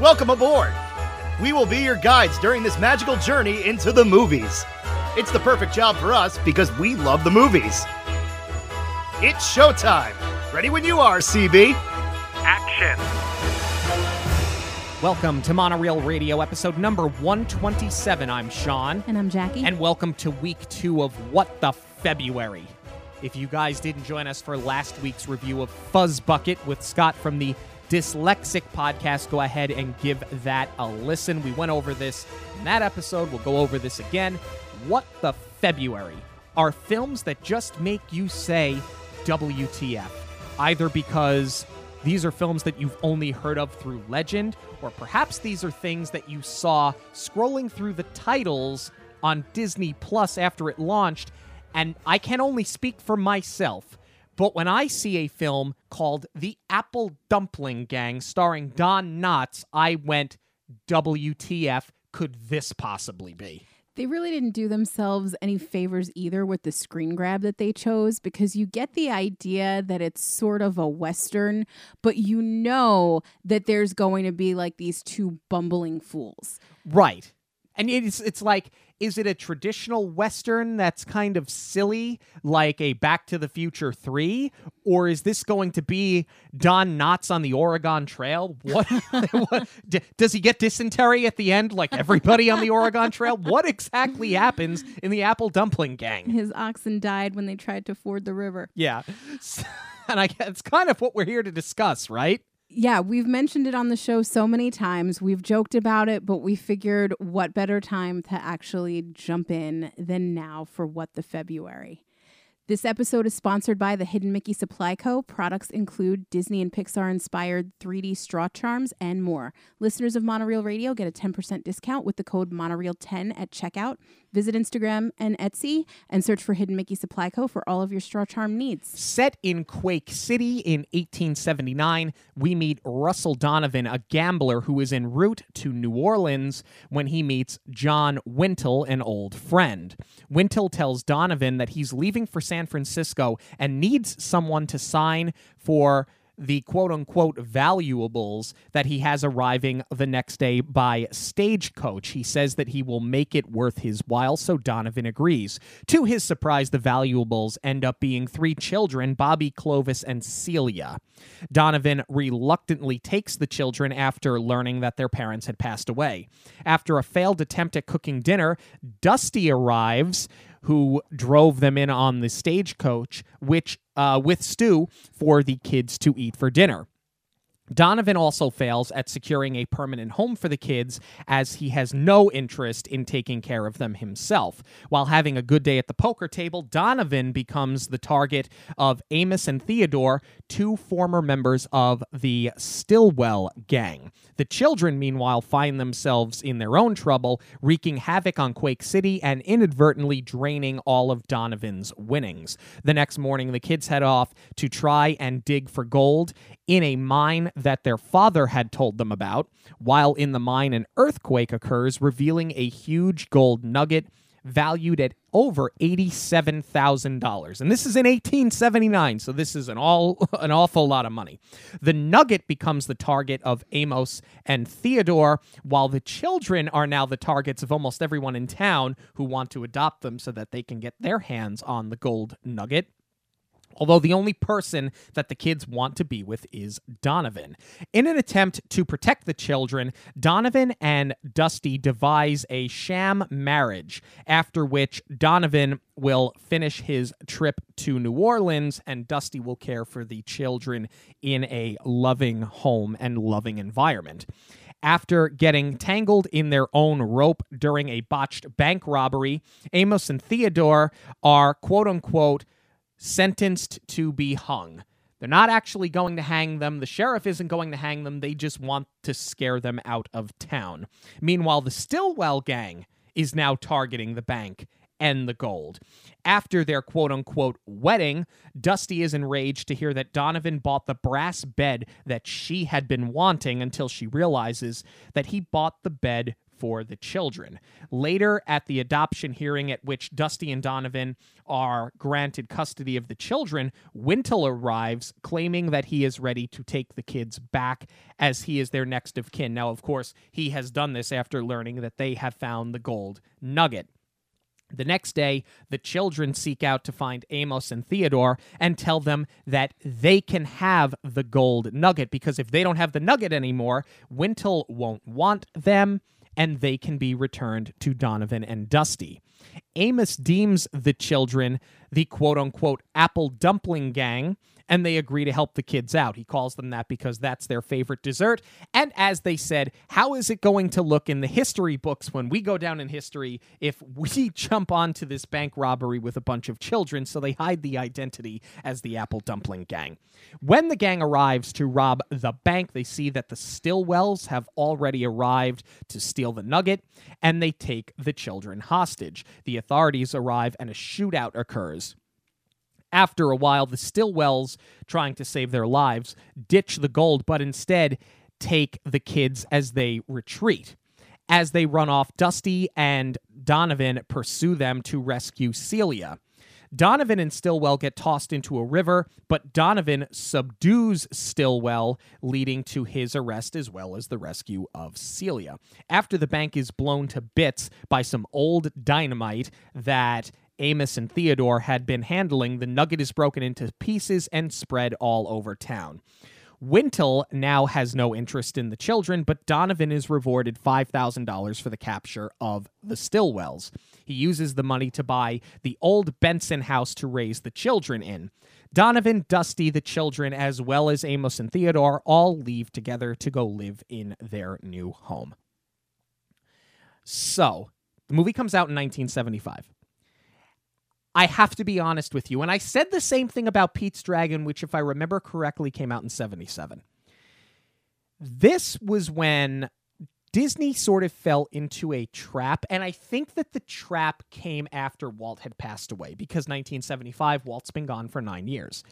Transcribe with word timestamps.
Welcome 0.00 0.30
aboard! 0.30 0.72
We 1.42 1.52
will 1.52 1.66
be 1.66 1.78
your 1.78 1.96
guides 1.96 2.38
during 2.38 2.62
this 2.62 2.78
magical 2.78 3.16
journey 3.16 3.66
into 3.66 3.90
the 3.90 4.04
movies. 4.04 4.64
It's 5.16 5.32
the 5.32 5.40
perfect 5.40 5.74
job 5.74 5.96
for 5.96 6.12
us 6.12 6.38
because 6.44 6.70
we 6.78 6.94
love 6.94 7.24
the 7.24 7.32
movies. 7.32 7.84
It's 9.20 9.52
showtime! 9.52 10.14
Ready 10.52 10.70
when 10.70 10.84
you 10.84 11.00
are, 11.00 11.18
CB! 11.18 11.72
Action! 12.44 12.96
Welcome 15.02 15.42
to 15.42 15.52
Monorail 15.52 16.00
Radio, 16.00 16.42
episode 16.42 16.78
number 16.78 17.08
127. 17.08 18.30
I'm 18.30 18.48
Sean. 18.50 19.02
And 19.08 19.18
I'm 19.18 19.28
Jackie. 19.28 19.64
And 19.64 19.80
welcome 19.80 20.14
to 20.14 20.30
week 20.30 20.68
two 20.68 21.02
of 21.02 21.12
What 21.32 21.60
the 21.60 21.72
February. 21.72 22.68
If 23.20 23.34
you 23.34 23.48
guys 23.48 23.80
didn't 23.80 24.04
join 24.04 24.28
us 24.28 24.40
for 24.40 24.56
last 24.56 24.96
week's 25.02 25.26
review 25.26 25.60
of 25.60 25.70
Fuzz 25.70 26.20
Bucket 26.20 26.64
with 26.68 26.82
Scott 26.82 27.16
from 27.16 27.40
the 27.40 27.56
Dyslexic 27.88 28.62
podcast, 28.74 29.30
go 29.30 29.40
ahead 29.40 29.70
and 29.70 29.98
give 30.00 30.22
that 30.44 30.68
a 30.78 30.86
listen. 30.86 31.42
We 31.42 31.52
went 31.52 31.70
over 31.70 31.94
this 31.94 32.26
in 32.58 32.64
that 32.64 32.82
episode. 32.82 33.30
We'll 33.30 33.40
go 33.40 33.56
over 33.56 33.78
this 33.78 33.98
again. 33.98 34.34
What 34.86 35.04
the 35.22 35.32
February 35.32 36.16
are 36.56 36.70
films 36.70 37.22
that 37.22 37.42
just 37.42 37.80
make 37.80 38.00
you 38.10 38.28
say 38.28 38.78
WTF, 39.24 40.10
either 40.58 40.88
because 40.88 41.64
these 42.04 42.24
are 42.24 42.30
films 42.30 42.62
that 42.62 42.80
you've 42.80 42.96
only 43.02 43.30
heard 43.30 43.58
of 43.58 43.72
through 43.74 44.02
legend, 44.08 44.56
or 44.82 44.90
perhaps 44.90 45.38
these 45.38 45.64
are 45.64 45.70
things 45.70 46.10
that 46.10 46.28
you 46.28 46.42
saw 46.42 46.92
scrolling 47.12 47.70
through 47.70 47.94
the 47.94 48.04
titles 48.04 48.92
on 49.22 49.44
Disney 49.52 49.94
Plus 49.94 50.38
after 50.38 50.68
it 50.68 50.78
launched. 50.78 51.32
And 51.74 51.96
I 52.06 52.18
can 52.18 52.40
only 52.40 52.64
speak 52.64 53.00
for 53.00 53.16
myself, 53.16 53.97
but 54.38 54.54
when 54.54 54.68
I 54.68 54.86
see 54.86 55.18
a 55.18 55.28
film 55.28 55.74
called 55.90 56.26
The 56.34 56.56
Apple 56.70 57.10
Dumpling 57.28 57.84
Gang 57.84 58.22
starring 58.22 58.68
Don 58.70 59.20
Knotts, 59.20 59.64
I 59.72 59.96
went, 59.96 60.38
WTF 60.86 61.88
could 62.12 62.36
this 62.48 62.72
possibly 62.72 63.34
be? 63.34 63.66
they 63.96 64.06
really 64.06 64.30
didn't 64.30 64.52
do 64.52 64.68
themselves 64.68 65.34
any 65.42 65.58
favors 65.58 66.08
either 66.14 66.46
with 66.46 66.62
the 66.62 66.70
screen 66.70 67.16
grab 67.16 67.42
that 67.42 67.58
they 67.58 67.72
chose 67.72 68.20
because 68.20 68.54
you 68.54 68.64
get 68.64 68.94
the 68.94 69.10
idea 69.10 69.82
that 69.84 70.00
it's 70.00 70.24
sort 70.24 70.62
of 70.62 70.78
a 70.78 70.86
western, 70.86 71.66
but 72.00 72.16
you 72.16 72.40
know 72.40 73.22
that 73.44 73.66
there's 73.66 73.92
going 73.94 74.24
to 74.24 74.30
be 74.30 74.54
like 74.54 74.76
these 74.76 75.02
two 75.02 75.40
bumbling 75.50 76.00
fools. 76.00 76.60
Right. 76.86 77.32
And 77.74 77.90
it's 77.90 78.20
it's 78.20 78.40
like 78.40 78.70
is 79.00 79.18
it 79.18 79.26
a 79.26 79.34
traditional 79.34 80.08
western 80.08 80.76
that's 80.76 81.04
kind 81.04 81.36
of 81.36 81.48
silly 81.48 82.20
like 82.42 82.80
a 82.80 82.94
Back 82.94 83.26
to 83.26 83.38
the 83.38 83.48
Future 83.48 83.92
3 83.92 84.50
or 84.84 85.08
is 85.08 85.22
this 85.22 85.44
going 85.44 85.70
to 85.72 85.82
be 85.82 86.26
Don 86.56 86.98
Knotts 86.98 87.30
on 87.30 87.42
the 87.42 87.52
Oregon 87.52 88.06
Trail? 88.06 88.56
What, 88.62 88.86
what 89.30 89.68
d- 89.88 90.00
does 90.16 90.32
he 90.32 90.40
get 90.40 90.58
dysentery 90.58 91.26
at 91.26 91.36
the 91.36 91.52
end 91.52 91.72
like 91.72 91.94
everybody 91.94 92.50
on 92.50 92.60
the 92.60 92.70
Oregon 92.70 93.10
Trail? 93.10 93.36
What 93.36 93.66
exactly 93.66 94.32
happens 94.32 94.84
in 95.02 95.10
the 95.10 95.22
Apple 95.22 95.50
Dumpling 95.50 95.96
Gang? 95.96 96.30
His 96.30 96.52
oxen 96.54 97.00
died 97.00 97.34
when 97.34 97.46
they 97.46 97.56
tried 97.56 97.86
to 97.86 97.94
ford 97.94 98.24
the 98.24 98.34
river. 98.34 98.68
Yeah. 98.74 99.02
And 100.10 100.18
I 100.18 100.28
it's 100.40 100.62
kind 100.62 100.88
of 100.88 100.98
what 101.02 101.14
we're 101.14 101.26
here 101.26 101.42
to 101.42 101.52
discuss, 101.52 102.08
right? 102.08 102.40
Yeah, 102.70 103.00
we've 103.00 103.26
mentioned 103.26 103.66
it 103.66 103.74
on 103.74 103.88
the 103.88 103.96
show 103.96 104.22
so 104.22 104.46
many 104.46 104.70
times. 104.70 105.22
We've 105.22 105.42
joked 105.42 105.74
about 105.74 106.08
it, 106.08 106.26
but 106.26 106.38
we 106.38 106.54
figured 106.54 107.14
what 107.18 107.54
better 107.54 107.80
time 107.80 108.22
to 108.24 108.34
actually 108.34 109.02
jump 109.12 109.50
in 109.50 109.90
than 109.96 110.34
now 110.34 110.66
for 110.70 110.86
What 110.86 111.14
the 111.14 111.22
February. 111.22 112.04
This 112.68 112.84
episode 112.84 113.24
is 113.24 113.32
sponsored 113.32 113.78
by 113.78 113.96
the 113.96 114.04
Hidden 114.04 114.30
Mickey 114.30 114.52
Supply 114.52 114.94
Co. 114.94 115.22
Products 115.22 115.70
include 115.70 116.28
Disney 116.28 116.60
and 116.60 116.70
Pixar 116.70 117.10
inspired 117.10 117.72
3D 117.80 118.14
straw 118.14 118.48
charms 118.52 118.92
and 119.00 119.22
more. 119.24 119.54
Listeners 119.80 120.14
of 120.14 120.22
Monorail 120.22 120.62
Radio 120.62 120.92
get 120.92 121.08
a 121.08 121.10
10% 121.10 121.64
discount 121.64 122.04
with 122.04 122.16
the 122.16 122.24
code 122.24 122.50
Monorail10 122.50 123.32
at 123.40 123.50
checkout. 123.50 123.96
Visit 124.32 124.54
Instagram 124.54 125.10
and 125.18 125.38
Etsy 125.38 125.84
and 126.10 126.24
search 126.24 126.42
for 126.42 126.54
Hidden 126.54 126.76
Mickey 126.76 126.94
Supply 126.94 127.30
Co. 127.30 127.48
for 127.48 127.66
all 127.68 127.82
of 127.82 127.90
your 127.90 128.00
straw 128.00 128.24
charm 128.24 128.58
needs. 128.58 128.88
Set 128.88 129.36
in 129.42 129.64
Quake 129.64 130.10
City 130.10 130.58
in 130.58 130.80
1879, 130.92 132.12
we 132.36 132.54
meet 132.54 132.80
Russell 132.84 133.34
Donovan, 133.34 133.86
a 133.86 134.00
gambler 134.10 134.62
who 134.62 134.80
is 134.80 134.92
en 134.92 135.10
route 135.10 135.42
to 135.54 135.72
New 135.72 135.92
Orleans 135.92 136.62
when 136.90 137.08
he 137.08 137.22
meets 137.22 137.58
John 137.70 138.18
Wintle, 138.24 138.84
an 138.84 139.00
old 139.02 139.34
friend. 139.34 139.96
Wintle 140.28 140.68
tells 140.68 141.02
Donovan 141.02 141.56
that 141.56 141.70
he's 141.70 141.92
leaving 141.92 142.26
for 142.26 142.40
San 142.40 142.66
Francisco 142.66 143.38
and 143.58 143.80
needs 143.80 144.22
someone 144.22 144.66
to 144.66 144.78
sign 144.78 145.32
for 145.56 146.06
the 146.38 146.60
quote 146.62 146.92
unquote 146.92 147.38
valuables 147.38 148.54
that 148.72 148.86
he 148.86 149.00
has 149.00 149.24
arriving 149.24 149.82
the 149.90 150.06
next 150.06 150.38
day 150.38 150.60
by 150.60 151.08
stagecoach. 151.10 152.08
He 152.08 152.22
says 152.22 152.54
that 152.54 152.68
he 152.68 152.82
will 152.82 153.00
make 153.00 153.34
it 153.34 153.50
worth 153.50 153.78
his 153.78 154.00
while, 154.06 154.36
so 154.36 154.56
Donovan 154.56 155.06
agrees. 155.06 155.58
To 155.88 156.04
his 156.04 156.22
surprise, 156.22 156.70
the 156.70 156.78
valuables 156.78 157.58
end 157.64 157.84
up 157.84 158.00
being 158.00 158.26
three 158.26 158.54
children 158.54 159.14
Bobby, 159.14 159.50
Clovis, 159.50 160.02
and 160.02 160.24
Celia. 160.24 160.98
Donovan 161.50 162.04
reluctantly 162.08 162.98
takes 162.98 163.36
the 163.36 163.46
children 163.46 163.92
after 163.92 164.40
learning 164.40 164.80
that 164.80 164.96
their 164.96 165.08
parents 165.08 165.46
had 165.46 165.58
passed 165.58 165.88
away. 165.88 166.28
After 166.64 166.98
a 166.98 167.02
failed 167.02 167.40
attempt 167.40 167.76
at 167.76 167.86
cooking 167.86 168.20
dinner, 168.20 168.56
Dusty 169.00 169.50
arrives 169.50 170.28
who 170.62 171.02
drove 171.14 171.60
them 171.60 171.78
in 171.78 171.90
on 171.90 172.20
the 172.20 172.28
stagecoach, 172.28 173.22
which 173.40 173.78
uh, 173.98 174.18
with 174.24 174.42
stew 174.42 174.88
for 175.12 175.42
the 175.42 175.56
kids 175.64 175.98
to 175.98 176.14
eat 176.16 176.36
for 176.36 176.50
dinner. 176.50 176.87
Donovan 177.72 178.16
also 178.16 178.50
fails 178.50 178.90
at 178.92 179.08
securing 179.08 179.56
a 179.56 179.66
permanent 179.66 180.12
home 180.12 180.36
for 180.36 180.48
the 180.48 180.56
kids 180.56 181.00
as 181.26 181.54
he 181.54 181.70
has 181.70 181.92
no 181.94 182.30
interest 182.30 182.86
in 182.86 183.04
taking 183.04 183.40
care 183.40 183.66
of 183.66 183.78
them 183.78 183.94
himself. 183.94 184.62
While 184.88 185.06
having 185.06 185.36
a 185.36 185.42
good 185.42 185.62
day 185.62 185.78
at 185.78 185.86
the 185.86 185.94
poker 185.94 186.28
table, 186.28 186.62
Donovan 186.62 187.32
becomes 187.32 187.88
the 187.88 187.98
target 187.98 188.48
of 188.76 189.02
Amos 189.10 189.48
and 189.48 189.62
Theodore, 189.62 190.22
two 190.48 190.76
former 190.76 191.22
members 191.22 191.66
of 191.72 192.02
the 192.12 192.52
Stillwell 192.56 193.50
gang. 193.66 194.12
The 194.36 194.44
children, 194.44 194.98
meanwhile, 194.98 195.40
find 195.40 195.80
themselves 195.80 196.42
in 196.42 196.58
their 196.58 196.76
own 196.78 196.94
trouble, 196.94 197.40
wreaking 197.60 197.98
havoc 197.98 198.38
on 198.38 198.54
Quake 198.54 198.82
City 198.82 199.22
and 199.22 199.40
inadvertently 199.42 200.20
draining 200.20 200.78
all 200.80 201.10
of 201.10 201.26
Donovan's 201.26 201.92
winnings. 201.96 202.56
The 202.84 202.94
next 202.94 203.18
morning, 203.18 203.52
the 203.52 203.60
kids 203.60 203.88
head 203.88 204.02
off 204.02 204.32
to 204.56 204.68
try 204.68 205.16
and 205.18 205.44
dig 205.44 205.68
for 205.68 205.84
gold 205.84 206.32
in 206.68 206.84
a 206.84 206.94
mine 206.94 207.50
that 207.56 207.82
their 207.82 207.98
father 207.98 208.46
had 208.48 208.70
told 208.70 208.98
them 208.98 209.10
about. 209.10 209.48
While 209.78 210.14
in 210.14 210.30
the 210.30 210.38
mine, 210.38 210.72
an 210.72 210.86
earthquake 210.96 211.52
occurs, 211.52 212.00
revealing 212.00 212.52
a 212.54 212.68
huge 212.68 213.30
gold 213.30 213.64
nugget 213.64 214.06
valued 214.44 215.00
at 215.00 215.14
over 215.32 215.70
$87,000. 215.80 217.60
And 217.60 217.70
this 217.70 217.86
is 217.86 217.96
in 217.96 218.06
1879, 218.06 219.18
so 219.18 219.32
this 219.32 219.54
is 219.54 219.68
an 219.68 219.76
all 219.78 220.26
an 220.40 220.50
awful 220.50 220.88
lot 220.88 221.06
of 221.06 221.12
money. 221.12 221.38
The 221.80 221.92
nugget 221.92 222.46
becomes 222.46 222.86
the 222.86 222.94
target 222.94 223.42
of 223.42 223.64
Amos 223.72 224.22
and 224.46 224.66
Theodore, 224.66 225.40
while 225.62 225.88
the 225.88 226.00
children 226.00 226.68
are 226.70 226.86
now 226.86 227.04
the 227.06 227.16
targets 227.16 227.62
of 227.62 227.72
almost 227.72 228.02
everyone 228.02 228.36
in 228.36 228.46
town 228.46 228.96
who 229.14 229.24
want 229.24 229.50
to 229.50 229.64
adopt 229.64 230.02
them 230.02 230.18
so 230.18 230.32
that 230.32 230.50
they 230.50 230.62
can 230.62 230.80
get 230.80 230.94
their 231.00 231.20
hands 231.20 231.62
on 231.62 231.90
the 231.90 231.96
gold 231.96 232.36
nugget 232.44 232.88
although 233.78 233.98
the 233.98 234.12
only 234.12 234.32
person 234.32 234.92
that 235.14 235.28
the 235.28 235.34
kids 235.34 235.66
want 235.66 235.96
to 235.96 236.04
be 236.04 236.22
with 236.22 236.46
is 236.52 236.80
Donovan. 237.00 237.56
In 237.92 238.06
an 238.06 238.18
attempt 238.18 238.60
to 238.70 238.84
protect 238.84 239.24
the 239.26 239.34
children, 239.34 239.92
Donovan 240.18 240.74
and 240.80 241.14
Dusty 241.32 241.78
devise 241.78 242.44
a 242.50 242.68
sham 242.68 243.24
marriage, 243.30 244.02
after 244.26 244.64
which 244.64 245.02
Donovan 245.16 245.80
will 245.96 246.34
finish 246.38 246.82
his 246.82 247.12
trip 247.26 247.60
to 247.76 247.98
New 247.98 248.12
Orleans 248.12 248.80
and 248.86 249.08
Dusty 249.08 249.40
will 249.40 249.56
care 249.56 249.84
for 249.84 250.04
the 250.04 250.22
children 250.22 250.88
in 251.22 251.44
a 251.44 251.76
loving 251.84 252.42
home 252.42 252.96
and 253.00 253.18
loving 253.18 253.58
environment 253.58 254.26
after 254.82 255.28
getting 255.28 255.76
tangled 255.76 256.26
in 256.32 256.50
their 256.50 256.66
own 256.72 257.02
rope 257.02 257.42
during 257.56 257.88
a 257.88 258.00
botched 258.02 258.56
bank 258.56 258.86
robbery. 258.86 259.42
Amos 259.72 260.08
and 260.08 260.22
Theodore 260.22 260.92
are 261.22 261.54
quote 261.54 261.88
unquote 261.88 262.44
sentenced 262.98 263.80
to 263.88 264.12
be 264.12 264.34
hung. 264.34 264.84
They're 265.18 265.28
not 265.28 265.50
actually 265.50 265.88
going 265.88 266.16
to 266.16 266.22
hang 266.22 266.58
them. 266.58 266.78
The 266.78 266.86
sheriff 266.86 267.26
isn't 267.26 267.48
going 267.48 267.70
to 267.72 267.76
hang 267.76 268.04
them. 268.04 268.20
They 268.20 268.34
just 268.34 268.60
want 268.60 268.86
to 269.02 269.14
scare 269.14 269.60
them 269.60 269.80
out 269.84 270.08
of 270.12 270.38
town. 270.38 270.86
Meanwhile, 271.20 271.62
the 271.62 271.70
Stillwell 271.70 272.40
gang 272.40 272.86
is 273.14 273.34
now 273.34 273.56
targeting 273.56 274.14
the 274.14 274.22
bank 274.22 274.66
and 275.00 275.28
the 275.28 275.34
gold. 275.34 275.78
After 276.24 276.64
their 276.64 276.82
quote 276.82 277.10
unquote 277.10 277.58
wedding, 277.66 278.26
Dusty 278.58 279.02
is 279.02 279.14
enraged 279.14 279.68
to 279.68 279.74
hear 279.74 279.94
that 279.94 280.12
Donovan 280.12 280.58
bought 280.58 280.86
the 280.86 280.94
brass 280.94 281.44
bed 281.44 281.86
that 282.06 282.26
she 282.26 282.64
had 282.64 282.86
been 282.88 283.12
wanting 283.12 283.62
until 283.62 283.88
she 283.88 284.06
realizes 284.06 284.84
that 285.14 285.26
he 285.26 285.40
bought 285.40 285.82
the 285.82 285.90
bed 285.90 286.36
for 286.58 286.84
the 286.84 286.96
children. 286.96 287.60
Later, 287.90 288.42
at 288.46 288.66
the 288.66 288.80
adoption 288.80 289.32
hearing 289.32 289.70
at 289.70 289.84
which 289.84 290.10
Dusty 290.14 290.50
and 290.50 290.62
Donovan 290.62 291.16
are 291.46 291.92
granted 291.98 292.48
custody 292.48 292.96
of 292.96 293.08
the 293.08 293.14
children, 293.14 293.72
Wintle 293.94 294.46
arrives 294.46 295.14
claiming 295.22 295.70
that 295.70 295.86
he 295.86 296.04
is 296.04 296.20
ready 296.20 296.46
to 296.48 296.62
take 296.62 296.94
the 296.94 297.02
kids 297.02 297.38
back 297.38 297.88
as 298.18 298.42
he 298.42 298.60
is 298.60 298.70
their 298.70 298.84
next 298.84 299.16
of 299.16 299.32
kin. 299.32 299.54
Now, 299.54 299.70
of 299.70 299.82
course, 299.82 300.14
he 300.30 300.50
has 300.50 300.70
done 300.70 300.92
this 300.92 301.12
after 301.12 301.44
learning 301.44 301.80
that 301.80 301.96
they 301.96 302.14
have 302.14 302.34
found 302.34 302.74
the 302.74 302.78
gold 302.78 303.20
nugget. 303.40 303.88
The 304.74 304.84
next 304.84 305.14
day, 305.14 305.44
the 305.70 305.78
children 305.78 306.34
seek 306.34 306.62
out 306.62 306.84
to 306.84 306.92
find 306.92 307.24
Amos 307.30 307.70
and 307.70 307.86
Theodore 307.86 308.38
and 308.60 308.76
tell 308.76 309.00
them 309.00 309.26
that 309.46 309.72
they 309.82 310.20
can 310.20 310.44
have 310.44 310.94
the 311.02 311.22
gold 311.22 311.72
nugget 311.72 312.10
because 312.10 312.38
if 312.38 312.50
they 312.50 312.62
don't 312.62 312.76
have 312.76 312.92
the 312.92 313.00
nugget 313.00 313.32
anymore, 313.32 313.86
Wintle 314.10 314.66
won't 314.68 315.06
want 315.06 315.46
them 315.54 316.02
and 316.38 316.60
they 316.60 316.78
can 316.78 316.96
be 316.96 317.14
returned 317.14 317.74
to 317.80 317.92
Donovan 317.92 318.44
and 318.44 318.70
Dusty. 318.70 319.20
Amos 319.76 320.16
deems 320.16 320.68
the 320.72 320.94
children 320.94 321.60
the 321.90 322.04
quote 322.06 322.38
unquote 322.38 322.82
apple 322.94 323.28
dumpling 323.28 323.92
gang 323.92 324.36
and 324.68 324.84
they 324.84 324.96
agree 324.96 325.24
to 325.24 325.32
help 325.32 325.54
the 325.54 325.62
kids 325.62 325.94
out. 325.94 326.16
He 326.16 326.24
calls 326.24 326.54
them 326.54 326.70
that 326.70 326.88
because 326.88 327.18
that's 327.18 327.46
their 327.46 327.62
favorite 327.62 328.02
dessert. 328.02 328.42
And 328.74 328.92
as 328.96 329.20
they 329.20 329.36
said, 329.36 329.72
how 329.88 330.14
is 330.14 330.30
it 330.30 330.40
going 330.40 330.70
to 330.70 330.82
look 330.82 331.08
in 331.08 331.20
the 331.20 331.26
history 331.26 331.76
books 331.76 332.12
when 332.12 332.28
we 332.28 332.40
go 332.40 332.58
down 332.58 332.80
in 332.80 332.88
history 332.88 333.40
if 333.60 333.82
we 333.94 334.30
jump 334.34 334.70
onto 334.72 335.06
this 335.06 335.24
bank 335.24 335.52
robbery 335.56 335.98
with 335.98 336.16
a 336.16 336.20
bunch 336.20 336.48
of 336.48 336.58
children? 336.58 337.06
So 337.06 337.20
they 337.20 337.32
hide 337.32 337.62
the 337.62 337.78
identity 337.78 338.42
as 338.64 338.82
the 338.82 338.96
Apple 338.96 339.20
Dumpling 339.20 339.64
Gang. 339.64 339.98
When 340.40 340.68
the 340.68 340.76
gang 340.76 341.00
arrives 341.00 341.52
to 341.54 341.66
rob 341.66 342.02
the 342.10 342.32
bank, 342.32 342.72
they 342.72 342.84
see 342.84 343.10
that 343.10 343.28
the 343.28 343.36
Stillwells 343.36 344.26
have 344.26 344.48
already 344.56 345.06
arrived 345.06 345.62
to 345.88 346.00
steal 346.00 346.32
the 346.32 346.42
nugget 346.42 346.82
and 347.22 347.42
they 347.42 347.52
take 347.52 347.92
the 347.96 348.12
children 348.12 348.60
hostage. 348.60 349.24
The 349.44 349.56
authorities 349.56 350.14
arrive 350.14 350.56
and 350.58 350.70
a 350.70 350.74
shootout 350.74 351.34
occurs. 351.34 351.96
After 352.92 353.30
a 353.30 353.36
while, 353.36 353.66
the 353.66 353.76
Stillwells, 353.76 354.56
trying 354.86 355.14
to 355.16 355.24
save 355.24 355.50
their 355.50 355.66
lives, 355.66 356.16
ditch 356.48 356.76
the 356.76 356.88
gold, 356.88 357.26
but 357.26 357.42
instead 357.42 357.98
take 358.40 358.80
the 358.84 359.00
kids 359.00 359.44
as 359.50 359.72
they 359.72 360.00
retreat. 360.08 360.76
As 361.28 361.50
they 361.50 361.66
run 361.66 361.88
off, 361.88 362.16
Dusty 362.16 362.68
and 362.74 363.18
Donovan 363.44 364.00
pursue 364.08 364.54
them 364.54 364.80
to 364.82 365.00
rescue 365.00 365.52
Celia. 365.52 366.18
Donovan 366.74 367.18
and 367.18 367.32
Stillwell 367.32 367.78
get 367.78 367.96
tossed 367.96 368.32
into 368.32 368.58
a 368.58 368.64
river, 368.64 369.06
but 369.26 369.52
Donovan 369.52 370.06
subdues 370.10 371.08
Stillwell, 371.10 371.98
leading 372.20 372.62
to 372.64 372.84
his 372.84 373.16
arrest 373.16 373.56
as 373.56 373.70
well 373.70 373.96
as 373.96 374.08
the 374.08 374.18
rescue 374.18 374.66
of 374.74 374.98
Celia. 374.98 375.58
After 375.88 376.18
the 376.18 376.26
bank 376.26 376.56
is 376.56 376.70
blown 376.70 377.08
to 377.08 377.20
bits 377.20 377.70
by 377.88 378.02
some 378.02 378.26
old 378.32 378.70
dynamite 378.82 379.50
that 379.74 380.30
Amos 380.58 380.96
and 380.96 381.10
Theodore 381.10 381.60
had 381.60 381.86
been 381.86 382.02
handling, 382.02 382.58
the 382.58 382.66
nugget 382.66 383.00
is 383.00 383.12
broken 383.12 383.42
into 383.42 383.72
pieces 383.78 384.28
and 384.32 384.52
spread 384.52 384.94
all 384.94 385.28
over 385.28 385.54
town. 385.54 386.00
Wintle 386.60 387.24
now 387.30 387.66
has 387.66 387.94
no 387.94 388.16
interest 388.16 388.58
in 388.58 388.70
the 388.70 388.76
children, 388.76 389.22
but 389.22 389.46
Donovan 389.46 389.92
is 389.92 390.10
rewarded 390.10 390.58
$5,000 390.58 391.62
for 391.62 391.70
the 391.70 391.76
capture 391.76 392.30
of 392.40 392.68
the 392.82 392.96
Stillwells. 392.96 393.70
He 394.04 394.14
uses 394.14 394.54
the 394.54 394.64
money 394.64 394.90
to 394.90 395.04
buy 395.04 395.40
the 395.62 395.78
old 395.80 396.18
Benson 396.18 396.62
house 396.62 396.96
to 396.96 397.06
raise 397.06 397.42
the 397.42 397.52
children 397.52 398.02
in. 398.02 398.32
Donovan, 398.74 399.24
Dusty, 399.28 399.70
the 399.70 399.80
children, 399.80 400.34
as 400.34 400.60
well 400.60 400.90
as 400.90 401.04
Amos 401.04 401.38
and 401.38 401.50
Theodore 401.52 402.02
all 402.04 402.36
leave 402.36 402.72
together 402.72 403.14
to 403.14 403.30
go 403.30 403.46
live 403.46 403.84
in 403.88 404.16
their 404.20 404.58
new 404.60 404.90
home. 404.90 405.36
So, 407.04 407.70
the 408.08 408.14
movie 408.14 408.32
comes 408.32 408.54
out 408.54 408.68
in 408.68 408.74
1975. 408.74 409.68
I 411.18 411.26
have 411.26 411.56
to 411.56 411.64
be 411.64 411.80
honest 411.80 412.14
with 412.14 412.30
you. 412.30 412.42
And 412.42 412.50
I 412.50 412.58
said 412.58 412.92
the 412.92 413.00
same 413.00 413.26
thing 413.26 413.48
about 413.48 413.74
Pete's 413.74 414.04
Dragon, 414.04 414.44
which, 414.44 414.62
if 414.62 414.72
I 414.72 414.78
remember 414.78 415.18
correctly, 415.18 415.68
came 415.68 415.90
out 415.90 416.04
in 416.04 416.08
77. 416.08 416.80
This 418.20 418.78
was 418.78 419.10
when 419.10 419.68
Disney 420.30 420.72
sort 420.72 421.02
of 421.02 421.10
fell 421.10 421.48
into 421.50 421.92
a 421.92 422.06
trap. 422.06 422.64
And 422.70 422.84
I 422.84 422.92
think 422.92 423.34
that 423.34 423.52
the 423.52 423.58
trap 423.58 424.30
came 424.30 424.68
after 424.70 425.10
Walt 425.10 425.40
had 425.40 425.58
passed 425.58 425.90
away 425.90 426.14
because 426.14 426.46
1975, 426.46 427.46
Walt's 427.46 427.72
been 427.72 427.86
gone 427.86 428.06
for 428.06 428.22
nine 428.22 428.46
years. 428.46 428.84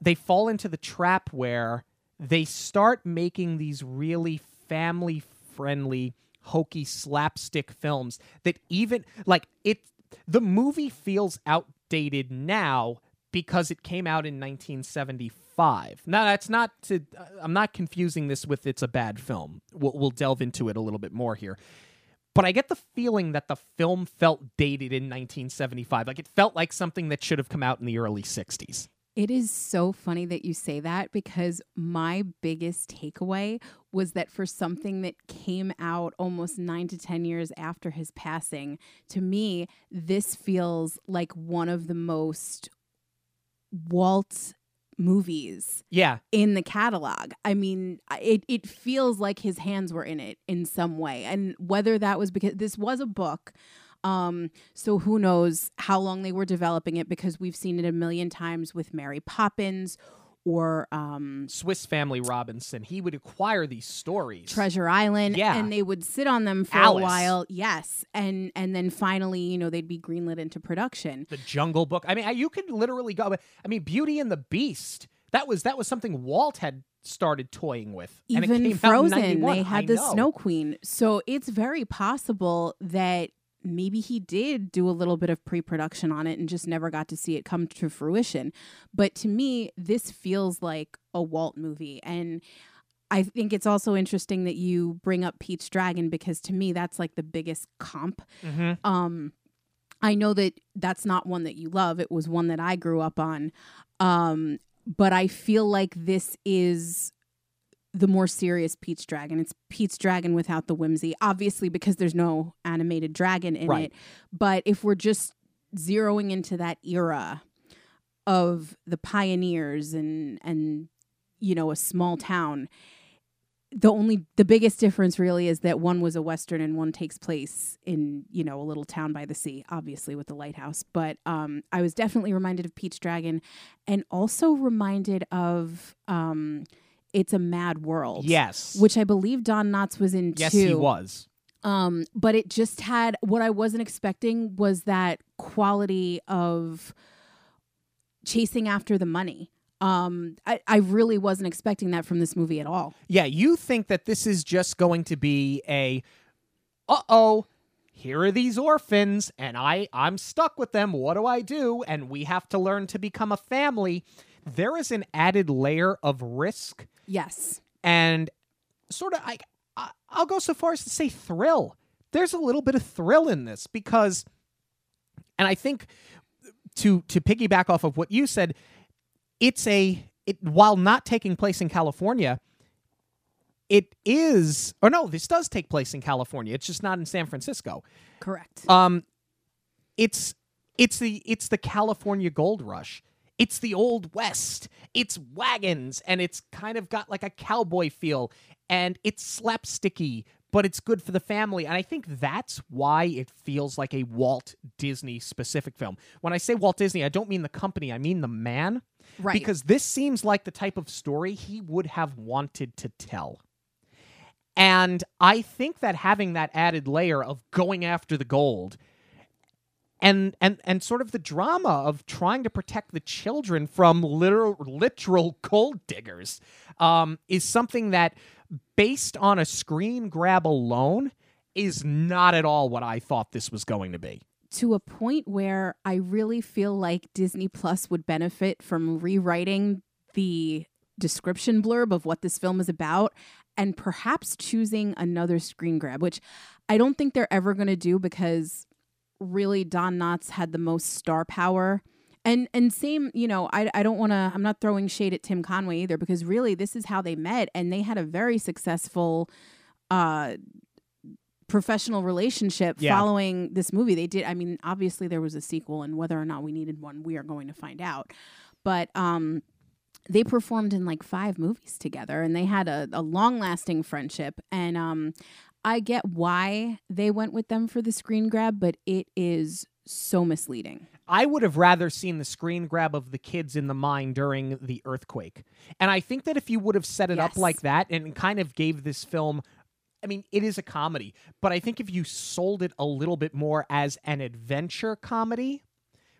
They 0.00 0.16
fall 0.16 0.48
into 0.48 0.68
the 0.68 0.76
trap 0.76 1.30
where 1.32 1.84
they 2.18 2.44
start 2.44 3.06
making 3.06 3.58
these 3.58 3.84
really 3.84 4.40
family 4.68 5.22
friendly 5.54 6.14
hokey 6.46 6.84
slapstick 6.84 7.70
films 7.70 8.18
that 8.42 8.58
even 8.68 9.04
like 9.26 9.46
it 9.62 9.78
the 10.26 10.40
movie 10.40 10.88
feels 10.88 11.38
outdated 11.46 12.30
now 12.30 12.98
because 13.32 13.70
it 13.70 13.82
came 13.82 14.06
out 14.06 14.26
in 14.26 14.34
1975. 14.38 16.02
Now 16.06 16.24
that's 16.24 16.48
not 16.48 16.70
to 16.82 17.00
uh, 17.18 17.24
I'm 17.40 17.52
not 17.52 17.72
confusing 17.72 18.28
this 18.28 18.46
with 18.46 18.66
it's 18.66 18.82
a 18.82 18.88
bad 18.88 19.18
film. 19.18 19.62
We'll, 19.72 19.92
we'll 19.94 20.10
delve 20.10 20.42
into 20.42 20.68
it 20.68 20.76
a 20.76 20.80
little 20.80 20.98
bit 20.98 21.12
more 21.12 21.34
here. 21.34 21.58
But 22.34 22.44
I 22.44 22.52
get 22.52 22.68
the 22.68 22.76
feeling 22.76 23.32
that 23.32 23.48
the 23.48 23.56
film 23.56 24.06
felt 24.06 24.40
dated 24.56 24.92
in 24.92 25.04
1975. 25.04 26.06
Like 26.06 26.18
it 26.18 26.28
felt 26.28 26.56
like 26.56 26.72
something 26.72 27.08
that 27.08 27.22
should 27.22 27.38
have 27.38 27.48
come 27.48 27.62
out 27.62 27.80
in 27.80 27.86
the 27.86 27.98
early 27.98 28.22
60s. 28.22 28.88
It 29.14 29.30
is 29.30 29.50
so 29.50 29.92
funny 29.92 30.24
that 30.26 30.44
you 30.44 30.54
say 30.54 30.80
that 30.80 31.12
because 31.12 31.60
my 31.76 32.22
biggest 32.40 32.88
takeaway 32.90 33.60
was 33.92 34.12
that 34.12 34.30
for 34.30 34.46
something 34.46 35.02
that 35.02 35.26
came 35.26 35.70
out 35.78 36.14
almost 36.18 36.58
nine 36.58 36.88
to 36.88 36.96
10 36.96 37.26
years 37.26 37.52
after 37.58 37.90
his 37.90 38.10
passing, 38.12 38.78
to 39.10 39.20
me, 39.20 39.66
this 39.90 40.34
feels 40.34 40.98
like 41.06 41.32
one 41.32 41.68
of 41.68 41.88
the 41.88 41.94
most 41.94 42.70
Walt 43.88 44.54
movies 44.98 45.82
Yeah. 45.90 46.18
in 46.30 46.54
the 46.54 46.62
catalog. 46.62 47.32
I 47.44 47.54
mean, 47.54 48.00
it 48.20 48.44
it 48.48 48.66
feels 48.66 49.18
like 49.18 49.38
his 49.40 49.58
hands 49.58 49.92
were 49.92 50.04
in 50.04 50.20
it 50.20 50.38
in 50.46 50.64
some 50.66 50.98
way. 50.98 51.24
And 51.24 51.54
whether 51.58 51.98
that 51.98 52.18
was 52.18 52.30
because 52.30 52.54
this 52.54 52.76
was 52.76 53.00
a 53.00 53.06
book, 53.06 53.52
um, 54.04 54.50
so 54.74 54.98
who 54.98 55.18
knows 55.18 55.70
how 55.78 55.98
long 56.00 56.22
they 56.22 56.32
were 56.32 56.44
developing 56.44 56.96
it 56.96 57.08
because 57.08 57.38
we've 57.40 57.56
seen 57.56 57.78
it 57.78 57.84
a 57.84 57.92
million 57.92 58.30
times 58.30 58.74
with 58.74 58.92
Mary 58.94 59.20
Poppins 59.20 59.96
or 60.44 60.88
um 60.90 61.46
Swiss 61.48 61.86
Family 61.86 62.20
Robinson, 62.20 62.82
he 62.82 63.00
would 63.00 63.14
acquire 63.14 63.64
these 63.64 63.86
stories. 63.86 64.50
Treasure 64.50 64.88
Island 64.88 65.36
Yeah. 65.36 65.54
and 65.56 65.70
they 65.72 65.82
would 65.82 66.02
sit 66.02 66.26
on 66.26 66.44
them 66.44 66.64
for 66.64 66.78
Alice. 66.78 67.02
a 67.02 67.04
while. 67.04 67.46
Yes. 67.48 68.04
And 68.12 68.50
and 68.56 68.74
then 68.74 68.90
finally, 68.90 69.38
you 69.40 69.56
know, 69.58 69.70
they'd 69.70 69.86
be 69.86 70.00
greenlit 70.00 70.38
into 70.38 70.58
production. 70.58 71.28
the 71.30 71.36
Jungle 71.36 71.86
Book. 71.86 72.04
I 72.08 72.16
mean, 72.16 72.36
you 72.36 72.48
could 72.48 72.68
literally 72.70 73.14
go. 73.14 73.32
I 73.64 73.68
mean, 73.68 73.82
Beauty 73.84 74.18
and 74.18 74.32
the 74.32 74.36
Beast. 74.36 75.06
That 75.30 75.46
was 75.46 75.62
that 75.62 75.78
was 75.78 75.86
something 75.86 76.24
Walt 76.24 76.58
had 76.58 76.82
started 77.04 77.52
toying 77.52 77.92
with. 77.94 78.20
and 78.28 78.38
it 78.38 78.44
Even 78.50 78.56
came 78.56 78.66
out 78.66 78.72
in 78.72 78.78
Frozen, 78.78 79.40
they 79.42 79.62
had 79.62 79.84
I 79.84 79.86
the 79.86 79.94
know. 79.94 80.12
Snow 80.12 80.32
Queen. 80.32 80.76
So 80.82 81.22
it's 81.28 81.48
very 81.48 81.84
possible 81.84 82.74
that 82.80 83.30
maybe 83.64 84.00
he 84.00 84.20
did 84.20 84.70
do 84.72 84.88
a 84.88 84.92
little 84.92 85.16
bit 85.16 85.30
of 85.30 85.44
pre-production 85.44 86.10
on 86.12 86.26
it 86.26 86.38
and 86.38 86.48
just 86.48 86.66
never 86.66 86.90
got 86.90 87.08
to 87.08 87.16
see 87.16 87.36
it 87.36 87.44
come 87.44 87.66
to 87.66 87.88
fruition. 87.88 88.52
But 88.94 89.14
to 89.16 89.28
me, 89.28 89.70
this 89.76 90.10
feels 90.10 90.62
like 90.62 90.96
a 91.14 91.22
Walt 91.22 91.56
movie 91.56 92.00
and 92.02 92.42
I 93.10 93.22
think 93.24 93.52
it's 93.52 93.66
also 93.66 93.94
interesting 93.94 94.44
that 94.44 94.54
you 94.56 94.94
bring 95.02 95.22
up 95.22 95.38
Pete's 95.38 95.68
Dragon 95.68 96.08
because 96.08 96.40
to 96.42 96.54
me 96.54 96.72
that's 96.72 96.98
like 96.98 97.14
the 97.14 97.22
biggest 97.22 97.68
comp 97.78 98.22
Mhm. 98.42 98.78
um 98.84 99.32
i 100.00 100.14
know 100.14 100.32
that 100.34 100.58
that's 100.74 101.04
not 101.04 101.26
one 101.26 101.44
that 101.44 101.54
you 101.56 101.68
love 101.68 102.00
it 102.00 102.10
was 102.10 102.26
one 102.28 102.48
that 102.48 102.58
i 102.58 102.74
grew 102.74 103.00
up 103.00 103.20
on 103.20 103.52
um 104.00 104.58
but 104.86 105.12
i 105.12 105.26
feel 105.28 105.64
like 105.68 105.94
this 105.94 106.36
is 106.44 107.12
the 107.94 108.06
more 108.08 108.26
serious 108.26 108.74
pete's 108.74 109.04
dragon. 109.04 109.38
It's 109.38 109.52
pete's 109.68 109.98
dragon 109.98 110.32
without 110.34 110.66
the 110.66 110.74
whimsy 110.74 111.14
obviously 111.20 111.68
because 111.68 111.96
there's 111.96 112.14
no 112.14 112.54
animated 112.64 113.12
dragon 113.12 113.54
in 113.56 113.68
Right. 113.68 113.84
it. 113.86 113.92
But 114.32 114.62
if 114.64 114.82
we're 114.82 114.94
just 114.94 115.34
zeroing 115.76 116.30
into 116.30 116.56
that 116.56 116.78
era 116.82 117.42
of 118.26 118.76
the 118.86 118.96
pioneers 118.96 119.94
and 119.94 120.38
and 120.42 120.88
you 121.40 121.54
know 121.54 121.70
a 121.70 121.76
small 121.76 122.16
town 122.16 122.68
the 123.74 123.90
only 123.90 124.26
the 124.36 124.44
biggest 124.44 124.78
difference 124.78 125.18
really 125.18 125.48
is 125.48 125.60
that 125.60 125.80
one 125.80 126.00
was 126.02 126.14
a 126.14 126.20
western 126.22 126.60
and 126.60 126.76
one 126.76 126.92
takes 126.92 127.16
place 127.18 127.78
in 127.84 128.24
you 128.30 128.44
know 128.44 128.60
a 128.60 128.62
little 128.62 128.84
town 128.84 129.12
by 129.12 129.24
the 129.24 129.34
sea 129.34 129.64
obviously 129.70 130.14
with 130.14 130.26
the 130.28 130.34
lighthouse. 130.34 130.84
But 130.92 131.16
um 131.26 131.62
i 131.72 131.80
was 131.82 131.94
definitely 131.94 132.32
reminded 132.32 132.64
of 132.66 132.74
pete's 132.74 132.98
dragon 132.98 133.40
and 133.86 134.04
also 134.10 134.52
reminded 134.52 135.24
of 135.32 135.96
um 136.06 136.64
it's 137.12 137.32
a 137.32 137.38
mad 137.38 137.84
world 137.84 138.24
Yes. 138.24 138.76
which 138.76 138.96
i 138.98 139.04
believe 139.04 139.44
don 139.44 139.70
knotts 139.70 139.98
was 140.00 140.14
in 140.14 140.34
yes, 140.36 140.52
too 140.52 140.66
he 140.68 140.74
was. 140.74 141.28
um, 141.62 142.04
but 142.14 142.34
it 142.34 142.48
just 142.48 142.80
had 142.80 143.16
what 143.20 143.40
I 143.42 143.50
wasn't 143.50 143.82
expecting 143.82 144.56
was 144.56 144.82
that 144.84 145.20
quality 145.36 146.20
of 146.26 146.92
chasing 148.24 148.68
after 148.68 148.98
the 148.98 149.06
money. 149.06 149.50
Um, 149.80 150.36
I, 150.46 150.60
I 150.68 150.76
really 150.78 151.18
wasn't 151.18 151.48
expecting 151.48 151.90
that 151.90 152.04
from 152.06 152.20
this 152.20 152.36
movie 152.36 152.60
at 152.60 152.66
all. 152.66 152.94
Yeah, 153.08 153.24
you 153.24 153.56
think 153.56 153.88
that 153.88 154.04
this 154.06 154.26
is 154.26 154.44
just 154.44 154.76
going 154.76 155.04
to 155.04 155.16
be 155.16 155.62
a 155.68 156.02
uh 156.88 157.02
oh, 157.08 157.46
here 157.90 158.20
are 158.22 158.30
these 158.32 158.58
orphans, 158.58 159.30
and 159.38 159.56
I 159.56 159.88
I'm 159.92 160.18
stuck 160.18 160.58
with 160.58 160.72
them. 160.72 160.92
What 160.92 161.14
do 161.14 161.26
I 161.26 161.40
do? 161.40 161.82
And 161.84 162.08
we 162.08 162.24
have 162.24 162.48
to 162.50 162.58
learn 162.58 162.86
to 162.88 162.98
become 162.98 163.32
a 163.32 163.36
family. 163.36 164.04
There 164.44 164.76
is 164.76 164.90
an 164.92 165.04
added 165.14 165.50
layer 165.50 165.96
of 166.02 166.22
risk 166.22 166.86
Yes. 167.06 167.60
and 167.82 168.30
sort 168.90 169.14
of 169.14 169.20
I 169.24 169.38
I- 169.76 169.90
I'll 170.10 170.26
go 170.26 170.38
so 170.38 170.52
far 170.54 170.72
as 170.72 170.84
to 170.84 170.90
say 170.90 171.08
thrill. 171.08 171.76
There's 172.12 172.32
a 172.34 172.38
little 172.38 172.60
bit 172.62 172.74
of 172.74 172.82
thrill 172.82 173.28
in 173.28 173.44
this 173.46 173.66
because 173.66 174.24
and 175.38 175.48
I 175.48 175.54
think 175.54 175.86
to 176.76 177.02
to 177.08 177.20
piggyback 177.20 177.68
off 177.70 177.84
of 177.84 177.96
what 177.96 178.10
you 178.12 178.26
said, 178.26 178.54
it's 179.40 179.66
a 179.66 180.06
it 180.26 180.42
while 180.42 180.76
not 180.76 181.04
taking 181.06 181.36
place 181.36 181.60
in 181.60 181.68
California, 181.68 182.38
it 183.68 183.94
is 184.04 184.74
or 184.82 184.90
no, 184.90 185.06
this 185.08 185.26
does 185.26 185.48
take 185.48 185.68
place 185.70 185.94
in 185.94 186.00
California. 186.02 186.54
It's 186.54 186.66
just 186.66 186.82
not 186.82 186.98
in 186.98 187.06
San 187.06 187.26
Francisco. 187.26 187.82
Correct. 188.20 188.68
Um 188.68 189.04
it's 189.96 190.34
it's 190.78 190.98
the 190.98 191.22
it's 191.26 191.48
the 191.48 191.58
California 191.58 192.30
gold 192.30 192.62
rush. 192.62 193.02
It's 193.38 193.58
the 193.58 193.74
old 193.74 194.14
west. 194.14 194.68
It's 194.94 195.18
wagons 195.18 196.02
and 196.06 196.20
it's 196.20 196.40
kind 196.52 196.76
of 196.78 196.88
got 196.88 197.10
like 197.10 197.22
a 197.22 197.30
cowboy 197.30 197.90
feel 197.90 198.30
and 198.68 198.98
it's 199.04 199.40
slapsticky, 199.40 200.24
but 200.50 200.64
it's 200.66 200.80
good 200.80 201.02
for 201.02 201.12
the 201.12 201.20
family. 201.20 201.66
And 201.66 201.74
I 201.74 201.82
think 201.82 202.06
that's 202.06 202.60
why 202.68 203.04
it 203.04 203.30
feels 203.30 203.78
like 203.78 203.94
a 203.94 204.04
Walt 204.04 204.54
Disney 204.78 205.18
specific 205.18 205.76
film. 205.76 205.96
When 206.20 206.32
I 206.32 206.38
say 206.38 206.54
Walt 206.54 206.76
Disney, 206.76 207.04
I 207.04 207.08
don't 207.08 207.28
mean 207.28 207.42
the 207.42 207.48
company, 207.48 207.92
I 207.92 207.98
mean 207.98 208.20
the 208.20 208.28
man. 208.28 208.82
Right. 209.18 209.32
Because 209.34 209.62
this 209.62 209.82
seems 209.82 210.24
like 210.24 210.44
the 210.44 210.50
type 210.50 210.76
of 210.76 210.88
story 210.88 211.34
he 211.34 211.60
would 211.60 211.86
have 211.86 212.16
wanted 212.16 212.76
to 212.78 212.88
tell. 212.90 213.40
And 214.56 215.02
I 215.18 215.42
think 215.42 215.80
that 215.80 215.94
having 215.96 216.34
that 216.34 216.50
added 216.52 216.86
layer 216.86 217.22
of 217.24 217.42
going 217.50 217.84
after 217.84 218.16
the 218.16 218.24
gold 218.24 218.76
and 220.02 220.36
and 220.40 220.60
and 220.64 220.82
sort 220.82 221.00
of 221.00 221.12
the 221.12 221.18
drama 221.18 221.68
of 221.68 222.04
trying 222.04 222.42
to 222.42 222.50
protect 222.50 222.92
the 222.92 223.00
children 223.00 223.66
from 223.66 224.02
literal 224.02 224.56
literal 224.58 225.38
gold 225.42 225.86
diggers 225.86 226.40
um, 226.78 227.18
is 227.28 227.44
something 227.44 227.90
that, 227.90 228.14
based 228.76 229.16
on 229.16 229.38
a 229.38 229.44
screen 229.44 230.08
grab 230.08 230.46
alone, 230.46 231.12
is 231.54 231.84
not 231.84 232.34
at 232.34 232.44
all 232.44 232.68
what 232.68 232.82
I 232.82 232.98
thought 232.98 233.32
this 233.32 233.50
was 233.50 233.64
going 233.64 233.92
to 233.92 233.98
be. 233.98 234.20
to 234.56 234.74
a 234.74 234.80
point 234.80 235.26
where 235.26 235.76
I 235.84 235.94
really 235.94 236.42
feel 236.42 236.76
like 236.76 237.08
Disney 237.14 237.48
Plus 237.48 237.88
would 237.88 238.04
benefit 238.04 238.62
from 238.62 238.98
rewriting 238.98 239.82
the 240.14 240.66
description 240.98 241.62
blurb 241.62 241.90
of 241.92 242.04
what 242.04 242.20
this 242.20 242.38
film 242.38 242.60
is 242.60 242.68
about 242.68 243.14
and 243.56 243.76
perhaps 243.76 244.36
choosing 244.36 244.94
another 244.96 245.38
screen 245.38 245.78
grab, 245.78 246.02
which 246.02 246.20
I 246.68 246.78
don't 246.78 246.96
think 246.96 247.14
they're 247.14 247.32
ever 247.32 247.54
going 247.54 247.68
to 247.68 247.76
do 247.76 247.98
because 247.98 248.66
really 249.22 249.64
Don 249.64 249.98
Knotts 249.98 250.30
had 250.30 250.52
the 250.52 250.58
most 250.58 250.90
star 250.94 251.24
power. 251.24 251.82
And 252.24 252.48
and 252.54 252.72
same, 252.72 253.10
you 253.14 253.26
know, 253.26 253.48
I 253.52 253.70
I 253.74 253.82
don't 253.82 253.98
want 253.98 254.12
to 254.12 254.30
I'm 254.34 254.42
not 254.42 254.60
throwing 254.60 254.86
shade 254.88 255.12
at 255.14 255.22
Tim 255.22 255.42
Conway 255.42 255.78
either 255.80 255.96
because 255.98 256.24
really 256.24 256.54
this 256.54 256.76
is 256.76 256.86
how 256.86 257.02
they 257.02 257.16
met 257.16 257.48
and 257.54 257.72
they 257.72 257.82
had 257.82 257.98
a 257.98 258.04
very 258.04 258.38
successful 258.38 259.28
uh 259.90 260.34
professional 261.48 262.02
relationship 262.02 262.76
Yeah. 262.78 262.96
following 262.98 263.52
this 263.52 263.72
movie. 263.72 263.94
They 263.94 264.06
did 264.06 264.24
I 264.24 264.34
mean, 264.34 264.58
obviously 264.62 265.08
there 265.08 265.20
was 265.20 265.34
a 265.34 265.40
sequel 265.40 265.82
and 265.82 265.96
whether 265.96 266.18
or 266.20 266.24
not 266.24 266.42
we 266.42 266.52
needed 266.52 266.80
one, 266.80 267.02
we 267.02 267.16
are 267.16 267.22
going 267.22 267.48
to 267.48 267.54
find 267.54 267.80
out. 267.80 268.12
But 268.64 268.88
um 268.94 269.42
they 270.08 270.24
performed 270.24 270.72
in 270.72 270.84
like 270.84 271.02
five 271.02 271.38
movies 271.38 271.76
together 271.78 272.22
and 272.22 272.34
they 272.34 272.44
had 272.44 272.68
a, 272.68 272.88
a 272.92 273.02
long 273.02 273.38
lasting 273.38 273.82
friendship 273.82 274.40
and 274.50 274.76
um 274.76 275.12
I 275.64 275.80
get 275.80 276.04
why 276.04 276.80
they 276.90 277.10
went 277.10 277.32
with 277.32 277.48
them 277.48 277.68
for 277.68 277.80
the 277.82 277.92
screen 277.92 278.28
grab, 278.28 278.58
but 278.58 278.76
it 278.86 279.08
is 279.16 279.66
so 279.86 280.24
misleading. 280.24 280.86
I 281.08 281.26
would 281.26 281.42
have 281.42 281.56
rather 281.56 281.90
seen 281.90 282.18
the 282.18 282.24
screen 282.24 282.66
grab 282.66 282.94
of 282.94 283.10
the 283.10 283.18
kids 283.18 283.56
in 283.56 283.66
the 283.66 283.74
mine 283.74 284.12
during 284.12 284.58
the 284.60 284.80
earthquake. 284.84 285.42
And 285.80 285.90
I 285.90 286.00
think 286.00 286.24
that 286.24 286.36
if 286.36 286.48
you 286.48 286.58
would 286.60 286.74
have 286.74 286.86
set 286.86 287.10
it 287.10 287.18
up 287.18 287.36
like 287.36 287.60
that 287.62 287.88
and 287.90 288.14
kind 288.14 288.38
of 288.38 288.54
gave 288.54 288.82
this 288.84 289.04
film 289.04 289.42
I 290.04 290.08
mean, 290.08 290.24
it 290.32 290.42
is 290.42 290.58
a 290.58 290.62
comedy, 290.62 291.14
but 291.40 291.52
I 291.52 291.60
think 291.60 291.78
if 291.78 291.88
you 291.88 292.02
sold 292.02 292.62
it 292.62 292.72
a 292.76 292.84
little 292.84 293.16
bit 293.16 293.34
more 293.34 293.66
as 293.70 293.98
an 294.02 294.20
adventure 294.20 294.96
comedy 294.96 295.62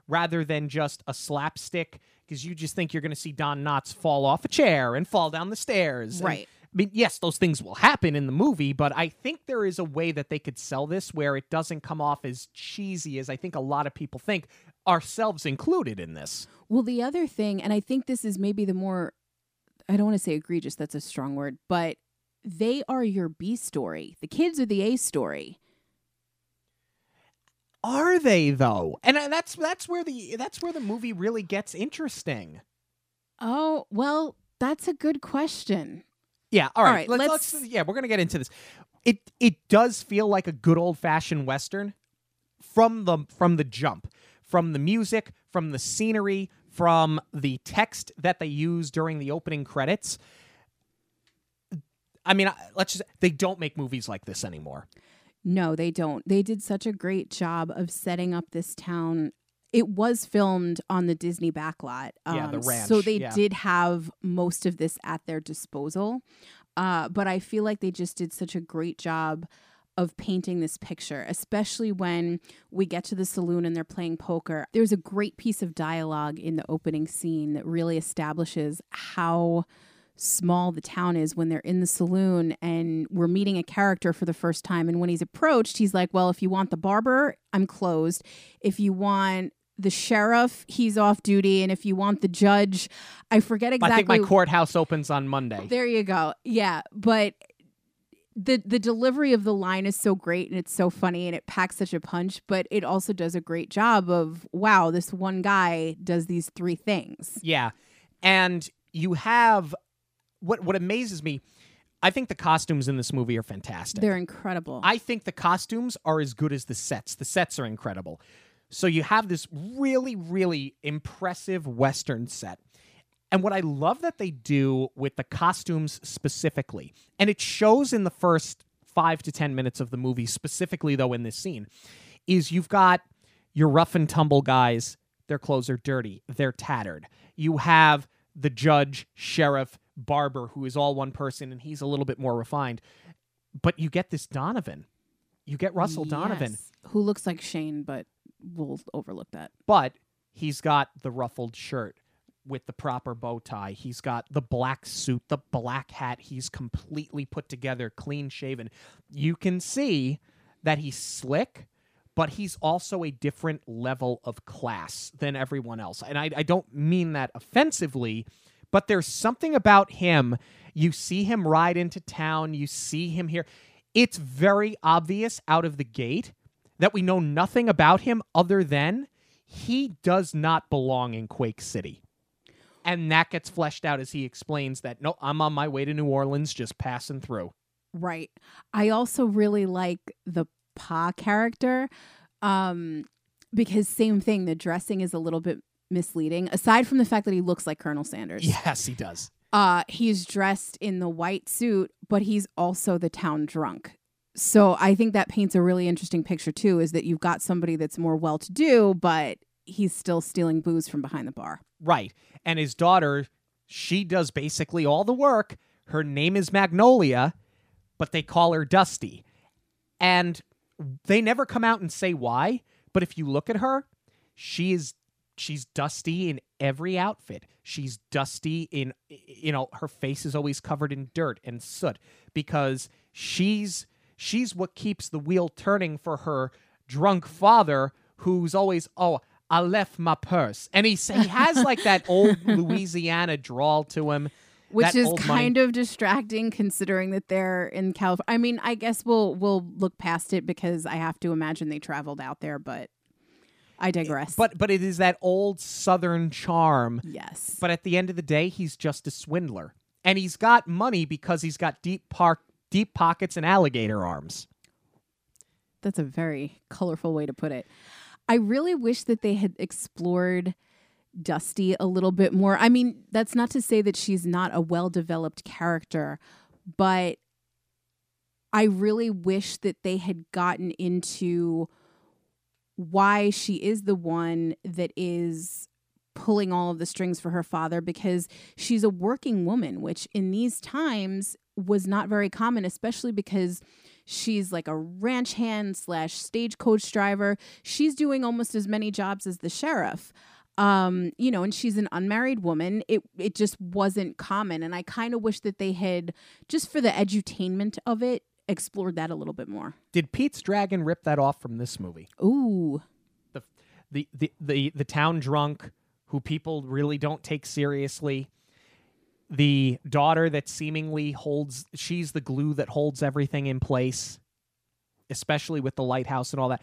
rather 0.06 0.44
than 0.44 0.68
just 0.68 1.02
a 1.08 1.14
slapstick, 1.14 1.98
because 2.24 2.44
you 2.44 2.54
just 2.54 2.76
think 2.76 2.92
you're 2.94 3.00
going 3.00 3.10
to 3.10 3.16
see 3.16 3.32
Don 3.32 3.64
Knotts 3.64 3.92
fall 3.92 4.24
off 4.24 4.44
a 4.44 4.48
chair 4.48 4.94
and 4.94 5.06
fall 5.08 5.30
down 5.30 5.50
the 5.50 5.56
stairs. 5.56 6.20
And- 6.20 6.24
Right. 6.26 6.48
I 6.74 6.76
mean, 6.76 6.90
yes, 6.92 7.18
those 7.18 7.36
things 7.36 7.62
will 7.62 7.74
happen 7.74 8.16
in 8.16 8.24
the 8.24 8.32
movie, 8.32 8.72
but 8.72 8.96
I 8.96 9.08
think 9.10 9.40
there 9.46 9.66
is 9.66 9.78
a 9.78 9.84
way 9.84 10.10
that 10.12 10.30
they 10.30 10.38
could 10.38 10.58
sell 10.58 10.86
this 10.86 11.12
where 11.12 11.36
it 11.36 11.50
doesn't 11.50 11.82
come 11.82 12.00
off 12.00 12.24
as 12.24 12.48
cheesy 12.54 13.18
as 13.18 13.28
I 13.28 13.36
think 13.36 13.54
a 13.54 13.60
lot 13.60 13.86
of 13.86 13.92
people 13.92 14.18
think, 14.18 14.46
ourselves 14.86 15.44
included 15.44 16.00
in 16.00 16.14
this. 16.14 16.46
Well, 16.70 16.82
the 16.82 17.02
other 17.02 17.26
thing, 17.26 17.62
and 17.62 17.72
I 17.72 17.80
think 17.80 18.06
this 18.06 18.24
is 18.24 18.38
maybe 18.38 18.64
the 18.64 18.72
more, 18.72 19.12
I 19.86 19.96
don't 19.96 20.06
want 20.06 20.14
to 20.14 20.24
say 20.24 20.32
egregious, 20.32 20.74
that's 20.74 20.94
a 20.94 21.00
strong 21.00 21.34
word, 21.34 21.58
but 21.68 21.98
they 22.42 22.82
are 22.88 23.04
your 23.04 23.28
B 23.28 23.54
story. 23.54 24.16
The 24.22 24.26
kids 24.26 24.58
are 24.58 24.66
the 24.66 24.82
A 24.82 24.96
story. 24.96 25.58
Are 27.84 28.18
they 28.18 28.50
though? 28.50 28.98
And 29.02 29.16
that's 29.16 29.56
that's 29.56 29.88
where 29.88 30.04
the 30.04 30.36
that's 30.36 30.62
where 30.62 30.72
the 30.72 30.80
movie 30.80 31.12
really 31.12 31.42
gets 31.42 31.74
interesting. 31.74 32.60
Oh, 33.40 33.86
well, 33.90 34.36
that's 34.60 34.86
a 34.86 34.94
good 34.94 35.20
question. 35.20 36.04
Yeah, 36.52 36.68
all 36.76 36.84
All 36.84 36.84
right. 36.84 37.08
right, 37.08 37.08
let's, 37.08 37.28
let's- 37.28 37.54
let's- 37.54 37.66
yeah, 37.66 37.82
we're 37.84 37.94
gonna 37.94 38.06
get 38.08 38.20
into 38.20 38.38
this. 38.38 38.50
It 39.04 39.18
it 39.40 39.56
does 39.68 40.00
feel 40.02 40.28
like 40.28 40.46
a 40.46 40.52
good 40.52 40.78
old 40.78 40.96
fashioned 40.98 41.46
western 41.46 41.94
from 42.62 43.04
the 43.04 43.18
from 43.36 43.56
the 43.56 43.64
jump, 43.64 44.06
from 44.44 44.72
the 44.72 44.78
music, 44.78 45.32
from 45.50 45.70
the 45.72 45.78
scenery, 45.80 46.50
from 46.70 47.20
the 47.32 47.58
text 47.64 48.12
that 48.16 48.38
they 48.38 48.46
use 48.46 48.90
during 48.92 49.18
the 49.18 49.30
opening 49.32 49.64
credits. 49.64 50.18
I 52.24 52.34
mean, 52.34 52.50
let's 52.76 52.92
just 52.92 53.02
they 53.20 53.30
don't 53.30 53.58
make 53.58 53.76
movies 53.76 54.08
like 54.08 54.24
this 54.26 54.44
anymore. 54.44 54.86
No, 55.44 55.74
they 55.74 55.90
don't. 55.90 56.22
They 56.28 56.42
did 56.42 56.62
such 56.62 56.86
a 56.86 56.92
great 56.92 57.30
job 57.30 57.72
of 57.74 57.90
setting 57.90 58.32
up 58.32 58.44
this 58.52 58.74
town. 58.76 59.32
It 59.72 59.88
was 59.88 60.24
filmed 60.24 60.80
on 60.90 61.06
the 61.06 61.14
Disney 61.14 61.50
backlot. 61.50 62.10
Yeah, 62.26 62.48
the 62.48 62.56
um, 62.56 62.62
So 62.62 63.00
they 63.00 63.16
yeah. 63.16 63.34
did 63.34 63.52
have 63.52 64.10
most 64.22 64.66
of 64.66 64.76
this 64.76 64.98
at 65.04 65.24
their 65.26 65.40
disposal. 65.40 66.22
Uh, 66.76 67.08
but 67.08 67.26
I 67.26 67.38
feel 67.38 67.64
like 67.64 67.80
they 67.80 67.90
just 67.90 68.16
did 68.16 68.32
such 68.32 68.54
a 68.54 68.60
great 68.60 68.98
job 68.98 69.46
of 69.98 70.16
painting 70.16 70.60
this 70.60 70.78
picture, 70.78 71.24
especially 71.28 71.92
when 71.92 72.40
we 72.70 72.86
get 72.86 73.04
to 73.04 73.14
the 73.14 73.26
saloon 73.26 73.66
and 73.66 73.76
they're 73.76 73.84
playing 73.84 74.16
poker. 74.16 74.66
There's 74.72 74.92
a 74.92 74.96
great 74.96 75.36
piece 75.36 75.62
of 75.62 75.74
dialogue 75.74 76.38
in 76.38 76.56
the 76.56 76.64
opening 76.68 77.06
scene 77.06 77.52
that 77.52 77.66
really 77.66 77.98
establishes 77.98 78.80
how 78.90 79.64
small 80.16 80.72
the 80.72 80.80
town 80.80 81.16
is 81.16 81.34
when 81.34 81.48
they're 81.48 81.60
in 81.60 81.80
the 81.80 81.86
saloon 81.86 82.54
and 82.62 83.06
we're 83.10 83.26
meeting 83.26 83.58
a 83.58 83.62
character 83.62 84.12
for 84.12 84.24
the 84.24 84.34
first 84.34 84.64
time 84.64 84.88
and 84.88 85.00
when 85.00 85.08
he's 85.08 85.22
approached 85.22 85.78
he's 85.78 85.94
like 85.94 86.10
well 86.12 86.28
if 86.28 86.42
you 86.42 86.50
want 86.50 86.70
the 86.70 86.76
barber 86.76 87.34
i'm 87.54 87.66
closed 87.66 88.22
if 88.60 88.78
you 88.78 88.92
want 88.92 89.52
the 89.78 89.90
sheriff 89.90 90.64
he's 90.68 90.96
off 90.98 91.22
duty 91.22 91.62
and 91.62 91.72
if 91.72 91.84
you 91.86 91.96
want 91.96 92.20
the 92.20 92.28
judge 92.28 92.88
i 93.30 93.40
forget 93.40 93.72
exactly 93.72 93.92
I 93.92 93.96
think 93.96 94.08
my 94.08 94.18
courthouse 94.18 94.76
opens 94.76 95.10
on 95.10 95.26
Monday. 95.28 95.66
there 95.68 95.86
you 95.86 96.02
go 96.02 96.34
yeah 96.44 96.82
but 96.92 97.34
the 98.36 98.62
the 98.64 98.78
delivery 98.78 99.32
of 99.32 99.44
the 99.44 99.52
line 99.54 99.84
is 99.86 99.96
so 99.96 100.14
great 100.14 100.48
and 100.50 100.58
it's 100.58 100.72
so 100.72 100.88
funny 100.88 101.26
and 101.26 101.36
it 101.36 101.46
packs 101.46 101.76
such 101.76 101.92
a 101.92 102.00
punch 102.00 102.40
but 102.46 102.66
it 102.70 102.84
also 102.84 103.12
does 103.12 103.34
a 103.34 103.40
great 103.40 103.68
job 103.70 104.08
of 104.08 104.46
wow 104.52 104.90
this 104.90 105.12
one 105.12 105.42
guy 105.42 105.96
does 106.02 106.26
these 106.26 106.50
three 106.54 106.76
things 106.76 107.38
Yeah. 107.42 107.70
And 108.22 108.68
you 108.92 109.14
have 109.14 109.74
what 110.40 110.62
what 110.64 110.76
amazes 110.76 111.22
me, 111.22 111.40
I 112.02 112.10
think 112.10 112.28
the 112.28 112.34
costumes 112.34 112.88
in 112.88 112.96
this 112.96 113.12
movie 113.12 113.36
are 113.36 113.42
fantastic. 113.42 114.00
they're 114.00 114.16
incredible 114.16 114.80
I 114.84 114.96
think 114.98 115.24
the 115.24 115.32
costumes 115.32 115.96
are 116.04 116.20
as 116.20 116.32
good 116.34 116.52
as 116.52 116.66
the 116.66 116.74
sets. 116.74 117.14
The 117.16 117.24
sets 117.24 117.58
are 117.58 117.66
incredible. 117.66 118.20
So 118.72 118.86
you 118.86 119.02
have 119.02 119.28
this 119.28 119.46
really, 119.52 120.16
really 120.16 120.74
impressive 120.82 121.66
Western 121.66 122.26
set. 122.26 122.58
And 123.30 123.42
what 123.42 123.52
I 123.52 123.60
love 123.60 124.00
that 124.02 124.18
they 124.18 124.30
do 124.30 124.88
with 124.96 125.16
the 125.16 125.24
costumes 125.24 126.00
specifically, 126.02 126.92
and 127.18 127.30
it 127.30 127.40
shows 127.40 127.92
in 127.92 128.04
the 128.04 128.10
first 128.10 128.64
five 128.84 129.22
to 129.22 129.32
10 129.32 129.54
minutes 129.54 129.78
of 129.80 129.90
the 129.90 129.96
movie, 129.96 130.26
specifically 130.26 130.96
though 130.96 131.12
in 131.12 131.22
this 131.22 131.36
scene, 131.36 131.66
is 132.26 132.50
you've 132.50 132.68
got 132.68 133.00
your 133.54 133.68
rough 133.68 133.94
and 133.94 134.08
tumble 134.08 134.42
guys. 134.42 134.96
Their 135.28 135.38
clothes 135.38 135.70
are 135.70 135.76
dirty, 135.78 136.22
they're 136.28 136.52
tattered. 136.52 137.06
You 137.36 137.58
have 137.58 138.08
the 138.34 138.50
judge, 138.50 139.06
sheriff, 139.14 139.78
barber, 139.96 140.48
who 140.48 140.64
is 140.64 140.76
all 140.76 140.94
one 140.94 141.12
person, 141.12 141.52
and 141.52 141.60
he's 141.62 141.80
a 141.82 141.86
little 141.86 142.04
bit 142.06 142.18
more 142.18 142.36
refined. 142.36 142.80
But 143.60 143.78
you 143.78 143.90
get 143.90 144.10
this 144.10 144.26
Donovan. 144.26 144.86
You 145.44 145.56
get 145.58 145.74
Russell 145.74 146.04
Donovan, 146.04 146.52
Yes. 146.52 146.72
who 146.88 147.00
looks 147.00 147.26
like 147.26 147.40
Shane, 147.40 147.82
but 147.82 148.06
we'll 148.54 148.80
overlook 148.94 149.30
that. 149.32 149.50
but 149.66 149.92
he's 150.32 150.60
got 150.60 150.90
the 151.02 151.10
ruffled 151.10 151.56
shirt. 151.56 151.96
with 152.44 152.66
the 152.66 152.72
proper 152.72 153.14
bow 153.14 153.38
tie. 153.38 153.70
He's 153.70 154.00
got 154.00 154.26
the 154.30 154.42
black 154.42 154.84
suit, 154.84 155.22
the 155.28 155.38
black 155.52 155.92
hat. 155.92 156.20
He's 156.20 156.48
completely 156.48 157.24
put 157.24 157.48
together, 157.48 157.88
clean 157.88 158.28
shaven. 158.30 158.68
You 159.10 159.36
can 159.36 159.60
see 159.60 160.18
that 160.64 160.78
he's 160.78 160.96
slick, 160.98 161.66
but 162.16 162.30
he's 162.30 162.56
also 162.60 163.04
a 163.04 163.12
different 163.12 163.62
level 163.68 164.20
of 164.24 164.44
class 164.44 165.12
than 165.16 165.36
everyone 165.36 165.78
else. 165.80 166.02
And 166.02 166.18
I, 166.18 166.30
I 166.36 166.42
don't 166.42 166.72
mean 166.74 167.12
that 167.12 167.30
offensively, 167.34 168.26
but 168.72 168.88
there's 168.88 169.06
something 169.06 169.54
about 169.54 169.92
him. 169.92 170.36
You 170.74 170.90
see 170.90 171.22
him 171.24 171.46
ride 171.46 171.76
into 171.76 172.00
town, 172.00 172.54
you 172.54 172.66
see 172.66 173.08
him 173.10 173.28
here. 173.28 173.46
It's 173.94 174.16
very 174.16 174.74
obvious 174.82 175.40
out 175.46 175.64
of 175.64 175.76
the 175.76 175.84
gate 175.84 176.32
that 176.82 176.92
we 176.92 177.00
know 177.00 177.20
nothing 177.20 177.68
about 177.68 178.00
him 178.00 178.20
other 178.34 178.64
than 178.64 179.06
he 179.46 179.92
does 180.02 180.34
not 180.34 180.68
belong 180.68 181.14
in 181.14 181.28
Quake 181.28 181.60
City. 181.60 182.02
And 182.84 183.12
that 183.12 183.30
gets 183.30 183.48
fleshed 183.48 183.84
out 183.84 184.00
as 184.00 184.10
he 184.10 184.24
explains 184.24 184.80
that, 184.80 185.00
no, 185.00 185.14
I'm 185.22 185.40
on 185.40 185.52
my 185.52 185.68
way 185.68 185.84
to 185.84 185.94
New 185.94 186.06
Orleans, 186.06 186.52
just 186.52 186.78
passing 186.78 187.20
through. 187.20 187.52
Right. 187.94 188.32
I 188.74 188.88
also 188.88 189.26
really 189.26 189.64
like 189.64 190.00
the 190.26 190.46
Pa 190.74 191.12
character 191.16 191.88
um, 192.42 193.04
because, 193.54 193.88
same 193.88 194.20
thing, 194.20 194.46
the 194.46 194.56
dressing 194.56 195.02
is 195.02 195.14
a 195.14 195.20
little 195.20 195.40
bit 195.40 195.60
misleading, 195.88 196.48
aside 196.50 196.88
from 196.88 196.98
the 196.98 197.04
fact 197.04 197.26
that 197.26 197.34
he 197.34 197.42
looks 197.42 197.64
like 197.64 197.78
Colonel 197.78 198.02
Sanders. 198.02 198.44
Yes, 198.44 198.86
he 198.86 198.94
does. 198.94 199.30
Uh, 199.52 199.84
he's 199.86 200.24
dressed 200.24 200.78
in 200.80 200.98
the 200.98 201.08
white 201.08 201.48
suit, 201.48 201.92
but 202.08 202.22
he's 202.22 202.48
also 202.56 202.98
the 202.98 203.10
town 203.10 203.46
drunk. 203.46 203.98
So 204.34 204.76
I 204.80 204.94
think 204.94 205.12
that 205.12 205.28
paints 205.28 205.54
a 205.54 205.62
really 205.62 205.88
interesting 205.88 206.24
picture 206.24 206.52
too. 206.52 206.80
Is 206.80 206.92
that 206.92 207.04
you've 207.04 207.20
got 207.20 207.42
somebody 207.42 207.76
that's 207.76 207.98
more 207.98 208.16
well-to-do, 208.16 208.94
but 208.94 209.38
he's 209.64 209.94
still 209.94 210.20
stealing 210.20 210.60
booze 210.60 210.88
from 210.88 211.02
behind 211.02 211.28
the 211.28 211.32
bar. 211.32 211.60
Right. 211.80 212.12
And 212.44 212.58
his 212.58 212.74
daughter, 212.74 213.26
she 213.66 214.04
does 214.04 214.30
basically 214.30 214.86
all 214.86 215.04
the 215.04 215.12
work. 215.12 215.56
Her 215.86 216.02
name 216.02 216.36
is 216.36 216.52
Magnolia, 216.52 217.34
but 217.98 218.12
they 218.12 218.22
call 218.22 218.52
her 218.52 218.64
Dusty. 218.64 219.24
And 220.00 220.40
they 221.06 221.20
never 221.20 221.46
come 221.46 221.64
out 221.64 221.80
and 221.80 221.92
say 221.92 222.14
why, 222.14 222.62
but 222.92 223.02
if 223.02 223.16
you 223.16 223.28
look 223.28 223.48
at 223.48 223.58
her, 223.58 223.86
she 224.34 224.72
is 224.72 224.94
she's 225.36 225.64
dusty 225.66 226.28
in 226.28 226.40
every 226.60 226.98
outfit. 226.98 227.44
She's 227.62 227.98
dusty 228.10 228.68
in 228.70 228.92
you 229.08 229.52
know, 229.52 229.68
her 229.74 229.88
face 229.88 230.26
is 230.26 230.34
always 230.34 230.60
covered 230.60 230.92
in 230.92 231.10
dirt 231.14 231.38
and 231.44 231.62
soot 231.62 231.98
because 232.34 232.88
she's 233.12 233.86
she's 234.22 234.54
what 234.54 234.74
keeps 234.74 235.08
the 235.08 235.18
wheel 235.18 235.48
turning 235.48 235.98
for 235.98 236.18
her 236.18 236.52
drunk 236.86 237.26
father 237.26 237.92
who's 238.16 238.54
always 238.54 238.88
oh 238.96 239.20
I 239.50 239.60
left 239.60 239.98
my 239.98 240.14
purse. 240.14 240.70
And 240.72 240.86
he 240.86 240.94
he 240.94 241.28
has 241.28 241.62
like 241.62 241.82
that 241.82 242.04
old 242.08 242.38
Louisiana 242.46 243.36
drawl 243.36 243.84
to 243.84 244.12
him. 244.12 244.30
Which 244.70 244.94
is 244.94 245.12
kind 245.18 245.56
money- 245.56 245.66
of 245.66 245.72
distracting 245.72 246.50
considering 246.50 247.10
that 247.10 247.28
they're 247.28 247.66
in 247.66 247.92
California. 247.92 248.24
I 248.26 248.38
mean, 248.38 248.58
I 248.62 248.74
guess 248.74 249.04
we'll 249.04 249.34
we'll 249.34 249.66
look 249.76 249.98
past 249.98 250.32
it 250.32 250.46
because 250.46 250.86
I 250.86 250.94
have 250.94 251.20
to 251.20 251.32
imagine 251.32 251.68
they 251.68 251.78
traveled 251.78 252.22
out 252.22 252.40
there, 252.40 252.58
but 252.58 252.88
I 253.78 253.88
eh, 253.88 253.90
digress. 253.90 254.34
but 254.34 254.56
but 254.56 254.70
it 254.70 254.82
is 254.82 254.96
that 254.96 255.18
old 255.20 255.60
southern 255.60 256.30
charm 256.30 257.02
yes. 257.04 257.58
But 257.60 257.70
at 257.70 257.82
the 257.82 257.98
end 257.98 258.08
of 258.08 258.16
the 258.16 258.22
day, 258.22 258.48
he's 258.48 258.74
just 258.76 259.06
a 259.06 259.10
swindler. 259.10 259.74
And 260.04 260.18
he's 260.18 260.36
got 260.36 260.66
money 260.66 261.04
because 261.04 261.42
he's 261.42 261.58
got 261.58 261.82
deep 261.82 262.08
park 262.08 262.40
deep 262.72 262.94
pockets 262.94 263.36
and 263.36 263.44
alligator 263.44 264.04
arms. 264.04 264.48
That's 265.82 265.98
a 265.98 266.04
very 266.04 266.62
colorful 266.70 267.12
way 267.12 267.26
to 267.26 267.34
put 267.34 267.52
it. 267.52 267.66
I 268.28 268.36
really 268.36 268.74
wish 268.74 269.04
that 269.04 269.20
they 269.20 269.34
had 269.34 269.54
explored 269.58 270.54
Dusty 271.20 271.76
a 271.78 271.84
little 271.86 272.12
bit 272.12 272.32
more. 272.32 272.56
I 272.58 272.70
mean, 272.70 273.04
that's 273.12 273.34
not 273.34 273.50
to 273.50 273.60
say 273.60 273.82
that 273.82 273.94
she's 273.94 274.24
not 274.24 274.54
a 274.54 274.60
well 274.60 274.88
developed 274.88 275.44
character, 275.44 276.18
but 276.78 277.18
I 278.54 278.64
really 278.64 279.10
wish 279.10 279.58
that 279.58 279.76
they 279.82 279.98
had 279.98 280.24
gotten 280.32 280.70
into 280.72 281.68
why 282.76 283.28
she 283.28 283.56
is 283.56 283.82
the 283.82 283.94
one 283.94 284.54
that 284.64 284.92
is 284.96 285.68
pulling 286.14 286.52
all 286.52 286.70
of 286.70 286.78
the 286.78 286.86
strings 286.86 287.20
for 287.20 287.30
her 287.30 287.42
father 287.42 287.80
because 287.80 288.28
she's 288.56 288.84
a 288.84 288.90
working 288.90 289.44
woman, 289.44 289.82
which 289.82 290.08
in 290.14 290.30
these 290.30 290.60
times 290.60 291.36
was 291.56 291.86
not 291.86 292.08
very 292.08 292.30
common, 292.30 292.64
especially 292.64 293.12
because 293.12 293.60
she's 294.04 294.52
like 294.52 294.68
a 294.68 294.76
ranch 294.76 295.34
hand 295.34 295.76
slash 295.76 296.14
stagecoach 296.14 296.90
driver. 296.92 297.36
She's 297.62 297.94
doing 297.94 298.24
almost 298.24 298.54
as 298.54 298.66
many 298.66 298.90
jobs 298.90 299.26
as 299.26 299.38
the 299.38 299.50
sheriff. 299.50 300.12
Um, 300.58 301.12
you 301.16 301.30
know, 301.30 301.42
and 301.42 301.54
she's 301.54 301.78
an 301.78 301.88
unmarried 301.92 302.40
woman. 302.40 302.82
It 302.86 303.02
it 303.16 303.34
just 303.34 303.58
wasn't 303.60 304.18
common. 304.18 304.62
And 304.62 304.74
I 304.74 304.82
kind 304.82 305.14
of 305.14 305.22
wish 305.22 305.40
that 305.40 305.58
they 305.58 305.72
had, 305.72 306.12
just 306.48 306.70
for 306.70 306.80
the 306.80 306.90
edutainment 306.90 307.78
of 307.86 308.02
it, 308.02 308.22
explored 308.48 308.96
that 308.96 309.10
a 309.10 309.14
little 309.14 309.32
bit 309.32 309.48
more. 309.48 309.74
Did 309.92 310.12
Pete's 310.12 310.42
Dragon 310.42 310.84
rip 310.84 311.04
that 311.04 311.18
off 311.18 311.40
from 311.40 311.56
this 311.56 311.80
movie? 311.80 312.08
Ooh. 312.22 312.82
The 313.32 313.42
the 313.90 314.08
the 314.12 314.32
the, 314.40 314.72
the 314.74 314.84
town 314.84 315.20
drunk 315.20 315.70
who 316.06 316.20
people 316.20 316.62
really 316.62 316.98
don't 316.98 317.22
take 317.22 317.46
seriously. 317.46 318.28
The 319.32 319.78
daughter 319.88 320.28
that 320.28 320.46
seemingly 320.48 321.12
holds 321.12 321.64
she's 321.74 322.12
the 322.12 322.20
glue 322.20 322.52
that 322.54 322.68
holds 322.68 323.02
everything 323.02 323.46
in 323.46 323.60
place, 323.60 324.20
especially 325.08 325.60
with 325.60 325.74
the 325.74 325.82
lighthouse 325.82 326.32
and 326.32 326.40
all 326.40 326.50
that. 326.50 326.62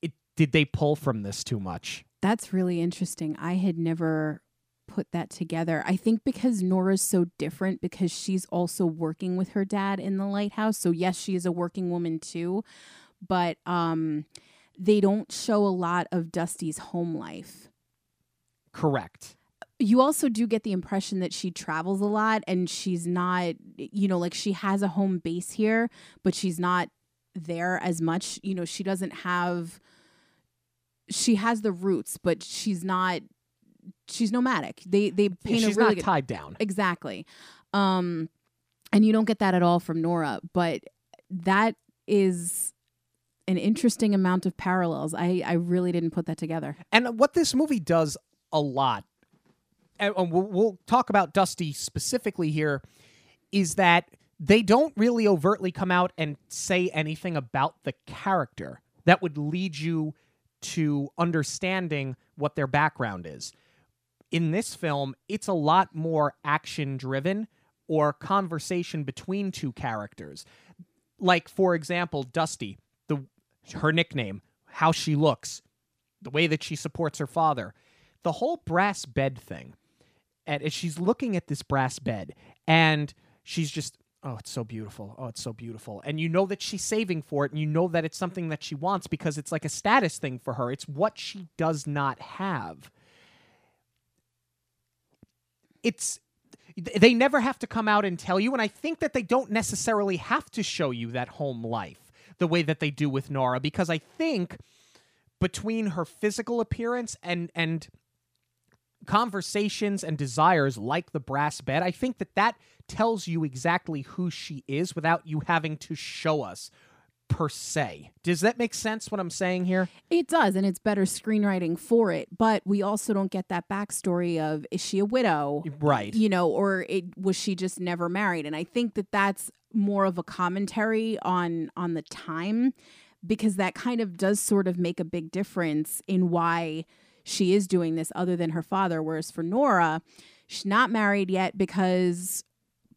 It 0.00 0.12
did 0.34 0.52
they 0.52 0.64
pull 0.64 0.96
from 0.96 1.22
this 1.22 1.44
too 1.44 1.60
much? 1.60 2.04
That's 2.22 2.52
really 2.54 2.80
interesting. 2.80 3.36
I 3.38 3.54
had 3.54 3.78
never 3.78 4.40
put 4.88 5.10
that 5.12 5.28
together. 5.28 5.82
I 5.86 5.96
think 5.96 6.22
because 6.24 6.62
Nora's 6.62 7.02
so 7.02 7.26
different 7.38 7.80
because 7.82 8.10
she's 8.10 8.46
also 8.46 8.86
working 8.86 9.36
with 9.36 9.50
her 9.50 9.64
dad 9.64 10.00
in 10.00 10.16
the 10.16 10.26
lighthouse. 10.26 10.78
So 10.78 10.92
yes, 10.92 11.18
she 11.18 11.34
is 11.34 11.44
a 11.44 11.52
working 11.52 11.90
woman 11.90 12.18
too, 12.18 12.64
but 13.26 13.58
um 13.66 14.24
they 14.78 15.00
don't 15.00 15.30
show 15.32 15.66
a 15.66 15.68
lot 15.68 16.06
of 16.12 16.30
Dusty's 16.30 16.78
home 16.78 17.14
life. 17.14 17.70
Correct. 18.72 19.35
You 19.78 20.00
also 20.00 20.28
do 20.28 20.46
get 20.46 20.62
the 20.62 20.72
impression 20.72 21.20
that 21.20 21.32
she 21.34 21.50
travels 21.50 22.00
a 22.00 22.06
lot 22.06 22.42
and 22.46 22.68
she's 22.68 23.06
not, 23.06 23.56
you 23.76 24.08
know, 24.08 24.18
like 24.18 24.32
she 24.34 24.52
has 24.52 24.80
a 24.82 24.88
home 24.88 25.18
base 25.18 25.50
here, 25.52 25.90
but 26.22 26.34
she's 26.34 26.58
not 26.58 26.88
there 27.34 27.78
as 27.82 28.00
much. 28.00 28.40
You 28.42 28.54
know, 28.54 28.64
she 28.64 28.82
doesn't 28.82 29.12
have 29.12 29.78
she 31.10 31.36
has 31.36 31.60
the 31.62 31.72
roots, 31.72 32.16
but 32.16 32.42
she's 32.42 32.82
not 32.84 33.20
she's 34.08 34.32
nomadic. 34.32 34.82
They 34.86 35.10
they 35.10 35.24
Yeah, 35.24 35.28
paint 35.44 35.60
she's 35.60 35.76
a 35.76 35.78
really 35.78 35.88
not 35.90 35.94
good 35.96 36.04
tied 36.04 36.26
down. 36.26 36.56
exactly. 36.58 37.26
Um 37.72 38.28
and 38.92 39.04
you 39.04 39.12
don't 39.12 39.26
get 39.26 39.40
that 39.40 39.54
at 39.54 39.62
all 39.62 39.78
from 39.80 40.00
Nora, 40.00 40.40
but 40.54 40.80
that 41.28 41.74
is 42.06 42.72
an 43.48 43.58
interesting 43.58 44.14
amount 44.14 44.46
of 44.46 44.56
parallels. 44.56 45.12
I 45.12 45.42
I 45.44 45.52
really 45.52 45.92
didn't 45.92 46.10
put 46.12 46.26
that 46.26 46.38
together. 46.38 46.76
And 46.92 47.18
what 47.18 47.34
this 47.34 47.54
movie 47.54 47.80
does 47.80 48.16
a 48.52 48.60
lot, 48.60 49.04
and 49.98 50.30
we'll, 50.30 50.42
we'll 50.42 50.78
talk 50.86 51.10
about 51.10 51.32
Dusty 51.32 51.72
specifically 51.72 52.50
here, 52.50 52.82
is 53.52 53.76
that 53.76 54.10
they 54.38 54.62
don't 54.62 54.92
really 54.96 55.26
overtly 55.26 55.72
come 55.72 55.90
out 55.90 56.12
and 56.18 56.36
say 56.48 56.90
anything 56.92 57.36
about 57.36 57.76
the 57.84 57.94
character 58.06 58.80
that 59.04 59.22
would 59.22 59.38
lead 59.38 59.78
you 59.78 60.14
to 60.60 61.08
understanding 61.16 62.16
what 62.36 62.56
their 62.56 62.66
background 62.66 63.26
is. 63.26 63.52
In 64.30 64.50
this 64.50 64.74
film, 64.74 65.14
it's 65.28 65.46
a 65.46 65.52
lot 65.52 65.94
more 65.94 66.34
action 66.44 66.96
driven 66.96 67.46
or 67.88 68.12
conversation 68.12 69.04
between 69.04 69.52
two 69.52 69.72
characters. 69.72 70.44
Like, 71.18 71.48
for 71.48 71.74
example, 71.74 72.24
Dusty, 72.24 72.78
the 73.06 73.24
her 73.74 73.92
nickname, 73.92 74.42
how 74.66 74.92
she 74.92 75.14
looks, 75.14 75.62
the 76.20 76.30
way 76.30 76.46
that 76.46 76.62
she 76.62 76.76
supports 76.76 77.18
her 77.18 77.26
father, 77.26 77.72
the 78.22 78.32
whole 78.32 78.62
brass 78.66 79.06
bed 79.06 79.38
thing. 79.38 79.74
And 80.46 80.72
she's 80.72 80.98
looking 80.98 81.36
at 81.36 81.48
this 81.48 81.62
brass 81.62 81.98
bed, 81.98 82.34
and 82.66 83.12
she's 83.42 83.70
just, 83.70 83.98
oh, 84.22 84.36
it's 84.38 84.50
so 84.50 84.64
beautiful. 84.64 85.14
Oh, 85.18 85.26
it's 85.26 85.42
so 85.42 85.52
beautiful. 85.52 86.02
And 86.04 86.20
you 86.20 86.28
know 86.28 86.46
that 86.46 86.62
she's 86.62 86.82
saving 86.82 87.22
for 87.22 87.44
it, 87.44 87.52
and 87.52 87.60
you 87.60 87.66
know 87.66 87.88
that 87.88 88.04
it's 88.04 88.16
something 88.16 88.48
that 88.50 88.62
she 88.62 88.74
wants 88.74 89.06
because 89.06 89.38
it's 89.38 89.52
like 89.52 89.64
a 89.64 89.68
status 89.68 90.18
thing 90.18 90.38
for 90.38 90.54
her. 90.54 90.70
It's 90.70 90.88
what 90.88 91.18
she 91.18 91.48
does 91.56 91.86
not 91.86 92.20
have. 92.20 92.90
It's 95.82 96.20
they 96.76 97.14
never 97.14 97.40
have 97.40 97.58
to 97.58 97.66
come 97.66 97.88
out 97.88 98.04
and 98.04 98.18
tell 98.18 98.38
you 98.38 98.52
and 98.52 98.60
i 98.60 98.68
think 98.68 98.98
that 98.98 99.12
they 99.14 99.22
don't 99.22 99.50
necessarily 99.50 100.16
have 100.16 100.50
to 100.50 100.62
show 100.62 100.90
you 100.90 101.10
that 101.10 101.28
home 101.28 101.64
life 101.64 102.12
the 102.38 102.46
way 102.46 102.62
that 102.62 102.80
they 102.80 102.90
do 102.90 103.08
with 103.08 103.30
nora 103.30 103.58
because 103.58 103.88
i 103.88 103.98
think 103.98 104.58
between 105.40 105.88
her 105.88 106.04
physical 106.04 106.60
appearance 106.60 107.16
and 107.22 107.50
and 107.54 107.88
conversations 109.06 110.02
and 110.04 110.16
desires 110.18 110.76
like 110.78 111.12
the 111.12 111.20
brass 111.20 111.60
bed 111.60 111.82
i 111.82 111.90
think 111.90 112.18
that 112.18 112.34
that 112.34 112.54
tells 112.88 113.26
you 113.26 113.44
exactly 113.44 114.02
who 114.02 114.30
she 114.30 114.62
is 114.68 114.94
without 114.94 115.26
you 115.26 115.42
having 115.46 115.76
to 115.76 115.94
show 115.96 116.42
us 116.42 116.70
per 117.28 117.48
se. 117.48 118.12
Does 118.22 118.40
that 118.42 118.56
make 118.56 118.72
sense 118.72 119.10
what 119.10 119.18
I'm 119.18 119.30
saying 119.30 119.64
here? 119.64 119.88
It 120.08 120.28
does, 120.28 120.54
and 120.54 120.64
it's 120.64 120.78
better 120.78 121.02
screenwriting 121.02 121.76
for 121.76 122.12
it. 122.12 122.28
But 122.38 122.62
we 122.64 122.82
also 122.82 123.12
don't 123.12 123.32
get 123.32 123.48
that 123.48 123.68
backstory 123.68 124.38
of 124.40 124.64
is 124.70 124.80
she 124.80 125.00
a 125.00 125.04
widow, 125.04 125.64
Right. 125.80 126.14
you 126.14 126.28
know, 126.28 126.48
or 126.48 126.86
it 126.88 127.18
was 127.18 127.34
she 127.34 127.56
just 127.56 127.80
never 127.80 128.08
married? 128.08 128.46
And 128.46 128.54
I 128.54 128.62
think 128.62 128.94
that 128.94 129.10
that's 129.10 129.50
more 129.74 130.04
of 130.04 130.18
a 130.18 130.22
commentary 130.22 131.18
on 131.22 131.72
on 131.76 131.94
the 131.94 132.02
time 132.02 132.72
because 133.26 133.56
that 133.56 133.74
kind 133.74 134.00
of 134.00 134.16
does 134.16 134.38
sort 134.38 134.68
of 134.68 134.78
make 134.78 135.00
a 135.00 135.04
big 135.04 135.32
difference 135.32 136.00
in 136.06 136.30
why 136.30 136.84
she 137.28 137.52
is 137.54 137.66
doing 137.66 137.96
this 137.96 138.10
other 138.14 138.36
than 138.36 138.50
her 138.50 138.62
father 138.62 139.02
whereas 139.02 139.30
for 139.30 139.42
Nora 139.42 140.00
she's 140.46 140.64
not 140.64 140.90
married 140.90 141.30
yet 141.30 141.58
because 141.58 142.44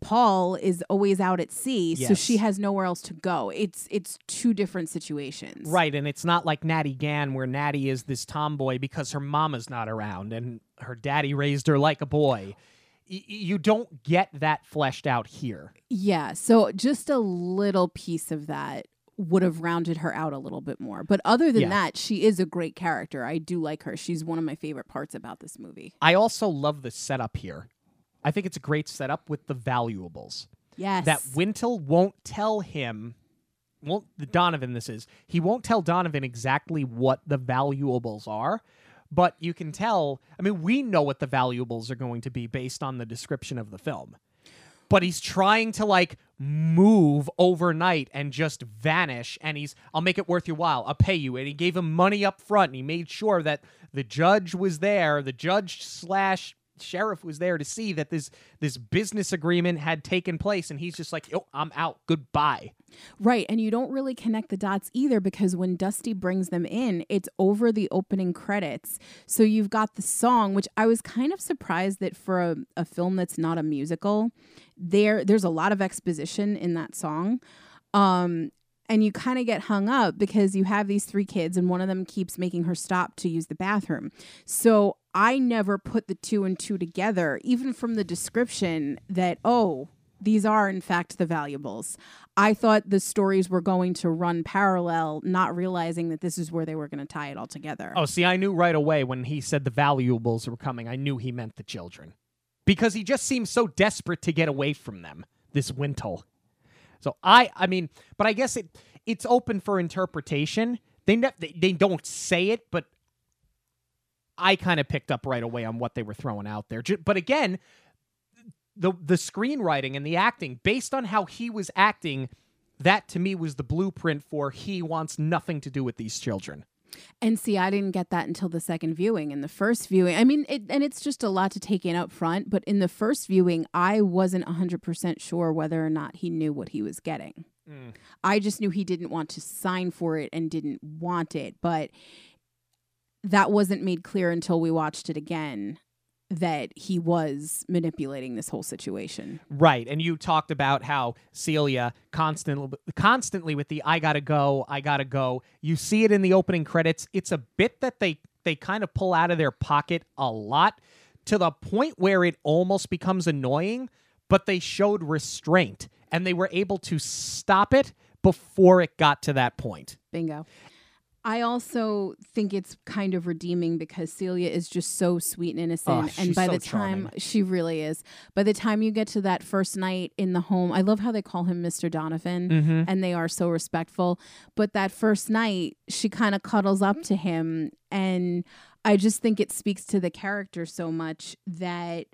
Paul 0.02 0.56
is 0.56 0.82
always 0.90 1.20
out 1.20 1.42
at 1.42 1.52
sea 1.52 1.96
so 1.96 2.14
she 2.14 2.38
has 2.38 2.58
nowhere 2.58 2.86
else 2.86 3.02
to 3.02 3.14
go 3.14 3.50
it's 3.54 3.88
it's 3.92 4.18
two 4.28 4.54
different 4.54 4.88
situations 4.88 5.68
Right, 5.70 5.94
and 5.94 6.08
it's 6.08 6.24
not 6.24 6.46
like 6.46 6.64
Natty 6.64 6.94
Gann, 6.94 7.34
where 7.34 7.48
Natty 7.48 7.90
is 7.90 8.04
this 8.04 8.24
tomboy 8.26 8.78
because 8.80 9.12
her 9.12 9.20
mama's 9.20 9.70
not 9.70 9.90
around 9.90 10.32
and 10.32 10.62
her 10.80 10.96
daddy 10.96 11.34
raised 11.34 11.68
her 11.68 11.78
like 11.78 12.00
a 12.02 12.06
boy. 12.06 12.56
Y- 13.12 13.24
you 13.28 13.58
don't 13.58 14.04
get 14.04 14.30
that 14.34 14.66
fleshed 14.66 15.06
out 15.06 15.28
here. 15.28 15.74
Yeah, 15.90 16.32
so 16.34 16.72
just 16.72 17.10
a 17.10 17.18
little 17.18 17.90
piece 17.90 18.32
of 18.32 18.48
that 18.48 18.88
would 19.20 19.44
have 19.44 19.60
rounded 19.62 19.98
her 19.98 20.16
out 20.16 20.32
a 20.32 20.38
little 20.38 20.62
bit 20.62 20.80
more. 20.80 21.04
But 21.04 21.20
other 21.26 21.52
than 21.52 21.64
Yeah. 21.64 21.70
that, 21.70 21.98
she 21.98 22.24
is 22.24 22.40
a 22.40 22.46
great 22.46 22.76
character. 22.76 23.26
I 23.26 23.38
do 23.38 23.60
like 23.62 23.84
her. 23.84 23.98
She's 23.98 24.24
one 24.24 24.38
of 24.40 24.46
my 24.46 24.56
favorite 24.56 24.88
parts 24.88 25.14
about 25.14 25.42
this 25.42 25.60
movie. 25.60 25.94
I 26.02 26.14
also 26.14 26.48
love 26.48 26.82
the 26.84 26.90
setup 26.92 27.36
here. 27.36 27.68
I 28.24 28.32
think 28.32 28.46
it's 28.46 28.56
a 28.58 28.62
great 28.62 28.88
setup 28.88 29.30
with 29.30 29.48
the 29.48 29.54
valuables. 29.54 30.48
Yes. 30.78 31.04
That 31.06 31.22
Wintle 31.36 31.80
won't 31.80 32.16
tell 32.24 32.62
him, 32.62 33.16
won't 33.84 34.06
the 34.18 34.26
Donovan 34.26 34.72
this 34.72 34.88
is, 34.88 35.06
he 35.28 35.42
won't 35.42 35.66
tell 35.66 35.82
Donovan 35.82 36.24
exactly 36.24 36.86
what 36.86 37.20
the 37.28 37.38
valuables 37.38 38.26
are, 38.26 38.62
but 39.12 39.36
you 39.40 39.54
can 39.54 39.74
tell, 39.74 40.22
I 40.40 40.44
mean, 40.44 40.62
we 40.62 40.82
know 40.82 41.02
what 41.02 41.20
the 41.20 41.28
valuables 41.28 41.92
are 41.92 41.96
going 41.96 42.22
to 42.22 42.30
be 42.30 42.48
based 42.48 42.82
on 42.82 42.98
the 43.00 43.06
description 43.06 43.58
of 43.58 43.70
the 43.72 43.78
film. 43.78 44.16
But 44.88 45.04
he's 45.04 45.20
trying 45.20 45.72
to 45.74 45.86
like 45.86 46.18
move 46.40 47.30
overnight 47.38 48.10
and 48.14 48.32
just 48.32 48.64
vanish 48.64 49.38
and 49.42 49.58
he's 49.58 49.76
I'll 49.94 50.02
make 50.02 50.18
it 50.18 50.30
worth 50.30 50.48
your 50.48 50.56
while. 50.56 50.86
I'll 50.88 50.96
pay 50.96 51.16
you. 51.16 51.36
And 51.36 51.46
he 51.46 51.54
gave 51.54 51.76
him 51.76 51.94
money 51.94 52.24
up 52.24 52.40
front 52.40 52.70
and 52.70 52.76
he 52.76 52.82
made 52.82 53.10
sure 53.10 53.44
that 53.44 53.62
the 53.94 54.04
judge 54.04 54.56
was 54.56 54.80
there, 54.80 55.22
the 55.22 55.34
judge 55.34 55.84
slash 55.84 56.56
sheriff 56.82 57.26
was 57.26 57.40
there 57.40 57.58
to 57.58 57.66
see 57.66 57.92
that 57.92 58.10
this 58.10 58.32
this 58.62 58.78
business 58.78 59.34
agreement 59.34 59.80
had 59.80 60.02
taken 60.02 60.38
place 60.38 60.72
and 60.72 60.80
he's 60.80 60.96
just 60.96 61.12
like, 61.12 61.30
Yo, 61.30 61.46
I'm 61.54 61.72
out. 61.76 62.00
Goodbye. 62.08 62.72
Right. 63.20 63.46
And 63.50 63.60
you 63.60 63.72
don't 63.72 63.92
really 63.92 64.16
connect 64.16 64.50
the 64.50 64.58
dots 64.58 64.90
either 64.94 65.20
because 65.20 65.56
when 65.56 65.76
Dusty 65.76 66.14
brings 66.14 66.50
them 66.50 66.66
in, 66.66 67.06
it's 67.10 67.30
over 67.38 67.72
the 67.72 67.88
opening 67.92 68.34
credits. 68.34 69.00
So 69.26 69.44
you've 69.44 69.70
got 69.70 69.96
the 69.96 70.02
song, 70.02 70.54
which 70.54 70.68
I 70.78 70.86
was 70.86 71.02
kind 71.02 71.34
of 71.34 71.42
surprised 71.42 72.00
that 72.00 72.16
for 72.16 72.42
a, 72.42 72.56
a 72.78 72.86
film 72.86 73.16
that's 73.16 73.38
not 73.38 73.58
a 73.58 73.64
musical, 73.64 74.32
there 74.78 75.26
there's 75.26 75.44
a 75.44 75.50
lot 75.50 75.72
of 75.72 75.82
exposition 75.82 76.56
in 76.56 76.74
that 76.76 76.96
song. 76.96 77.40
Um, 77.94 78.52
and 78.90 79.04
you 79.04 79.12
kind 79.12 79.38
of 79.38 79.46
get 79.46 79.62
hung 79.62 79.88
up 79.88 80.18
because 80.18 80.56
you 80.56 80.64
have 80.64 80.88
these 80.88 81.06
three 81.06 81.24
kids 81.24 81.56
and 81.56 81.70
one 81.70 81.80
of 81.80 81.88
them 81.88 82.06
keeps 82.06 82.40
making 82.40 82.64
her 82.64 82.74
stop 82.74 83.16
to 83.18 83.30
use 83.30 83.46
the 83.46 83.56
bathroom. 83.56 84.12
So 84.46 84.98
I 85.14 85.38
never 85.38 85.78
put 85.78 86.08
the 86.08 86.16
two 86.16 86.44
and 86.44 86.58
two 86.58 86.78
together, 86.78 87.40
even 87.44 87.72
from 87.72 87.94
the 87.94 88.04
description 88.04 89.00
that, 89.08 89.38
oh, 89.46 89.90
these 90.22 90.46
are 90.46 90.70
in 90.70 90.82
fact 90.82 91.18
the 91.18 91.26
valuables. 91.26 91.98
I 92.38 92.54
thought 92.54 92.90
the 92.90 93.00
stories 93.00 93.50
were 93.50 93.62
going 93.62 93.94
to 93.96 94.10
run 94.10 94.44
parallel, 94.44 95.22
not 95.24 95.56
realizing 95.56 96.10
that 96.10 96.22
this 96.22 96.38
is 96.38 96.52
where 96.52 96.66
they 96.66 96.76
were 96.76 96.88
going 96.88 97.00
to 97.00 97.06
tie 97.06 97.30
it 97.30 97.38
all 97.38 97.48
together. 97.48 97.94
Oh, 97.96 98.06
see, 98.06 98.26
I 98.26 98.38
knew 98.38 98.54
right 98.54 98.76
away 98.76 99.04
when 99.04 99.26
he 99.26 99.42
said 99.42 99.66
the 99.66 99.72
valuables 99.72 100.48
were 100.48 100.58
coming. 100.58 100.88
I 100.88 100.96
knew 100.96 101.18
he 101.18 101.32
meant 101.32 101.56
the 101.58 101.64
children. 101.64 102.14
Because 102.66 102.94
he 102.94 103.04
just 103.04 103.26
seems 103.26 103.50
so 103.50 103.68
desperate 103.68 104.22
to 104.22 104.32
get 104.32 104.48
away 104.48 104.74
from 104.74 105.02
them, 105.02 105.26
this 105.54 105.72
Wintle. 105.72 106.24
So 107.00 107.16
I 107.24 107.50
I 107.56 107.68
mean, 107.68 107.90
but 108.18 108.28
I 108.28 108.34
guess 108.34 108.56
it 108.56 108.78
it's 109.06 109.26
open 109.26 109.60
for 109.60 109.80
interpretation. 109.80 110.80
They 111.06 111.16
ne- 111.16 111.34
they, 111.40 111.56
they 111.58 111.72
don't 111.72 112.06
say 112.06 112.50
it, 112.50 112.68
but 112.70 112.86
I 114.38 114.56
kind 114.56 114.80
of 114.80 114.88
picked 114.88 115.12
up 115.12 115.26
right 115.26 115.44
away 115.44 115.66
on 115.66 115.80
what 115.80 115.96
they 115.96 116.04
were 116.04 116.14
throwing 116.14 116.48
out 116.48 116.70
there. 116.70 116.84
But 117.04 117.18
again, 117.18 117.60
the 118.76 118.94
the 119.04 119.16
screenwriting 119.16 119.96
and 119.96 120.06
the 120.06 120.16
acting 120.16 120.60
based 120.64 120.94
on 120.94 121.06
how 121.06 121.26
he 121.26 121.50
was 121.50 121.70
acting, 121.76 122.30
that 122.80 123.08
to 123.10 123.20
me 123.20 123.36
was 123.36 123.56
the 123.56 123.64
blueprint 123.64 124.24
for 124.24 124.52
he 124.52 124.82
wants 124.82 125.20
nothing 125.20 125.62
to 125.62 125.70
do 125.70 125.84
with 125.84 125.98
these 125.98 126.20
children. 126.20 126.66
And 127.22 127.40
see, 127.40 127.58
I 127.58 127.70
didn't 127.70 127.92
get 127.92 128.10
that 128.10 128.28
until 128.28 128.50
the 128.50 128.60
second 128.60 128.96
viewing. 128.96 129.32
In 129.32 129.42
the 129.42 129.48
first 129.48 129.88
viewing, 129.88 130.16
I 130.16 130.24
mean, 130.24 130.46
it, 130.50 130.64
and 130.70 130.84
it's 130.84 131.02
just 131.02 131.24
a 131.24 131.30
lot 131.30 131.52
to 131.52 131.60
take 131.60 131.86
in 131.86 131.96
up 131.96 132.12
front, 132.12 132.50
but 132.50 132.64
in 132.66 132.80
the 132.80 132.88
first 132.88 133.28
viewing, 133.28 133.66
I 133.74 134.02
wasn't 134.02 134.46
100% 134.46 135.22
sure 135.22 135.54
whether 135.54 135.86
or 135.86 135.90
not 135.90 136.18
he 136.18 136.30
knew 136.30 136.52
what 136.52 136.70
he 136.70 136.82
was 136.82 137.00
getting. 137.00 137.46
Mm. 137.70 137.94
I 138.24 138.40
just 138.40 138.60
knew 138.60 138.70
he 138.70 138.84
didn't 138.84 139.10
want 139.10 139.30
to 139.30 139.42
sign 139.42 139.92
for 139.92 140.18
it 140.18 140.30
and 140.34 140.50
didn't 140.50 140.84
want 140.84 141.36
it, 141.36 141.56
but 141.62 141.92
that 143.24 143.52
wasn't 143.52 143.84
made 143.84 144.04
clear 144.04 144.32
until 144.32 144.60
we 144.60 144.72
watched 144.72 145.10
it 145.10 145.18
again 145.18 145.78
that 146.30 146.72
he 146.76 147.00
was 147.00 147.66
manipulating 147.68 148.36
this 148.36 148.50
whole 148.50 148.64
situation. 148.64 149.40
Right, 149.50 149.88
and 149.88 150.02
you 150.02 150.16
talked 150.16 150.52
about 150.52 150.84
how 150.84 151.16
Celia 151.32 151.94
constantly, 152.12 152.78
constantly 152.96 153.56
with 153.56 153.68
the 153.68 153.82
"I 153.86 154.00
gotta 154.00 154.22
go, 154.22 154.66
I 154.68 154.82
gotta 154.82 155.06
go." 155.06 155.42
You 155.62 155.76
see 155.76 156.04
it 156.04 156.12
in 156.12 156.22
the 156.22 156.34
opening 156.34 156.64
credits. 156.64 157.08
It's 157.14 157.32
a 157.32 157.40
bit 157.40 157.82
that 157.82 158.00
they 158.00 158.20
they 158.44 158.56
kind 158.56 158.84
of 158.84 158.94
pull 158.94 159.14
out 159.14 159.32
of 159.32 159.38
their 159.38 159.52
pocket 159.52 160.04
a 160.18 160.32
lot 160.32 160.80
to 161.26 161.38
the 161.38 161.52
point 161.52 161.96
where 161.98 162.24
it 162.24 162.38
almost 162.44 162.90
becomes 162.90 163.28
annoying. 163.28 163.90
But 164.30 164.46
they 164.46 164.60
showed 164.60 165.02
restraint, 165.02 165.90
and 166.12 166.28
they 166.28 166.34
were 166.34 166.50
able 166.52 166.78
to 166.80 167.00
stop 167.00 167.74
it 167.74 167.94
before 168.22 168.82
it 168.82 168.98
got 168.98 169.24
to 169.24 169.34
that 169.34 169.58
point. 169.58 169.98
Bingo. 170.12 170.46
I 171.26 171.42
also 171.42 172.14
think 172.34 172.54
it's 172.54 172.78
kind 172.86 173.14
of 173.14 173.28
redeeming 173.28 173.78
because 173.78 174.12
Celia 174.12 174.50
is 174.50 174.70
just 174.70 174.98
so 174.98 175.20
sweet 175.20 175.52
and 175.52 175.60
innocent. 175.60 176.12
Oh, 176.18 176.22
and 176.22 176.34
by 176.34 176.46
so 176.46 176.54
the 176.54 176.60
time 176.60 177.02
charming. 177.04 177.12
she 177.20 177.44
really 177.44 177.82
is, 177.82 178.04
by 178.36 178.44
the 178.44 178.54
time 178.54 178.82
you 178.82 178.92
get 178.92 179.08
to 179.10 179.22
that 179.22 179.44
first 179.44 179.76
night 179.76 180.14
in 180.18 180.32
the 180.34 180.40
home, 180.42 180.72
I 180.72 180.82
love 180.82 181.00
how 181.00 181.12
they 181.12 181.22
call 181.22 181.44
him 181.44 181.62
Mr. 181.62 181.92
Donovan 181.92 182.50
Mm-hmm. 182.50 182.84
and 182.88 183.04
they 183.04 183.14
are 183.14 183.28
so 183.28 183.50
respectful. 183.50 184.20
But 184.56 184.74
that 184.74 184.92
first 184.92 185.30
night, 185.30 185.76
she 185.90 186.08
kind 186.10 186.34
of 186.34 186.42
cuddles 186.44 186.82
up 186.82 187.02
to 187.04 187.16
him. 187.16 187.72
And 187.92 188.46
I 188.86 188.96
just 188.96 189.22
think 189.22 189.40
it 189.42 189.52
speaks 189.52 189.84
to 189.88 190.00
the 190.00 190.10
character 190.10 190.66
so 190.66 190.90
much 190.92 191.36
that 191.46 192.08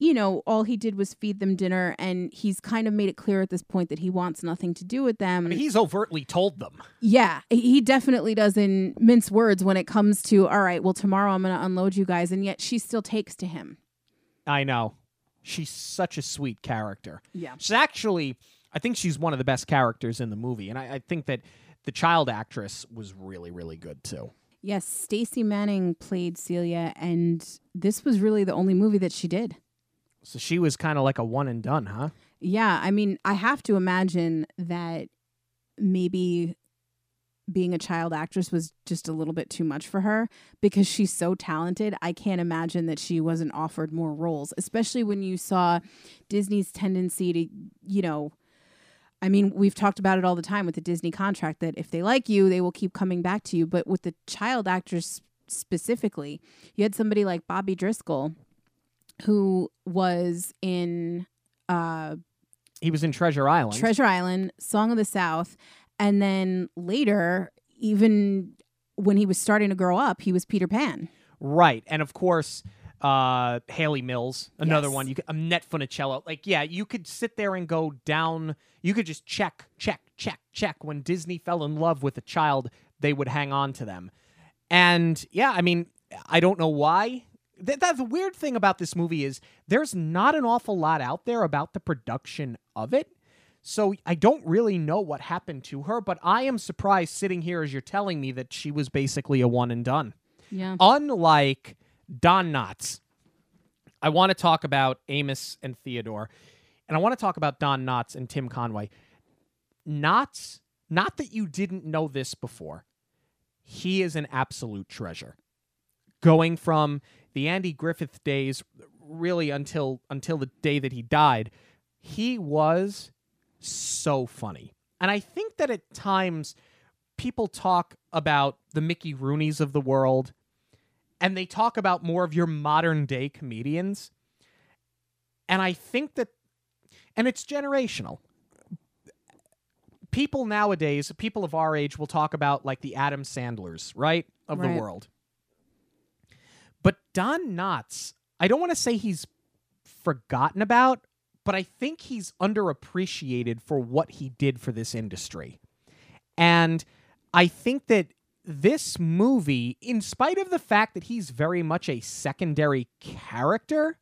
you 0.00 0.14
know, 0.14 0.42
all 0.46 0.64
he 0.64 0.76
did 0.76 0.96
was 0.96 1.12
feed 1.14 1.40
them 1.40 1.54
dinner, 1.54 1.94
and 1.98 2.32
he's 2.32 2.58
kind 2.58 2.88
of 2.88 2.94
made 2.94 3.10
it 3.10 3.16
clear 3.16 3.42
at 3.42 3.50
this 3.50 3.62
point 3.62 3.90
that 3.90 3.98
he 3.98 4.08
wants 4.08 4.42
nothing 4.42 4.72
to 4.74 4.84
do 4.84 5.02
with 5.02 5.18
them. 5.18 5.44
I 5.46 5.50
mean, 5.50 5.58
he's 5.58 5.76
overtly 5.76 6.24
told 6.24 6.58
them. 6.58 6.82
Yeah, 7.00 7.42
he 7.50 7.82
definitely 7.82 8.34
doesn't 8.34 8.98
mince 8.98 9.30
words 9.30 9.62
when 9.62 9.76
it 9.76 9.86
comes 9.86 10.22
to, 10.24 10.48
all 10.48 10.62
right, 10.62 10.82
well, 10.82 10.94
tomorrow 10.94 11.32
I'm 11.32 11.42
going 11.42 11.54
to 11.54 11.64
unload 11.64 11.96
you 11.96 12.06
guys. 12.06 12.32
And 12.32 12.44
yet 12.44 12.62
she 12.62 12.78
still 12.78 13.02
takes 13.02 13.36
to 13.36 13.46
him. 13.46 13.76
I 14.46 14.64
know. 14.64 14.94
She's 15.42 15.68
such 15.68 16.16
a 16.16 16.22
sweet 16.22 16.62
character. 16.62 17.20
Yeah. 17.34 17.52
She's 17.58 17.70
actually, 17.72 18.36
I 18.72 18.78
think 18.78 18.96
she's 18.96 19.18
one 19.18 19.34
of 19.34 19.38
the 19.38 19.44
best 19.44 19.66
characters 19.66 20.18
in 20.18 20.30
the 20.30 20.36
movie. 20.36 20.70
And 20.70 20.78
I, 20.78 20.94
I 20.94 20.98
think 21.06 21.26
that 21.26 21.42
the 21.84 21.92
child 21.92 22.30
actress 22.30 22.86
was 22.92 23.12
really, 23.12 23.50
really 23.50 23.76
good 23.76 24.02
too. 24.02 24.32
Yes, 24.62 24.86
Stacey 24.86 25.42
Manning 25.42 25.94
played 25.94 26.36
Celia, 26.36 26.92
and 26.96 27.46
this 27.74 28.04
was 28.04 28.20
really 28.20 28.44
the 28.44 28.52
only 28.52 28.74
movie 28.74 28.98
that 28.98 29.12
she 29.12 29.26
did. 29.26 29.56
So 30.22 30.38
she 30.38 30.58
was 30.58 30.76
kind 30.76 30.98
of 30.98 31.04
like 31.04 31.18
a 31.18 31.24
one 31.24 31.48
and 31.48 31.62
done, 31.62 31.86
huh? 31.86 32.10
Yeah, 32.40 32.80
I 32.82 32.90
mean, 32.90 33.18
I 33.24 33.34
have 33.34 33.62
to 33.64 33.76
imagine 33.76 34.46
that 34.58 35.08
maybe 35.78 36.56
being 37.50 37.74
a 37.74 37.78
child 37.78 38.12
actress 38.12 38.52
was 38.52 38.72
just 38.86 39.08
a 39.08 39.12
little 39.12 39.34
bit 39.34 39.50
too 39.50 39.64
much 39.64 39.88
for 39.88 40.02
her 40.02 40.28
because 40.60 40.86
she's 40.86 41.12
so 41.12 41.34
talented. 41.34 41.94
I 42.00 42.12
can't 42.12 42.40
imagine 42.40 42.86
that 42.86 42.98
she 42.98 43.20
wasn't 43.20 43.52
offered 43.54 43.92
more 43.92 44.14
roles, 44.14 44.54
especially 44.56 45.02
when 45.02 45.22
you 45.22 45.36
saw 45.36 45.80
Disney's 46.28 46.70
tendency 46.70 47.32
to, 47.32 47.48
you 47.86 48.02
know, 48.02 48.32
I 49.22 49.28
mean, 49.28 49.52
we've 49.54 49.74
talked 49.74 49.98
about 49.98 50.18
it 50.18 50.24
all 50.24 50.34
the 50.34 50.42
time 50.42 50.64
with 50.64 50.76
the 50.76 50.80
Disney 50.80 51.10
contract 51.10 51.60
that 51.60 51.74
if 51.76 51.90
they 51.90 52.02
like 52.02 52.28
you, 52.28 52.48
they 52.48 52.60
will 52.60 52.72
keep 52.72 52.92
coming 52.92 53.20
back 53.20 53.42
to 53.44 53.56
you. 53.56 53.66
But 53.66 53.86
with 53.86 54.02
the 54.02 54.14
child 54.26 54.66
actress 54.66 55.20
specifically, 55.46 56.40
you 56.74 56.84
had 56.84 56.94
somebody 56.94 57.24
like 57.24 57.46
Bobby 57.46 57.74
Driscoll 57.74 58.34
who 59.22 59.70
was 59.86 60.52
in 60.62 61.26
uh 61.68 62.16
He 62.80 62.90
was 62.90 63.02
in 63.04 63.12
Treasure 63.12 63.48
Island. 63.48 63.78
Treasure 63.78 64.04
Island, 64.04 64.52
Song 64.60 64.90
of 64.90 64.96
the 64.96 65.04
South, 65.04 65.56
and 65.98 66.20
then 66.22 66.68
later, 66.76 67.52
even 67.78 68.54
when 68.96 69.16
he 69.16 69.26
was 69.26 69.38
starting 69.38 69.70
to 69.70 69.74
grow 69.74 69.96
up, 69.96 70.20
he 70.22 70.32
was 70.32 70.44
Peter 70.44 70.68
Pan. 70.68 71.08
right. 71.40 71.82
And 71.86 72.02
of 72.02 72.12
course, 72.12 72.62
uh, 73.00 73.60
Hayley 73.68 74.02
Mills, 74.02 74.50
another 74.58 74.88
Yes. 74.88 74.94
one. 74.94 75.08
You 75.08 75.14
could, 75.14 75.24
Annette 75.26 75.64
Funicello. 75.68 76.22
Like, 76.26 76.46
yeah, 76.46 76.60
you 76.62 76.84
could 76.84 77.06
sit 77.06 77.36
there 77.38 77.54
and 77.54 77.66
go 77.66 77.92
down. 78.04 78.56
You 78.82 78.92
could 78.92 79.06
just 79.06 79.24
check, 79.24 79.64
check, 79.78 80.00
check, 80.18 80.40
check. 80.52 80.84
When 80.84 81.00
Disney 81.00 81.38
fell 81.38 81.64
in 81.64 81.76
love 81.76 82.02
with 82.02 82.18
a 82.18 82.20
child, 82.20 82.68
they 82.98 83.14
would 83.14 83.28
hang 83.28 83.52
on 83.54 83.72
to 83.74 83.86
them. 83.86 84.10
And 84.70 85.24
yeah, 85.30 85.50
I 85.56 85.62
mean, 85.62 85.86
I 86.26 86.40
don't 86.40 86.58
know 86.58 86.68
why. 86.68 87.24
Th- 87.64 87.78
that's 87.78 87.98
the 87.98 88.04
weird 88.04 88.34
thing 88.34 88.56
about 88.56 88.78
this 88.78 88.96
movie 88.96 89.24
is 89.24 89.40
there's 89.68 89.94
not 89.94 90.34
an 90.34 90.44
awful 90.44 90.78
lot 90.78 91.00
out 91.00 91.24
there 91.24 91.42
about 91.42 91.72
the 91.72 91.80
production 91.80 92.58
of 92.74 92.92
it. 92.94 93.08
So 93.62 93.94
I 94.06 94.14
don't 94.14 94.44
really 94.46 94.78
know 94.78 95.00
what 95.00 95.20
happened 95.20 95.64
to 95.64 95.82
her, 95.82 96.00
but 96.00 96.18
I 96.22 96.42
am 96.42 96.56
surprised 96.56 97.14
sitting 97.14 97.42
here 97.42 97.62
as 97.62 97.72
you're 97.72 97.82
telling 97.82 98.20
me 98.20 98.32
that 98.32 98.52
she 98.52 98.70
was 98.70 98.88
basically 98.88 99.40
a 99.42 99.48
one 99.48 99.70
and 99.70 99.84
done. 99.84 100.14
Yeah. 100.50 100.76
Unlike 100.80 101.76
Don 102.18 102.52
Knotts, 102.52 103.00
I 104.02 104.08
want 104.08 104.30
to 104.30 104.34
talk 104.34 104.64
about 104.64 105.00
Amos 105.08 105.58
and 105.62 105.76
Theodore, 105.78 106.30
and 106.88 106.96
I 106.96 107.00
want 107.00 107.16
to 107.16 107.20
talk 107.20 107.36
about 107.36 107.60
Don 107.60 107.84
Knotts 107.84 108.14
and 108.14 108.28
Tim 108.28 108.48
Conway. 108.48 108.88
Knotts, 109.86 110.60
not 110.88 111.18
that 111.18 111.34
you 111.34 111.46
didn't 111.46 111.84
know 111.84 112.08
this 112.08 112.34
before, 112.34 112.84
he 113.62 114.02
is 114.02 114.16
an 114.16 114.26
absolute 114.32 114.88
treasure. 114.88 115.36
Going 116.22 116.56
from 116.56 117.00
the 117.32 117.48
Andy 117.48 117.72
Griffith 117.72 118.22
days, 118.24 118.62
really 119.00 119.50
until 119.50 120.00
until 120.10 120.38
the 120.38 120.50
day 120.62 120.78
that 120.78 120.92
he 120.92 121.02
died, 121.02 121.50
he 122.00 122.38
was 122.38 123.10
so 123.58 124.26
funny. 124.26 124.72
And 125.00 125.10
I 125.10 125.18
think 125.20 125.56
that 125.56 125.70
at 125.70 125.92
times 125.92 126.54
people 127.16 127.48
talk 127.48 127.94
about 128.12 128.58
the 128.72 128.80
Mickey 128.80 129.14
Rooneys 129.14 129.60
of 129.60 129.72
the 129.72 129.80
world 129.80 130.32
and 131.20 131.36
they 131.36 131.44
talk 131.46 131.76
about 131.76 132.02
more 132.02 132.24
of 132.24 132.32
your 132.34 132.46
modern 132.46 133.04
day 133.06 133.28
comedians. 133.28 134.10
And 135.48 135.60
I 135.60 135.72
think 135.72 136.14
that, 136.14 136.28
and 137.16 137.28
it's 137.28 137.44
generational. 137.44 138.18
People 140.10 140.46
nowadays, 140.46 141.12
people 141.18 141.44
of 141.44 141.54
our 141.54 141.76
age, 141.76 141.98
will 141.98 142.06
talk 142.06 142.34
about 142.34 142.64
like 142.64 142.80
the 142.80 142.96
Adam 142.96 143.22
Sandlers, 143.22 143.92
right, 143.94 144.26
of 144.48 144.58
Right. 144.58 144.74
the 144.74 144.80
world. 144.80 145.08
But 146.82 146.96
Don 147.14 147.48
Knotts, 147.48 148.14
I 148.38 148.48
don't 148.48 148.60
want 148.60 148.72
to 148.72 148.76
say 148.76 148.96
he's 148.96 149.26
forgotten 149.84 150.62
about, 150.62 151.04
but 151.44 151.54
I 151.54 151.62
think 151.62 152.02
he's 152.02 152.32
underappreciated 152.40 153.60
for 153.60 153.78
what 153.78 154.12
he 154.12 154.30
did 154.30 154.60
for 154.60 154.72
this 154.72 154.94
industry. 154.94 155.58
And 156.36 156.84
I 157.34 157.46
think 157.46 157.86
that 157.88 158.08
this 158.44 158.98
movie, 158.98 159.76
in 159.80 160.00
spite 160.00 160.38
of 160.38 160.50
the 160.50 160.58
fact 160.58 160.94
that 160.94 161.04
he's 161.04 161.30
very 161.30 161.62
much 161.62 161.88
a 161.88 162.00
secondary 162.00 162.88
character, 162.98 163.98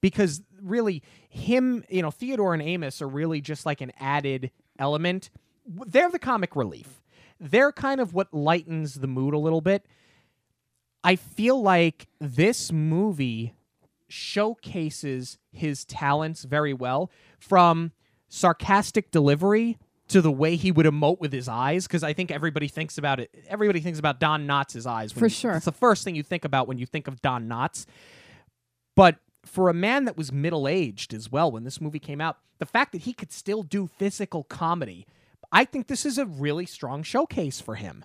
because 0.00 0.42
really 0.60 1.02
him, 1.28 1.84
you 1.88 2.02
know, 2.02 2.10
Theodore 2.10 2.54
and 2.54 2.62
Amos 2.62 3.02
are 3.02 3.08
really 3.08 3.40
just 3.40 3.66
like 3.66 3.80
an 3.80 3.92
added 3.98 4.50
element. 4.78 5.30
They're 5.66 6.10
the 6.10 6.18
comic 6.18 6.54
relief. 6.56 7.02
They're 7.40 7.72
kind 7.72 8.00
of 8.00 8.14
what 8.14 8.32
lightens 8.32 8.94
the 8.94 9.08
mood 9.08 9.34
a 9.34 9.38
little 9.38 9.60
bit. 9.60 9.86
I 11.04 11.16
feel 11.16 11.60
like 11.60 12.08
this 12.20 12.70
movie 12.72 13.54
showcases 14.08 15.38
his 15.50 15.84
talents 15.84 16.44
very 16.44 16.74
well 16.74 17.10
from 17.38 17.92
sarcastic 18.28 19.10
delivery 19.10 19.78
to 20.08 20.20
the 20.20 20.30
way 20.30 20.56
he 20.56 20.70
would 20.70 20.86
emote 20.86 21.20
with 21.20 21.32
his 21.32 21.48
eyes 21.48 21.86
because 21.86 22.02
I 22.02 22.12
think 22.12 22.30
everybody 22.30 22.68
thinks 22.68 22.98
about 22.98 23.18
it. 23.20 23.30
Everybody 23.48 23.80
thinks 23.80 23.98
about 23.98 24.20
Don 24.20 24.46
Knotts' 24.46 24.86
eyes. 24.86 25.12
For 25.12 25.26
you- 25.26 25.30
sure. 25.30 25.52
It's 25.52 25.64
the 25.64 25.72
first 25.72 26.04
thing 26.04 26.14
you 26.14 26.22
think 26.22 26.44
about 26.44 26.68
when 26.68 26.78
you 26.78 26.86
think 26.86 27.08
of 27.08 27.22
Don 27.22 27.48
Knotts. 27.48 27.86
But 28.94 29.16
for 29.44 29.68
a 29.68 29.74
man 29.74 30.04
that 30.04 30.16
was 30.16 30.30
middle 30.30 30.68
aged 30.68 31.14
as 31.14 31.32
well 31.32 31.50
when 31.50 31.64
this 31.64 31.80
movie 31.80 31.98
came 31.98 32.20
out, 32.20 32.36
the 32.58 32.66
fact 32.66 32.92
that 32.92 33.02
he 33.02 33.12
could 33.12 33.32
still 33.32 33.62
do 33.62 33.86
physical 33.86 34.44
comedy, 34.44 35.06
I 35.50 35.64
think 35.64 35.86
this 35.86 36.04
is 36.04 36.18
a 36.18 36.26
really 36.26 36.66
strong 36.66 37.02
showcase 37.02 37.60
for 37.60 37.76
him. 37.76 38.04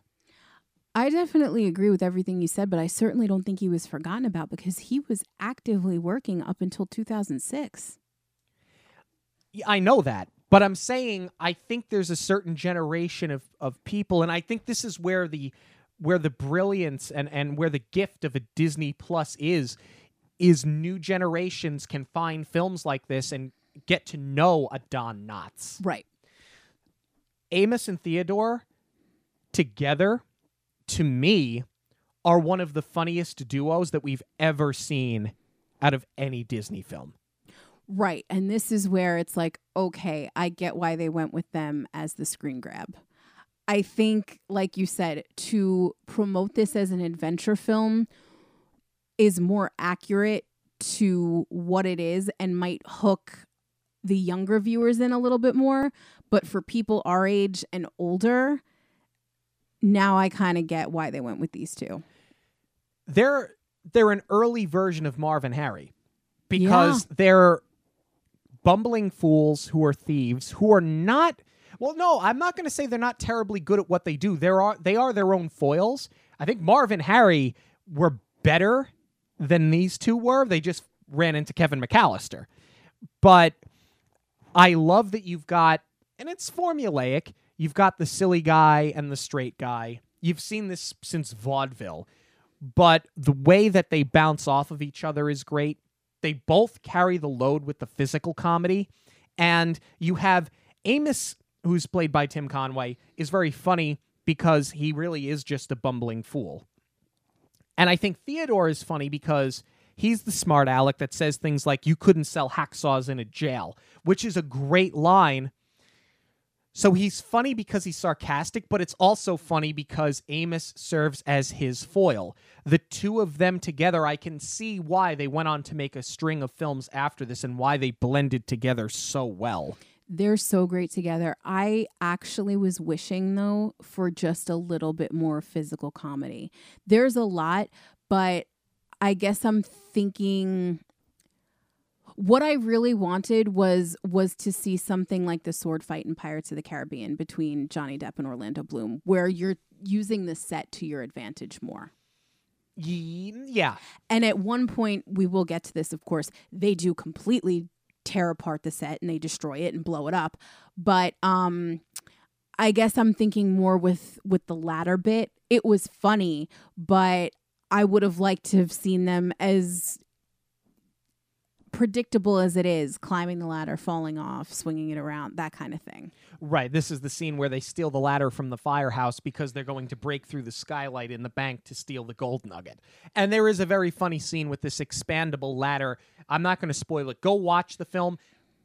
I 0.98 1.12
definitely 1.12 1.68
agree 1.68 1.92
with 1.92 2.02
everything 2.02 2.42
you 2.42 2.48
said, 2.48 2.72
but 2.72 2.80
I 2.80 2.88
certainly 2.88 3.28
don't 3.28 3.44
think 3.44 3.60
he 3.60 3.70
was 3.70 3.86
forgotten 3.86 4.26
about 4.26 4.50
because 4.50 4.80
he 4.80 5.00
was 5.00 5.24
actively 5.40 6.00
working 6.00 6.42
up 6.42 6.60
until 6.60 6.88
2006. 6.88 8.00
I 9.68 9.78
know 9.78 10.02
that, 10.02 10.30
but 10.50 10.64
I'm 10.64 10.74
saying 10.74 11.30
I 11.40 11.54
think 11.54 11.90
there's 11.90 12.10
a 12.10 12.16
certain 12.16 12.56
generation 12.56 13.30
of, 13.30 13.44
of 13.62 13.84
people, 13.84 14.24
and 14.24 14.32
I 14.32 14.42
think 14.42 14.66
this 14.66 14.84
is 14.84 15.00
where 15.00 15.28
the 15.28 15.54
where 16.00 16.18
the 16.18 16.32
brilliance 16.32 17.12
and, 17.12 17.30
and 17.32 17.60
where 17.60 17.70
the 17.70 17.84
gift 17.92 18.26
of 18.26 18.36
a 18.36 18.40
Disney 18.56 18.92
Plus 18.92 19.36
is 19.40 19.78
is 20.40 20.66
new 20.66 20.98
generations 20.98 21.86
can 21.86 22.06
find 22.06 22.48
films 22.48 22.88
like 22.88 23.08
this 23.08 23.32
and 23.32 23.52
get 23.86 24.08
to 24.08 24.18
know 24.18 24.68
a 24.72 24.80
Don 24.90 25.28
Knotts. 25.28 25.78
Right. 25.86 26.08
Amos 27.52 27.88
and 27.88 28.02
Theodore 28.02 28.64
together, 29.52 30.24
to 30.88 31.04
me, 31.04 31.64
are 32.26 32.40
one 32.40 32.60
of 32.60 32.74
the 32.74 32.82
funniest 32.82 33.48
duos 33.48 33.92
that 33.92 34.04
we've 34.04 34.24
ever 34.38 34.74
seen 34.74 35.32
out 35.82 35.94
of 35.94 36.06
any 36.18 36.44
Disney 36.44 36.82
film. 36.82 37.14
Right. 37.88 38.26
And 38.30 38.50
this 38.50 38.70
is 38.70 38.90
where 38.90 39.18
it's 39.18 39.38
like, 39.38 39.60
okay, 39.78 40.30
I 40.36 40.50
get 40.50 40.76
why 40.76 40.98
they 40.98 41.08
went 41.08 41.34
with 41.34 41.50
them 41.54 41.88
as 41.94 42.16
the 42.16 42.26
screen 42.26 42.60
grab. 42.60 42.98
I 43.66 43.82
think, 43.82 44.40
like 44.50 44.76
you 44.76 44.86
said, 44.86 45.24
to 45.38 45.96
promote 46.06 46.56
this 46.56 46.76
as 46.76 46.92
an 46.92 47.00
adventure 47.00 47.56
film 47.56 48.08
is 49.18 49.40
more 49.40 49.72
accurate 49.80 50.46
to 50.80 51.46
what 51.50 51.86
it 51.86 52.00
is 52.00 52.30
and 52.40 52.58
might 52.58 52.82
hook 52.86 53.46
the 54.04 54.18
younger 54.18 54.60
viewers 54.60 55.00
in 55.00 55.12
a 55.12 55.20
little 55.20 55.40
bit 55.40 55.56
more. 55.56 55.92
But 56.30 56.46
for 56.46 56.62
people 56.62 57.02
our 57.06 57.26
age 57.26 57.64
and 57.72 57.88
older, 57.98 58.62
now 59.94 60.18
I 60.18 60.30
kind 60.30 60.58
of 60.58 60.68
get 60.68 60.92
why 60.92 61.10
they 61.12 61.20
went 61.22 61.40
with 61.40 61.52
these 61.52 61.74
two. 61.76 62.04
they're 63.08 63.56
they're 63.94 64.12
an 64.12 64.22
early 64.30 64.66
version 64.66 65.06
of 65.06 65.18
Marv 65.18 65.44
and 65.44 65.56
Harry 65.56 65.94
because 66.50 67.06
they're 67.06 67.62
bumbling 68.64 69.10
fools 69.10 69.68
who 69.68 69.84
are 69.86 69.94
thieves 69.94 70.52
who 70.52 70.74
are 70.74 70.82
not 70.82 71.42
well 71.80 71.96
no 71.96 72.20
I'm 72.22 72.38
not 72.38 72.56
going 72.56 72.66
to 72.66 72.70
say 72.70 72.86
they're 72.86 73.00
not 73.00 73.20
terribly 73.20 73.60
good 73.62 73.80
at 73.80 73.90
what 73.90 74.04
they 74.04 74.18
do 74.18 74.36
there 74.36 74.62
are 74.62 74.76
they 74.82 74.96
are 74.96 75.14
their 75.14 75.34
own 75.34 75.48
foils 75.50 76.10
I 76.40 76.46
think 76.46 76.60
Marv 76.60 76.92
and 76.92 77.02
Harry 77.02 77.56
were 77.92 78.20
better 78.44 78.90
than 79.40 79.72
these 79.72 79.98
two 79.98 80.18
were 80.18 80.46
they 80.46 80.60
just 80.60 80.84
ran 81.10 81.36
into 81.36 81.54
Kevin 81.54 81.80
McAllister 81.80 82.46
but 83.22 83.54
I 84.56 84.74
love 84.74 85.12
that 85.12 85.24
you've 85.24 85.46
got, 85.46 85.82
and 86.18 86.28
it's 86.28 86.50
formulaic. 86.50 87.34
You've 87.58 87.74
got 87.74 87.98
the 87.98 88.06
silly 88.06 88.42
guy 88.42 88.94
and 88.96 89.12
the 89.12 89.16
straight 89.16 89.58
guy. 89.58 90.02
You've 90.22 90.40
seen 90.40 90.68
this 90.68 90.94
since 91.04 91.34
vaudeville, 91.34 92.08
but 92.76 93.08
the 93.16 93.32
way 93.32 93.70
that 93.70 93.90
they 93.90 94.04
bounce 94.04 94.48
off 94.48 94.72
of 94.72 94.82
each 94.82 95.04
other 95.04 95.30
is 95.30 95.44
great. 95.44 95.80
They 96.22 96.34
both 96.34 96.82
carry 96.82 97.18
the 97.18 97.30
load 97.30 97.66
with 97.66 97.80
the 97.80 97.86
physical 97.86 98.34
comedy, 98.34 98.90
and 99.38 99.80
you 100.00 100.16
have 100.16 100.50
Amos, 100.86 101.36
who's 101.64 101.86
played 101.86 102.12
by 102.12 102.26
Tim 102.26 102.48
Conway, 102.48 102.98
is 103.18 103.30
very 103.30 103.52
funny 103.52 104.00
because 104.26 104.72
he 104.72 104.92
really 104.92 105.30
is 105.30 105.44
just 105.44 105.72
a 105.72 105.76
bumbling 105.76 106.24
fool. 106.24 106.68
And 107.78 107.90
I 107.90 107.96
think 107.96 108.18
Theodore 108.26 108.70
is 108.70 108.84
funny 108.84 109.10
because 109.10 109.64
he's 109.96 110.24
the 110.24 110.32
smart 110.32 110.68
aleck 110.68 110.98
that 110.98 111.14
says 111.14 111.38
things 111.38 111.66
like, 111.66 111.86
you 111.86 111.96
couldn't 111.96 112.24
sell 112.24 112.50
hacksaws 112.50 113.10
in 113.10 113.20
a 113.20 113.26
jail, 113.26 113.78
which 114.04 114.26
is 114.26 114.36
a 114.36 114.42
great 114.42 114.96
line. 114.96 115.52
So 116.78 116.94
he's 116.94 117.20
funny 117.20 117.56
because 117.56 117.86
he's 117.86 117.98
sarcastic, 117.98 118.70
but 118.70 118.82
it's 118.82 118.94
also 119.00 119.36
funny 119.36 119.74
because 119.74 120.22
Amos 120.30 120.76
serves 120.78 121.24
as 121.26 121.50
his 121.50 121.84
foil. 121.84 122.38
The 122.66 122.78
two 122.78 123.20
of 123.20 123.40
them 123.40 123.60
together, 123.60 124.06
I 124.06 124.16
can 124.16 124.40
see 124.40 124.80
why 124.80 125.16
they 125.16 125.26
went 125.26 125.48
on 125.48 125.64
to 125.64 125.76
make 125.76 125.96
a 125.96 126.04
string 126.04 126.44
of 126.44 126.52
films 126.52 126.88
after 126.94 127.26
this 127.26 127.44
and 127.44 127.58
why 127.58 127.78
they 127.78 127.90
blended 127.90 128.46
together 128.46 128.90
so 128.90 129.26
well. 129.26 129.76
They're 130.08 130.38
so 130.38 130.68
great 130.68 130.92
together. 130.92 131.36
I 131.44 131.88
actually 132.00 132.56
was 132.56 132.80
wishing, 132.80 133.34
though, 133.34 133.74
for 133.82 134.12
just 134.12 134.48
a 134.48 134.56
little 134.56 134.94
bit 134.94 135.12
more 135.12 135.42
physical 135.42 135.90
comedy. 135.90 136.52
There's 136.86 137.16
a 137.16 137.24
lot, 137.24 137.70
but 138.08 138.46
I 139.02 139.16
guess 139.16 139.44
I'm 139.44 139.64
thinking 139.64 140.82
what 142.18 142.42
I 142.42 142.54
really 142.54 142.96
wanted 142.96 143.50
was 143.50 143.96
was 144.06 144.36
to 144.38 144.52
see 144.52 144.76
something 144.76 145.26
like 145.26 145.44
the 145.44 145.54
sword 145.54 145.84
fight 145.84 146.06
in 146.06 146.16
Pirates 146.16 146.52
of 146.52 146.56
the 146.56 146.64
Caribbean 146.64 147.16
between 147.16 147.70
Johnny 147.70 147.98
Depp 147.98 148.18
and 148.18 148.26
Orlando 148.26 148.64
Bloom, 148.64 149.02
where 149.06 149.28
you're 149.28 149.58
using 149.84 150.26
the 150.26 150.34
set 150.34 150.72
to 150.74 150.88
your 150.88 151.04
advantage 151.04 151.62
more. 151.62 151.92
Yeah. 153.48 153.76
And 154.10 154.26
at 154.26 154.40
one 154.40 154.66
point, 154.66 155.06
we 155.08 155.28
will 155.28 155.46
get 155.46 155.64
to 155.66 155.74
this, 155.74 155.94
of 155.94 156.06
course, 156.06 156.32
they 156.52 156.74
do 156.74 156.96
completely 156.96 157.70
tear 158.04 158.32
apart 158.32 158.64
the 158.64 158.72
set 158.72 159.00
and 159.02 159.10
they 159.10 159.20
destroy 159.20 159.60
it 159.60 159.76
and 159.76 159.84
blow 159.84 160.08
it 160.08 160.14
up. 160.16 160.38
But 160.76 161.14
um 161.22 161.82
I 162.58 162.72
guess 162.72 162.98
I'm 162.98 163.14
thinking 163.14 163.52
more 163.52 163.78
with 163.78 164.20
with 164.26 164.44
the 164.48 164.56
latter 164.56 164.98
bit. 164.98 165.32
It 165.52 165.64
was 165.64 165.88
funny, 165.88 166.50
but 166.76 167.34
I 167.70 167.84
would 167.84 168.02
have 168.02 168.20
liked 168.20 168.46
to 168.46 168.58
have 168.58 168.72
seen 168.72 169.06
them 169.06 169.34
as 169.40 170.00
predictable 171.78 172.40
as 172.40 172.58
it 172.58 172.66
is, 172.66 172.98
climbing 172.98 173.38
the 173.38 173.46
ladder, 173.46 173.78
falling 173.78 174.18
off, 174.18 174.52
swinging 174.52 174.90
it 174.90 174.98
around, 174.98 175.38
that 175.38 175.52
kind 175.52 175.76
of 175.76 175.82
thing. 175.84 176.12
Right. 176.42 176.72
This 176.72 176.90
is 176.90 177.02
the 177.02 177.10
scene 177.10 177.38
where 177.38 177.50
they 177.50 177.60
steal 177.60 177.92
the 177.92 178.00
ladder 178.00 178.32
from 178.32 178.50
the 178.50 178.58
firehouse 178.58 179.20
because 179.20 179.54
they're 179.54 179.64
going 179.64 179.88
to 179.90 179.96
break 179.96 180.26
through 180.26 180.42
the 180.42 180.52
skylight 180.52 181.12
in 181.12 181.22
the 181.22 181.30
bank 181.30 181.66
to 181.66 181.76
steal 181.76 182.04
the 182.04 182.16
gold 182.16 182.48
nugget. 182.48 182.80
And 183.16 183.32
there 183.32 183.48
is 183.48 183.60
a 183.60 183.66
very 183.68 183.92
funny 183.92 184.18
scene 184.18 184.50
with 184.50 184.62
this 184.62 184.80
expandable 184.80 185.56
ladder. 185.56 186.00
I'm 186.28 186.42
not 186.42 186.60
going 186.60 186.70
to 186.70 186.74
spoil 186.74 187.12
it. 187.12 187.22
Go 187.22 187.36
watch 187.36 187.78
the 187.78 187.86
film. 187.86 188.18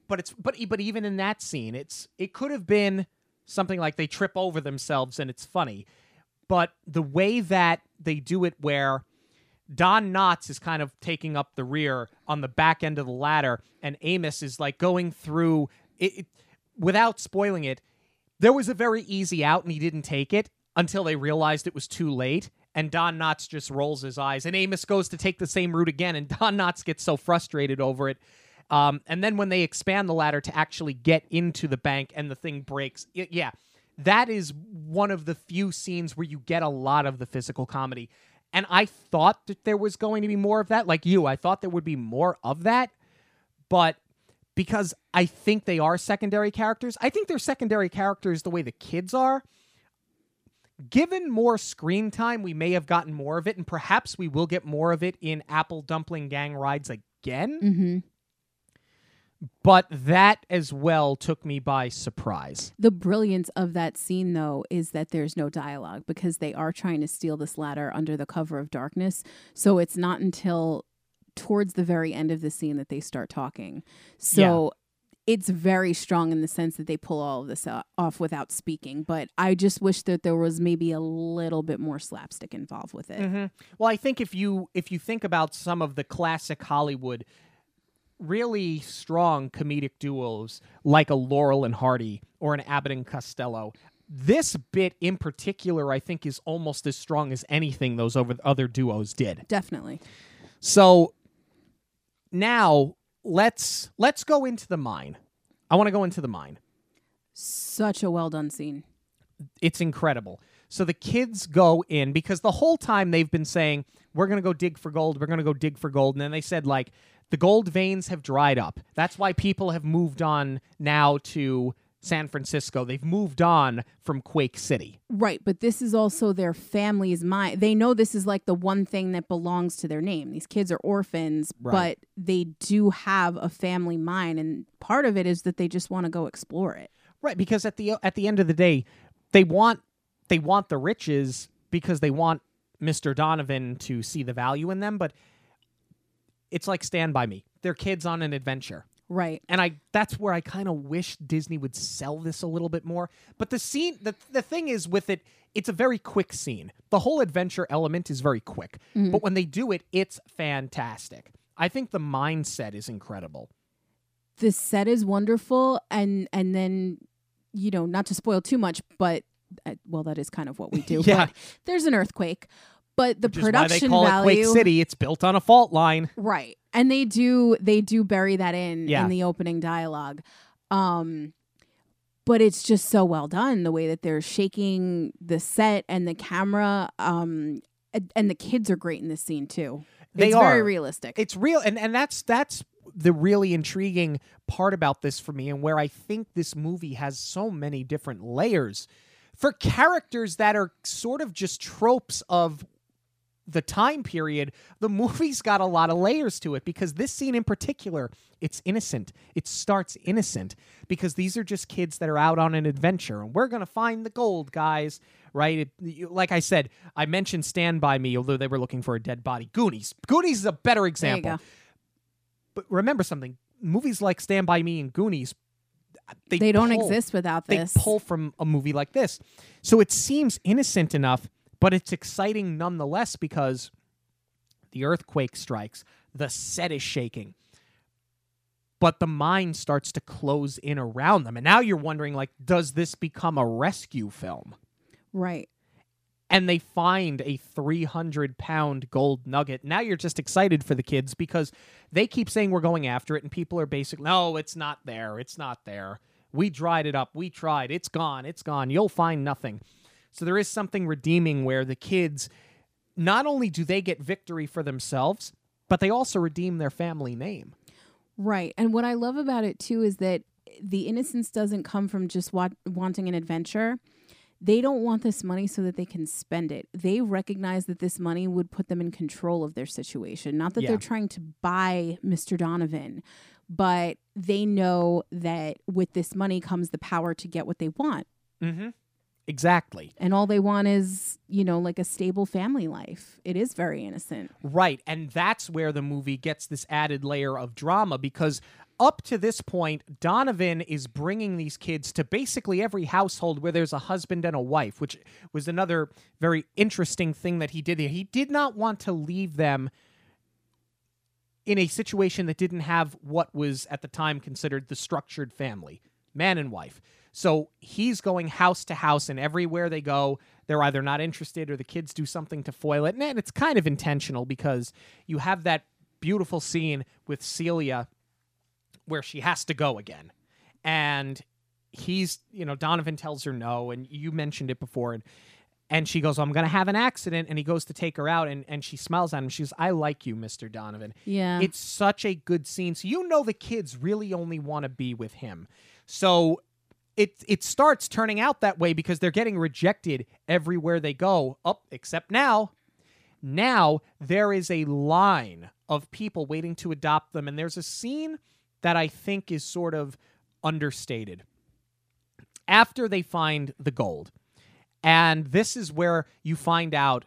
But 0.09 0.19
it's 0.19 0.33
but 0.33 0.57
but 0.69 0.81
even 0.81 1.05
in 1.05 1.19
that 1.19 1.43
scene, 1.43 1.75
it's 1.75 2.09
it 2.17 2.33
could 2.33 2.51
have 2.51 2.67
been 2.67 3.07
something 3.45 3.79
like 3.79 3.97
they 3.97 4.07
trip 4.07 4.33
over 4.37 4.59
themselves 4.59 5.21
and 5.21 5.29
it's 5.29 5.45
funny. 5.45 5.87
But 6.49 6.73
the 6.87 7.03
way 7.03 7.41
that 7.41 7.83
they 8.01 8.17
do 8.17 8.45
it 8.45 8.55
where 8.59 9.05
Don 9.73 10.13
Knotts 10.13 10.51
is 10.51 10.59
kind 10.59 10.83
of 10.83 10.99
taking 11.01 11.37
up 11.37 11.55
the 11.55 11.65
rear 11.65 12.09
on 12.27 12.41
the 12.41 12.49
back 12.49 12.83
end 12.83 12.99
of 12.99 13.07
the 13.07 13.13
ladder, 13.13 13.61
and 13.83 13.97
Amos 14.03 14.43
is 14.43 14.61
like 14.61 14.79
going 14.79 15.11
through 15.11 15.69
it, 15.99 16.19
it 16.19 16.27
without 16.79 17.21
spoiling 17.21 17.65
it. 17.65 17.81
There 18.39 18.53
was 18.53 18.69
a 18.69 18.75
very 18.75 19.03
easy 19.03 19.45
out, 19.45 19.63
and 19.63 19.73
he 19.73 19.79
didn't 19.79 20.03
take 20.03 20.33
it 20.33 20.51
until 20.75 21.05
they 21.05 21.17
realized 21.17 21.67
it 21.67 21.75
was 21.75 21.87
too 21.87 22.11
late. 22.11 22.51
And 22.75 22.91
Don 22.91 23.19
Knotts 23.19 23.49
just 23.49 23.71
rolls 23.71 24.03
his 24.03 24.19
eyes, 24.19 24.47
and 24.47 24.57
Amos 24.57 24.85
goes 24.85 25.09
to 25.11 25.17
take 25.17 25.39
the 25.39 25.47
same 25.47 25.75
route 25.77 25.89
again, 25.89 26.17
and 26.17 26.29
Don 26.41 26.57
Knotts 26.57 26.85
gets 26.85 27.03
so 27.03 27.17
frustrated 27.17 27.81
over 27.81 28.09
it. 28.09 28.19
Um, 28.71 29.03
and 29.07 29.23
then 29.23 29.37
when 29.37 29.51
they 29.51 29.63
expand 29.63 30.09
the 30.09 30.15
ladder 30.15 30.41
to 30.41 30.57
actually 30.57 30.95
get 30.95 31.25
into 31.31 31.69
the 31.69 31.77
bank, 31.77 32.13
and 32.17 32.31
the 32.31 32.35
thing 32.35 32.63
breaks, 32.63 33.07
it, 33.15 33.33
yeah, 33.33 33.51
that 33.99 34.29
is 34.29 34.53
one 34.55 35.11
of 35.11 35.27
the 35.27 35.35
few 35.35 35.71
scenes 35.71 36.17
where 36.17 36.25
you 36.25 36.41
get 36.41 36.63
a 36.63 36.69
lot 36.69 37.07
of 37.07 37.19
the 37.19 37.27
physical 37.27 37.67
comedy. 37.67 38.09
And 38.53 38.67
I 38.69 38.85
thought 38.85 39.47
that 39.47 39.65
there 39.65 39.77
was 39.77 39.97
going 39.97 40.23
to 40.23 40.29
be 40.29 40.37
more 40.37 40.61
of 40.61 40.69
that. 40.69 40.87
Like 40.87 41.07
you, 41.07 41.27
I 41.27 41.37
thought 41.37 41.63
there 41.63 41.71
would 41.71 41.85
be 41.85 41.97
more 41.97 42.39
of 42.43 42.65
that. 42.65 42.91
But 43.69 43.97
because 44.55 44.93
I 45.15 45.25
think 45.25 45.65
they 45.65 45.79
are 45.79 45.97
secondary 45.97 46.51
characters, 46.51 46.97
I 47.01 47.09
think 47.09 47.29
they're 47.29 47.39
secondary 47.39 47.89
characters 47.89 48.43
the 48.43 48.51
way 48.51 48.63
the 48.63 48.73
kids 48.73 49.15
are. 49.15 49.43
Given 50.91 51.31
more 51.31 51.59
screen 51.59 52.11
time, 52.11 52.43
we 52.43 52.55
may 52.55 52.73
have 52.73 52.87
gotten 52.87 53.13
more 53.13 53.39
of 53.39 53.47
it, 53.47 53.57
and 53.57 53.67
perhaps 53.67 54.19
we 54.19 54.27
will 54.27 54.47
get 54.47 54.65
more 54.65 54.93
of 54.93 55.03
it 55.03 55.17
in 55.21 55.43
Apple 55.49 55.81
Dumpling 55.81 56.29
Gang 56.29 56.55
Rides 56.55 56.91
again. 56.91 57.61
Mm-hmm. 57.63 57.99
But 59.63 59.87
that 59.91 60.47
as 60.49 60.73
well 60.73 61.17
took 61.17 61.45
me 61.45 61.59
by 61.59 61.89
surprise. 61.89 62.73
The 62.79 62.91
brilliance 62.91 63.49
of 63.51 63.73
that 63.73 63.97
scene, 63.97 64.35
though, 64.35 64.65
is 64.71 64.91
that 64.91 65.11
there's 65.11 65.37
no 65.37 65.49
dialogue 65.49 66.05
because 66.07 66.39
they 66.39 66.55
are 66.55 66.73
trying 66.73 67.01
to 67.01 67.09
steal 67.09 67.37
this 67.37 67.59
ladder 67.59 67.91
under 67.95 68.17
the 68.17 68.27
cover 68.27 68.59
of 68.59 68.71
darkness. 68.71 69.25
So 69.55 69.79
it's 69.79 69.97
not 69.97 70.21
until 70.21 70.85
towards 71.35 71.75
the 71.75 71.85
very 71.85 72.13
end 72.13 72.31
of 72.31 72.41
the 72.41 72.51
scene 72.51 72.77
that 72.77 72.89
they 72.89 73.01
start 73.01 73.29
talking. 73.31 73.83
So 74.19 74.73
it's 75.27 75.49
very 75.49 75.93
strong 75.93 76.33
in 76.33 76.41
the 76.41 76.49
sense 76.49 76.77
that 76.77 76.87
they 76.87 76.97
pull 76.97 77.21
all 77.21 77.43
of 77.43 77.49
this 77.49 77.67
off 77.97 78.21
without 78.21 78.53
speaking. 78.53 79.03
But 79.03 79.29
I 79.39 79.55
just 79.55 79.81
wish 79.81 80.03
that 80.03 80.23
there 80.23 80.37
was 80.37 80.61
maybe 80.61 80.93
a 80.93 81.01
little 81.01 81.63
bit 81.63 81.81
more 81.81 81.99
slapstick 81.99 82.55
involved 82.55 82.93
with 82.93 83.11
it. 83.11 83.21
Mm-hmm. 83.21 83.47
Well, 83.79 83.91
I 83.91 83.97
think 83.97 84.21
if 84.21 84.35
you 84.35 84.69
if 84.75 84.91
you 84.91 84.99
think 84.99 85.25
about 85.25 85.55
some 85.55 85.81
of 85.81 85.95
the 85.95 86.05
classic 86.05 86.63
Hollywood 86.63 87.25
really 88.23 88.81
strong 88.81 89.51
comedic 89.51 89.93
duos 89.99 90.61
like 90.85 91.11
a 91.11 91.15
Laurel 91.15 91.65
and 91.65 91.75
Hardy 91.75 92.23
or 92.41 92.55
an 92.55 92.61
Abbott 92.61 92.93
and 92.93 93.07
Costello, 93.07 93.73
this 94.09 94.57
bit 94.73 94.95
in 95.01 95.17
particular 95.17 95.93
I 95.93 95.99
think 96.01 96.27
is 96.27 96.41
almost 96.45 96.87
as 96.87 96.97
strong 96.97 97.33
as 97.33 97.45
anything 97.49 97.97
those 97.97 98.17
over 98.17 98.35
other 98.45 98.69
duos 98.69 99.13
did. 99.15 99.47
Definitely. 99.49 100.01
So 100.61 101.15
now 102.31 102.97
let's 103.25 103.91
let's 103.99 104.25
go 104.25 104.45
into 104.45 104.67
the 104.69 104.77
mine. 104.77 105.17
I 105.71 105.77
want 105.77 105.87
to 105.87 105.93
go 105.93 106.05
into 106.05 106.21
the 106.21 106.29
mine. 106.29 106.59
Such 107.33 108.03
a 108.03 108.11
well 108.11 108.31
done 108.31 108.51
scene. 108.51 108.85
It's 109.61 109.81
incredible. 109.81 110.41
So 110.69 110.85
the 110.85 110.95
kids 110.95 111.47
go 111.47 111.85
in 111.89 112.13
because 112.13 112.41
the 112.41 112.51
whole 112.51 112.77
time 112.77 113.11
they've 113.11 113.31
been 113.31 113.45
saying, 113.45 113.85
We're 114.15 114.27
gonna 114.27 114.43
go 114.43 114.53
dig 114.53 114.79
for 114.79 114.91
gold, 114.91 115.21
we're 115.21 115.27
gonna 115.27 115.43
go 115.43 115.55
dig 115.55 115.79
for 115.79 115.91
gold. 115.91 116.15
And 116.15 116.21
then 116.21 116.31
they 116.31 116.41
said 116.41 116.67
like 116.67 116.93
the 117.33 117.39
gold 117.39 117.71
veins 117.71 118.09
have 118.09 118.23
dried 118.23 118.59
up. 118.59 118.79
That's 118.95 119.19
why 119.19 119.33
people 119.33 119.71
have 119.71 119.85
moved 119.87 120.21
on 120.21 120.61
now 120.79 121.17
to 121.25 121.75
San 122.03 122.29
Francisco. 122.29 122.85
They've 122.85 123.03
moved 123.03 123.41
on 123.41 123.85
from 124.03 124.21
Quake 124.21 124.59
City. 124.59 125.01
Right, 125.09 125.41
but 125.43 125.61
this 125.61 125.81
is 125.81 125.95
also 125.95 126.35
their 126.35 126.53
family's 126.53 127.25
mind. 127.25 127.61
They 127.61 127.75
know 127.75 127.95
this 127.95 128.15
is 128.15 128.27
like 128.27 128.45
the 128.45 128.53
one 128.53 128.85
thing 128.85 129.13
that 129.13 129.29
belongs 129.29 129.77
to 129.77 129.89
their 129.89 130.03
name. 130.03 130.31
These 130.31 130.47
kids 130.47 130.71
are 130.71 130.77
orphans, 130.85 131.55
Right. 131.63 131.73
but 131.73 132.07
they 132.23 132.45
do 132.61 132.91
have 132.91 133.39
a 133.39 133.49
family 133.49 133.97
mine 133.97 134.39
and 134.39 134.67
part 134.79 135.07
of 135.07 135.17
it 135.17 135.25
is 135.25 135.41
that 135.43 135.57
they 135.57 135.69
just 135.69 135.89
want 135.89 136.05
to 136.05 136.11
go 136.11 136.27
explore 136.27 136.75
it. 136.75 136.91
Right, 137.23 137.39
because 137.39 137.65
at 137.65 137.79
the 137.79 137.95
at 138.03 138.15
the 138.15 138.29
end 138.29 138.41
of 138.41 138.47
the 138.47 138.53
day, 138.53 138.85
they 139.31 139.43
want 139.45 139.81
they 140.29 140.39
want 140.39 140.69
the 140.69 140.77
riches 140.77 141.49
because 141.71 142.01
they 142.01 142.11
want 142.11 142.43
Mr. 142.83 143.15
Donovan 143.15 143.77
to 143.77 144.03
see 144.03 144.23
the 144.23 144.35
value 144.35 144.71
in 144.71 144.81
them, 144.81 144.99
but 144.99 145.15
it's 146.53 146.69
like 146.69 146.85
Stand 146.85 147.13
by 147.13 147.27
Me. 147.27 147.45
They're 147.63 147.75
kids 147.75 148.07
on 148.07 148.23
an 148.23 148.33
adventure. 148.33 148.87
Right. 149.09 149.43
And 149.49 149.61
I 149.61 149.73
that's 149.93 150.19
where 150.19 150.33
I 150.33 150.41
kind 150.41 150.69
of 150.69 150.85
wish 150.85 151.17
Disney 151.17 151.59
would 151.59 151.75
sell 151.77 152.19
this 152.19 152.43
a 152.43 152.47
little 152.47 152.69
bit 152.69 152.85
more. 152.85 153.11
But 153.37 153.51
the 153.51 153.59
scene 153.59 153.99
the 154.01 154.15
the 154.31 154.43
thing 154.43 154.69
is 154.69 154.89
with 154.89 155.11
it, 155.11 155.21
it's 155.55 155.69
a 155.69 155.73
very 155.73 155.99
quick 155.99 156.33
scene. 156.33 156.73
The 156.91 157.01
whole 157.01 157.21
adventure 157.21 157.67
element 157.69 158.11
is 158.11 158.21
very 158.21 158.41
quick. 158.41 158.79
But 158.95 159.23
when 159.23 159.35
they 159.35 159.45
do 159.45 159.71
it, 159.73 159.83
it's 159.93 160.19
fantastic. 160.29 161.33
I 161.59 161.69
think 161.69 161.91
the 161.91 162.01
mindset 162.01 162.75
is 162.75 162.89
incredible. 162.89 163.51
The 164.39 164.51
set 164.51 164.89
is 164.89 165.05
wonderful 165.05 165.81
and 165.91 166.29
and 166.33 166.55
then 166.55 166.99
you 167.53 167.71
know, 167.71 167.85
not 167.85 168.07
to 168.07 168.15
spoil 168.15 168.41
too 168.41 168.57
much, 168.57 168.81
but 168.99 169.25
uh, 169.67 169.75
well 169.87 170.05
that 170.05 170.17
is 170.17 170.31
kind 170.31 170.49
of 170.49 170.59
what 170.59 170.73
we 170.73 170.81
do. 170.81 171.03
Yeah. 171.07 171.27
But 171.27 171.35
there's 171.67 171.85
an 171.85 171.95
earthquake. 171.95 172.47
But 172.97 173.21
the 173.23 173.29
Which 173.29 173.39
is 173.39 173.43
why 173.45 173.51
they 173.51 173.59
production 173.59 173.89
call 173.91 174.05
value 174.07 174.29
it 174.31 174.35
Quake 174.45 174.55
City. 174.55 174.81
It's 174.81 174.95
built 174.95 175.25
on 175.25 175.35
a 175.37 175.41
fault 175.41 175.73
line. 175.73 176.11
Right. 176.17 176.57
And 176.73 176.91
they 176.91 177.05
do 177.05 177.57
they 177.61 177.81
do 177.81 178.05
bury 178.05 178.37
that 178.37 178.55
in 178.55 178.89
Yeah. 178.89 179.03
in 179.05 179.09
the 179.11 179.23
opening 179.23 179.61
dialogue. 179.61 180.21
Um 180.71 181.33
but 182.25 182.41
it's 182.41 182.63
just 182.63 182.89
so 182.89 183.05
well 183.05 183.27
done 183.27 183.65
the 183.65 183.73
way 183.73 183.89
that 183.89 184.03
they're 184.03 184.21
shaking 184.21 185.13
the 185.21 185.41
set 185.41 185.85
and 185.89 186.07
the 186.07 186.15
camera 186.15 186.89
um 186.99 187.61
and, 187.95 188.11
and 188.17 188.31
the 188.31 188.35
kids 188.35 188.71
are 188.71 188.77
great 188.77 189.03
in 189.03 189.09
this 189.09 189.21
scene 189.23 189.47
too. 189.47 189.85
They 190.15 190.29
it's 190.29 190.37
very 190.37 190.61
are. 190.61 190.65
realistic. 190.65 191.19
it's 191.19 191.37
real 191.37 191.61
and, 191.61 191.79
and 191.79 191.95
that's 191.95 192.23
that's 192.23 192.63
the 192.95 193.13
really 193.13 193.55
intriguing 193.55 194.21
part 194.47 194.75
about 194.75 195.01
this 195.01 195.19
for 195.19 195.33
me 195.33 195.49
and 195.49 195.63
where 195.63 195.79
i 195.79 195.87
think 195.87 196.29
this 196.35 196.55
movie 196.55 196.93
has 196.95 197.19
so 197.19 197.49
many 197.51 197.83
different 197.85 198.23
layers 198.23 198.87
for 199.35 199.51
characters 199.53 200.37
that 200.37 200.55
are 200.57 200.73
sort 200.85 201.23
of 201.23 201.33
just 201.33 201.61
tropes 201.63 202.23
of 202.29 202.67
the 203.47 203.61
time 203.63 204.03
period 204.05 204.53
the 204.81 204.89
movie's 204.89 205.43
got 205.43 205.61
a 205.61 205.67
lot 205.67 205.91
of 205.91 205.99
layers 205.99 206.39
to 206.41 206.55
it 206.55 206.65
because 206.65 206.95
this 206.95 207.11
scene 207.13 207.35
in 207.35 207.43
particular 207.45 208.11
it's 208.41 208.61
innocent. 208.65 209.13
It 209.37 209.47
starts 209.47 209.97
innocent 210.05 210.57
because 210.89 211.15
these 211.15 211.37
are 211.37 211.45
just 211.45 211.69
kids 211.69 211.99
that 211.99 212.09
are 212.09 212.19
out 212.19 212.41
on 212.41 212.57
an 212.57 212.67
adventure. 212.67 213.21
And 213.23 213.33
we're 213.33 213.47
going 213.47 213.61
to 213.61 213.67
find 213.67 214.05
the 214.05 214.11
gold 214.11 214.51
guys 214.53 214.99
right? 215.33 215.59
It, 215.61 215.71
you- 215.81 216.09
like 216.11 216.31
i 216.31 216.41
said 216.41 216.69
i 216.95 217.07
mentioned 217.07 217.45
stand 217.45 217.81
by 217.81 217.99
me 217.99 218.17
although 218.19 218.37
they 218.37 218.49
were 218.49 218.59
looking 218.59 218.83
for 218.83 218.95
a 218.95 219.01
dead 219.01 219.23
body. 219.25 219.49
Goonies. 219.53 219.95
Goonies 220.07 220.39
is 220.41 220.47
a 220.47 220.53
better 220.53 220.87
example. 220.87 221.39
but 222.55 222.65
remember 222.69 223.03
something 223.03 223.37
movies 223.61 224.03
like 224.03 224.21
stand 224.21 224.47
by 224.47 224.63
me 224.63 224.81
and 224.81 224.93
goonies 224.93 225.35
they, 226.29 226.39
They 226.39 226.53
don't 226.53 226.71
pull- 226.71 226.81
exist 226.89 227.13
without 227.15 227.47
they 227.47 227.65
pull 227.75 227.99
from 227.99 228.35
a 228.39 228.45
movie 228.45 228.73
like 228.75 228.93
this. 228.93 229.19
So 229.63 229.81
it 229.81 229.91
seems 229.93 230.39
innocent 230.45 230.95
enough 230.95 231.29
but 231.63 231.75
it's 231.75 231.93
exciting 231.93 232.59
nonetheless 232.59 233.17
because 233.17 233.71
the 234.73 234.85
earthquake 234.85 235.37
strikes 235.37 235.85
the 236.15 236.29
set 236.31 236.73
is 236.73 236.83
shaking 236.83 237.35
but 238.81 239.01
the 239.01 239.09
mine 239.09 239.55
starts 239.55 239.93
to 239.93 240.01
close 240.03 240.59
in 240.59 240.79
around 240.79 241.25
them 241.25 241.39
and 241.39 241.45
now 241.45 241.61
you're 241.61 241.79
wondering 241.79 242.15
like 242.15 242.31
does 242.45 242.73
this 242.75 242.95
become 242.97 243.39
a 243.39 243.47
rescue 243.47 244.11
film 244.11 244.57
right. 245.15 245.49
and 246.31 246.49
they 246.49 246.59
find 246.59 247.23
a 247.23 247.39
300 247.39 248.39
pound 248.39 248.91
gold 248.91 249.27
nugget. 249.27 249.65
Now 249.65 249.81
you're 249.81 249.97
just 249.99 250.19
excited 250.21 250.65
for 250.65 250.75
the 250.77 250.85
kids 250.85 251.15
because 251.15 251.53
they 251.93 252.07
keep 252.09 252.31
saying 252.31 252.51
we're 252.53 252.61
going 252.61 252.87
after 252.89 253.17
it, 253.17 253.25
and 253.25 253.33
people 253.33 253.61
are 253.61 253.67
basically, 253.67 254.05
no, 254.05 254.37
it's 254.37 254.57
not 254.57 254.81
there. 254.87 255.21
It's 255.21 255.39
not 255.39 255.61
there. 255.67 256.01
We 256.33 256.51
dried 256.51 256.87
it 256.87 256.97
up. 256.97 257.11
We 257.15 257.31
tried. 257.31 257.71
It's 257.73 257.89
gone. 257.89 258.27
It's 258.27 258.43
gone. 258.45 258.71
You'll 258.71 258.91
find 258.91 259.25
nothing. 259.25 259.61
So 260.13 260.25
there 260.25 260.39
is 260.39 260.47
something 260.49 260.87
redeeming 260.87 261.45
where 261.45 261.65
the 261.65 261.75
kids, 261.75 262.29
not 262.97 263.27
only 263.27 263.51
do 263.51 263.65
they 263.65 263.81
get 263.83 264.01
victory 264.01 264.47
for 264.47 264.63
themselves, 264.63 265.33
but 265.69 265.81
they 265.81 265.91
also 265.91 266.21
redeem 266.21 266.59
their 266.59 266.71
family 266.71 267.17
name. 267.17 267.55
Right. 268.19 268.53
And 268.59 268.73
what 268.75 268.85
I 268.85 268.93
love 268.95 269.17
about 269.17 269.45
it 269.45 269.59
too 269.59 269.83
is 269.83 269.97
that 269.97 270.23
the 270.63 270.83
innocence 270.83 271.31
doesn't 271.31 271.63
come 271.63 271.89
from 271.89 272.09
just 272.09 272.33
wa- 272.33 272.51
wanting 272.67 273.09
an 273.09 273.15
adventure. 273.15 273.79
They 274.39 274.61
don't 274.61 274.83
want 274.83 275.03
this 275.03 275.25
money 275.25 275.47
so 275.47 275.63
that 275.63 275.77
they 275.77 275.87
can 275.87 276.05
spend 276.05 276.53
it. 276.53 276.69
They 276.75 277.01
recognize 277.01 277.65
that 277.67 277.79
this 277.79 277.99
money 277.99 278.29
would 278.29 278.51
put 278.51 278.69
them 278.69 278.81
in 278.81 278.91
control 278.91 279.45
of 279.45 279.55
their 279.55 279.67
situation. 279.67 280.37
Not 280.37 280.55
that 280.55 280.63
Yeah. 280.63 280.71
they're 280.71 280.79
trying 280.79 281.09
to 281.11 281.21
buy 281.21 281.97
Mr. 282.05 282.37
Donovan, 282.37 283.03
but 283.49 283.97
they 284.15 284.45
know 284.45 285.05
that 285.11 285.59
with 285.73 285.93
this 285.95 286.15
money 286.15 286.41
comes 286.41 286.71
the 286.71 286.79
power 286.79 287.15
to 287.15 287.29
get 287.29 287.47
what 287.47 287.59
they 287.59 287.69
want. 287.69 288.07
Mm-hmm. 288.43 288.71
Exactly. 289.29 289.93
And 289.99 290.13
all 290.13 290.27
they 290.27 290.41
want 290.41 290.67
is, 290.67 291.19
you 291.29 291.45
know, 291.45 291.59
like 291.59 291.79
a 291.79 291.85
stable 291.85 292.27
family 292.27 292.67
life. 292.67 293.21
It 293.25 293.37
is 293.37 293.55
very 293.55 293.85
innocent. 293.85 294.33
Right. 294.43 294.83
And 294.87 295.11
that's 295.11 295.49
where 295.49 295.71
the 295.71 295.83
movie 295.83 296.17
gets 296.17 296.47
this 296.47 296.67
added 296.69 297.05
layer 297.05 297.39
of 297.39 297.55
drama 297.55 297.99
because 297.99 298.41
up 298.81 299.03
to 299.03 299.17
this 299.17 299.41
point, 299.41 300.01
Donovan 300.01 300.61
is 300.61 300.89
bringing 300.89 301.37
these 301.37 301.57
kids 301.57 301.93
to 301.93 302.05
basically 302.05 302.61
every 302.61 302.87
household 302.87 303.41
where 303.41 303.53
there's 303.53 303.73
a 303.73 303.79
husband 303.79 304.25
and 304.25 304.35
a 304.35 304.41
wife, 304.41 304.81
which 304.81 304.99
was 305.33 305.47
another 305.47 305.91
very 306.21 306.45
interesting 306.57 307.15
thing 307.15 307.39
that 307.39 307.51
he 307.51 307.63
did 307.63 307.79
here. 307.79 307.89
He 307.89 308.05
did 308.05 308.29
not 308.29 308.57
want 308.57 308.81
to 308.81 308.93
leave 308.93 309.37
them 309.37 309.71
in 311.47 311.59
a 311.59 311.69
situation 311.69 312.27
that 312.27 312.37
didn't 312.37 312.61
have 312.61 312.97
what 313.03 313.33
was 313.33 313.67
at 313.71 313.83
the 313.83 313.89
time 313.89 314.19
considered 314.19 314.67
the 314.69 314.77
structured 314.77 315.33
family 315.33 315.81
man 316.15 316.39
and 316.39 316.51
wife. 316.51 316.81
So 317.13 317.51
he's 317.61 318.01
going 318.01 318.29
house 318.29 318.65
to 318.65 318.75
house, 318.75 319.09
and 319.11 319.21
everywhere 319.21 319.69
they 319.69 319.83
go, 319.83 320.19
they're 320.47 320.63
either 320.63 320.83
not 320.83 321.01
interested 321.01 321.51
or 321.51 321.57
the 321.57 321.65
kids 321.65 321.93
do 321.93 322.07
something 322.07 322.43
to 322.45 322.53
foil 322.53 322.87
it. 322.87 322.97
And 322.97 323.19
it's 323.19 323.31
kind 323.31 323.59
of 323.59 323.67
intentional 323.67 324.25
because 324.25 324.73
you 325.07 325.19
have 325.19 325.45
that 325.45 325.65
beautiful 326.01 326.41
scene 326.41 326.85
with 327.07 327.23
Celia 327.23 327.87
where 328.87 329.03
she 329.03 329.21
has 329.21 329.45
to 329.45 329.55
go 329.55 329.79
again. 329.79 330.11
And 330.65 331.21
he's, 331.71 332.19
you 332.31 332.45
know, 332.45 332.55
Donovan 332.55 332.97
tells 332.97 333.25
her 333.25 333.33
no, 333.33 333.71
and 333.71 333.87
you 333.91 334.11
mentioned 334.11 334.51
it 334.51 334.59
before. 334.59 334.95
And, 334.95 335.03
and 335.69 335.87
she 335.89 336.01
goes, 336.01 336.19
I'm 336.19 336.33
going 336.33 336.45
to 336.45 336.51
have 336.51 336.69
an 336.69 336.77
accident. 336.77 337.29
And 337.29 337.39
he 337.39 337.45
goes 337.45 337.65
to 337.67 337.73
take 337.73 337.97
her 337.99 338.09
out, 338.09 338.29
and, 338.29 338.45
and 338.49 338.65
she 338.65 338.77
smiles 338.77 339.13
at 339.13 339.23
him. 339.23 339.29
She 339.29 339.43
goes, 339.43 339.53
I 339.59 339.71
like 339.71 340.07
you, 340.07 340.17
Mr. 340.17 340.51
Donovan. 340.51 340.95
Yeah. 341.05 341.41
It's 341.41 341.59
such 341.59 342.05
a 342.05 342.15
good 342.15 342.47
scene. 342.47 342.75
So 342.75 342.89
you 342.89 343.07
know 343.07 343.23
the 343.23 343.33
kids 343.33 343.77
really 343.77 344.13
only 344.13 344.39
want 344.39 344.65
to 344.65 344.69
be 344.69 344.95
with 344.95 345.15
him. 345.15 345.47
So 345.87 346.41
it 346.97 347.25
it 347.27 347.43
starts 347.43 347.89
turning 347.89 348.21
out 348.21 348.41
that 348.41 348.59
way 348.59 348.73
because 348.73 348.99
they're 348.99 349.11
getting 349.11 349.39
rejected 349.39 350.07
everywhere 350.29 350.81
they 350.81 350.95
go. 350.95 351.39
Up 351.45 351.63
except 351.71 352.11
now. 352.11 352.53
Now 353.23 353.81
there 354.01 354.33
is 354.33 354.51
a 354.51 354.65
line 354.65 355.51
of 355.69 355.91
people 355.91 356.27
waiting 356.27 356.55
to 356.57 356.73
adopt 356.73 357.13
them 357.13 357.29
and 357.29 357.39
there's 357.39 357.57
a 357.57 357.63
scene 357.63 358.19
that 358.63 358.77
I 358.77 358.89
think 358.89 359.31
is 359.31 359.45
sort 359.45 359.75
of 359.75 359.97
understated. 360.43 361.25
After 362.49 362.89
they 362.89 363.03
find 363.03 363.55
the 363.59 363.71
gold. 363.71 364.11
And 364.85 365.27
this 365.27 365.57
is 365.57 365.73
where 365.73 366.07
you 366.25 366.35
find 366.35 366.75
out 366.75 367.05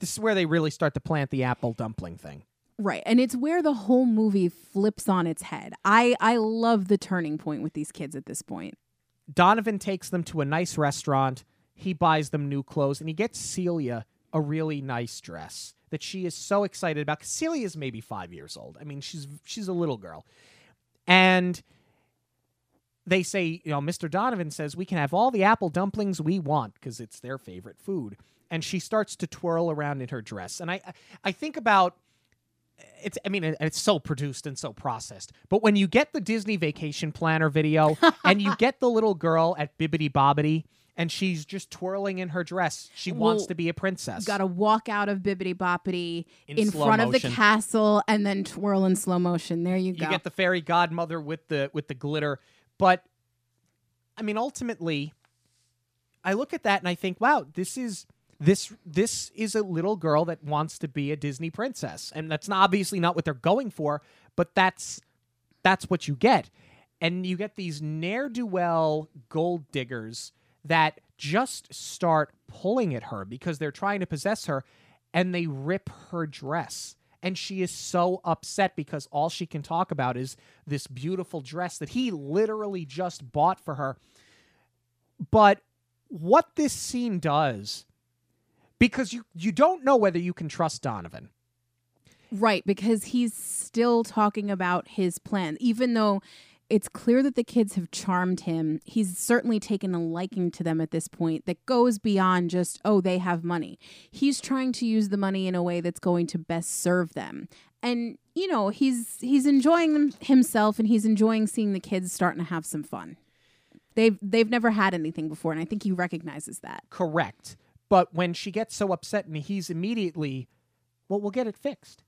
this 0.00 0.12
is 0.12 0.18
where 0.18 0.34
they 0.34 0.46
really 0.46 0.70
start 0.70 0.94
to 0.94 1.00
plant 1.00 1.30
the 1.30 1.44
apple 1.44 1.74
dumpling 1.74 2.16
thing. 2.16 2.42
Right. 2.78 3.02
And 3.06 3.20
it's 3.20 3.36
where 3.36 3.62
the 3.62 3.74
whole 3.74 4.06
movie 4.06 4.48
flips 4.48 5.08
on 5.08 5.26
its 5.26 5.42
head. 5.42 5.74
I 5.84 6.16
I 6.20 6.36
love 6.36 6.88
the 6.88 6.98
turning 6.98 7.38
point 7.38 7.62
with 7.62 7.74
these 7.74 7.92
kids 7.92 8.16
at 8.16 8.26
this 8.26 8.42
point. 8.42 8.76
Donovan 9.32 9.78
takes 9.78 10.08
them 10.10 10.24
to 10.24 10.40
a 10.40 10.44
nice 10.44 10.78
restaurant. 10.78 11.44
He 11.74 11.92
buys 11.92 12.30
them 12.30 12.48
new 12.48 12.62
clothes 12.62 13.00
and 13.00 13.08
he 13.08 13.14
gets 13.14 13.38
Celia 13.38 14.04
a 14.32 14.40
really 14.40 14.80
nice 14.80 15.20
dress 15.20 15.74
that 15.90 16.02
she 16.02 16.24
is 16.24 16.34
so 16.34 16.64
excited 16.64 17.02
about. 17.02 17.20
'cause 17.20 17.28
Celia 17.28 17.66
is 17.66 17.76
maybe 17.76 18.00
five 18.00 18.32
years 18.32 18.56
old. 18.56 18.78
I 18.80 18.84
mean, 18.84 19.00
she's 19.00 19.26
she's 19.44 19.68
a 19.68 19.72
little 19.72 19.98
girl. 19.98 20.24
And 21.06 21.62
they 23.06 23.22
say, 23.22 23.60
you 23.64 23.70
know, 23.70 23.80
Mr. 23.80 24.10
Donovan 24.10 24.50
says 24.50 24.76
we 24.76 24.84
can 24.86 24.98
have 24.98 25.12
all 25.12 25.30
the 25.30 25.42
apple 25.42 25.68
dumplings 25.68 26.20
we 26.20 26.38
want 26.38 26.74
because 26.74 27.00
it's 27.00 27.20
their 27.20 27.36
favorite 27.38 27.78
food. 27.78 28.16
And 28.50 28.62
she 28.62 28.78
starts 28.78 29.16
to 29.16 29.26
twirl 29.26 29.70
around 29.70 30.02
in 30.02 30.08
her 30.08 30.22
dress. 30.22 30.60
And 30.60 30.70
I 30.70 30.80
I 31.24 31.32
think 31.32 31.56
about 31.56 31.96
it's 33.02 33.18
I 33.24 33.28
mean 33.28 33.56
it's 33.60 33.80
so 33.80 33.98
produced 33.98 34.46
and 34.46 34.58
so 34.58 34.72
processed. 34.72 35.32
But 35.48 35.62
when 35.62 35.76
you 35.76 35.86
get 35.86 36.12
the 36.12 36.20
Disney 36.20 36.56
vacation 36.56 37.12
planner 37.12 37.48
video 37.48 37.96
and 38.24 38.40
you 38.40 38.54
get 38.56 38.80
the 38.80 38.88
little 38.88 39.14
girl 39.14 39.54
at 39.58 39.76
Bibbidi 39.78 40.10
Bobbidi 40.10 40.64
and 40.96 41.10
she's 41.10 41.44
just 41.44 41.70
twirling 41.70 42.18
in 42.18 42.28
her 42.30 42.44
dress, 42.44 42.90
she 42.94 43.12
wants 43.12 43.46
to 43.46 43.54
be 43.54 43.68
a 43.68 43.74
princess. 43.74 44.24
Got 44.24 44.38
to 44.38 44.46
walk 44.46 44.88
out 44.88 45.08
of 45.08 45.20
Bibbidi 45.20 45.54
Bobbidi 45.54 46.26
In 46.46 46.58
in, 46.58 46.70
front 46.70 47.00
of 47.00 47.12
the 47.12 47.20
castle 47.20 48.02
and 48.06 48.26
then 48.26 48.44
twirl 48.44 48.84
in 48.84 48.94
slow 48.96 49.18
motion. 49.18 49.64
There 49.64 49.76
you 49.76 49.92
go. 49.92 50.04
you 50.04 50.10
get 50.10 50.22
the 50.24 50.30
fairy 50.30 50.60
godmother 50.60 51.20
with 51.20 51.48
the 51.48 51.70
with 51.72 51.88
the 51.88 51.94
glitter 51.94 52.38
but 52.78 53.04
i 54.16 54.22
mean 54.22 54.36
ultimately 54.36 55.12
i 56.24 56.32
look 56.32 56.52
at 56.52 56.62
that 56.64 56.80
and 56.80 56.88
i 56.88 56.94
think 56.94 57.20
wow 57.20 57.46
this 57.54 57.76
is 57.76 58.06
this 58.44 58.72
this 58.84 59.30
is 59.34 59.54
a 59.54 59.62
little 59.62 59.96
girl 59.96 60.24
that 60.26 60.42
wants 60.42 60.78
to 60.78 60.88
be 60.88 61.12
a 61.12 61.16
disney 61.16 61.50
princess. 61.50 62.12
And 62.14 62.30
that's 62.30 62.48
not, 62.48 62.64
obviously 62.64 63.00
not 63.00 63.14
what 63.14 63.24
they're 63.24 63.34
going 63.34 63.70
for 63.70 64.02
but 64.36 64.54
that's 64.54 65.00
that's 65.62 65.88
what 65.88 66.08
you 66.08 66.16
get. 66.16 66.50
And 67.00 67.26
you 67.26 67.36
get 67.36 67.56
these 67.56 67.82
ne'er-do-well 67.82 69.08
gold 69.28 69.70
diggers 69.72 70.32
that 70.64 71.00
just 71.16 71.72
start 71.72 72.32
pulling 72.48 72.94
at 72.94 73.04
her 73.04 73.24
because 73.24 73.58
they're 73.58 73.72
trying 73.72 74.00
to 74.00 74.06
possess 74.06 74.46
her 74.46 74.64
and 75.12 75.34
they 75.34 75.46
rip 75.46 75.90
her 76.10 76.26
dress. 76.26 76.96
And 77.22 77.38
she 77.38 77.62
is 77.62 77.70
so 77.70 78.20
upset 78.24 78.74
because 78.74 79.08
all 79.12 79.28
she 79.28 79.46
can 79.46 79.62
talk 79.62 79.92
about 79.92 80.16
is 80.16 80.36
this 80.66 80.88
beautiful 80.88 81.40
dress 81.40 81.78
that 81.78 81.90
he 81.90 82.10
literally 82.10 82.84
just 82.84 83.30
bought 83.30 83.60
for 83.60 83.76
her. 83.76 83.96
But 85.30 85.60
what 86.08 86.56
this 86.56 86.72
scene 86.72 87.20
does 87.20 87.84
because 88.82 89.12
you 89.12 89.24
you 89.34 89.52
don't 89.52 89.84
know 89.84 89.96
whether 89.96 90.18
you 90.18 90.32
can 90.32 90.48
trust 90.48 90.82
Donovan 90.82 91.30
Right, 92.32 92.64
because 92.64 93.04
he's 93.04 93.34
still 93.34 94.04
talking 94.04 94.50
about 94.50 94.88
his 94.88 95.18
plan. 95.18 95.58
Even 95.60 95.92
though 95.92 96.22
it's 96.70 96.88
clear 96.88 97.22
that 97.22 97.34
the 97.34 97.44
kids 97.44 97.74
have 97.74 97.90
charmed 97.90 98.40
him, 98.40 98.80
he's 98.86 99.18
certainly 99.18 99.60
taken 99.60 99.94
a 99.94 100.00
liking 100.00 100.50
to 100.52 100.64
them 100.64 100.80
at 100.80 100.92
this 100.92 101.08
point 101.08 101.44
that 101.44 101.64
goes 101.66 101.98
beyond 101.98 102.48
just, 102.48 102.80
oh, 102.86 103.02
they 103.02 103.18
have 103.18 103.44
money. 103.44 103.78
He's 104.10 104.40
trying 104.40 104.72
to 104.72 104.86
use 104.86 105.10
the 105.10 105.18
money 105.18 105.46
in 105.46 105.54
a 105.54 105.62
way 105.62 105.82
that's 105.82 106.00
going 106.00 106.26
to 106.28 106.38
best 106.38 106.70
serve 106.70 107.12
them. 107.12 107.48
And, 107.82 108.16
you 108.34 108.48
know, 108.48 108.70
he's 108.70 109.18
he's 109.20 109.44
enjoying 109.44 109.92
them 109.92 110.12
himself 110.20 110.78
and 110.78 110.88
he's 110.88 111.04
enjoying 111.04 111.46
seeing 111.46 111.74
the 111.74 111.80
kids 111.80 112.14
starting 112.14 112.42
to 112.42 112.48
have 112.48 112.64
some 112.64 112.82
fun. 112.82 113.18
They've 113.94 114.16
they've 114.22 114.48
never 114.48 114.70
had 114.70 114.94
anything 114.94 115.28
before, 115.28 115.52
and 115.52 115.60
I 115.60 115.66
think 115.66 115.82
he 115.82 115.92
recognizes 115.92 116.60
that. 116.60 116.84
correct 116.88 117.56
but 117.92 118.14
when 118.14 118.32
she 118.32 118.50
gets 118.50 118.74
so 118.74 118.90
upset 118.90 119.26
and 119.26 119.36
he's 119.36 119.68
immediately 119.68 120.48
well 121.10 121.20
we'll 121.20 121.30
get 121.30 121.46
it 121.46 121.58
fixed 121.58 122.02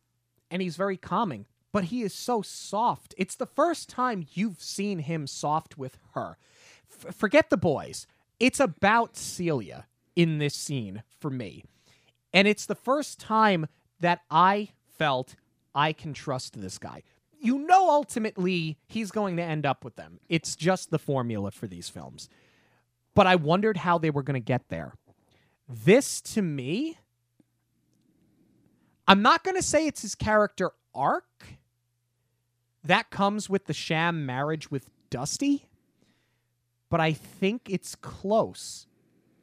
and 0.51 0.62
he's 0.62 0.76
very 0.76 0.97
calming 0.97 1.45
but 1.74 1.85
he 1.87 2.03
is 2.03 2.14
so 2.14 2.41
soft. 2.41 3.16
It's 3.18 3.35
the 3.35 3.47
first 3.47 3.89
time 3.89 4.26
you've 4.32 4.62
seen 4.62 5.01
him 5.01 5.26
soft 5.26 5.76
with 5.76 5.99
her. 6.14 6.39
F- 7.05 7.12
forget 7.12 7.51
the 7.51 7.57
boys. 7.57 8.07
It's 8.39 8.61
about 8.61 9.16
celia 9.16 9.87
in 10.14 10.39
this 10.39 10.55
scene 10.55 11.03
for 11.18 11.30
me. 11.30 11.64
And 12.32 12.47
it's 12.47 12.64
the 12.64 12.76
first 12.76 13.18
time 13.18 13.66
that 13.99 14.20
i 14.30 14.68
felt 14.87 15.35
i 15.74 15.93
can 15.93 16.14
trust 16.14 16.61
this 16.61 16.78
guy. 16.78 17.03
You 17.41 17.59
know 17.59 17.91
ultimately 17.91 18.78
he's 18.87 19.11
going 19.11 19.37
to 19.37 19.43
end 19.43 19.66
up 19.66 19.85
with 19.85 19.97
them. 19.97 20.20
It's 20.28 20.55
just 20.57 20.91
the 20.91 20.99
formula 20.99 21.51
for 21.51 21.66
these 21.66 21.91
films. 21.91 22.30
But 23.14 23.26
i 23.26 23.35
wondered 23.35 23.78
how 23.78 23.99
they 23.99 24.11
were 24.11 24.22
going 24.22 24.41
to 24.41 24.53
get 24.55 24.68
there 24.68 24.95
this 25.69 26.21
to 26.21 26.43
me 26.43 26.99
i'm 29.09 29.23
not 29.23 29.43
going 29.45 29.57
to 29.57 29.62
say 29.62 29.87
it's 29.87 30.03
his 30.03 30.15
character 30.15 30.71
arc 30.95 31.47
that 32.85 33.11
comes 33.11 33.49
with 33.49 33.65
the 33.67 33.73
sham 33.73 34.27
marriage 34.27 34.71
with 34.71 34.91
dusty 35.11 35.69
but 36.91 37.01
i 37.01 37.12
think 37.12 37.62
it's 37.69 37.95
close 37.95 38.87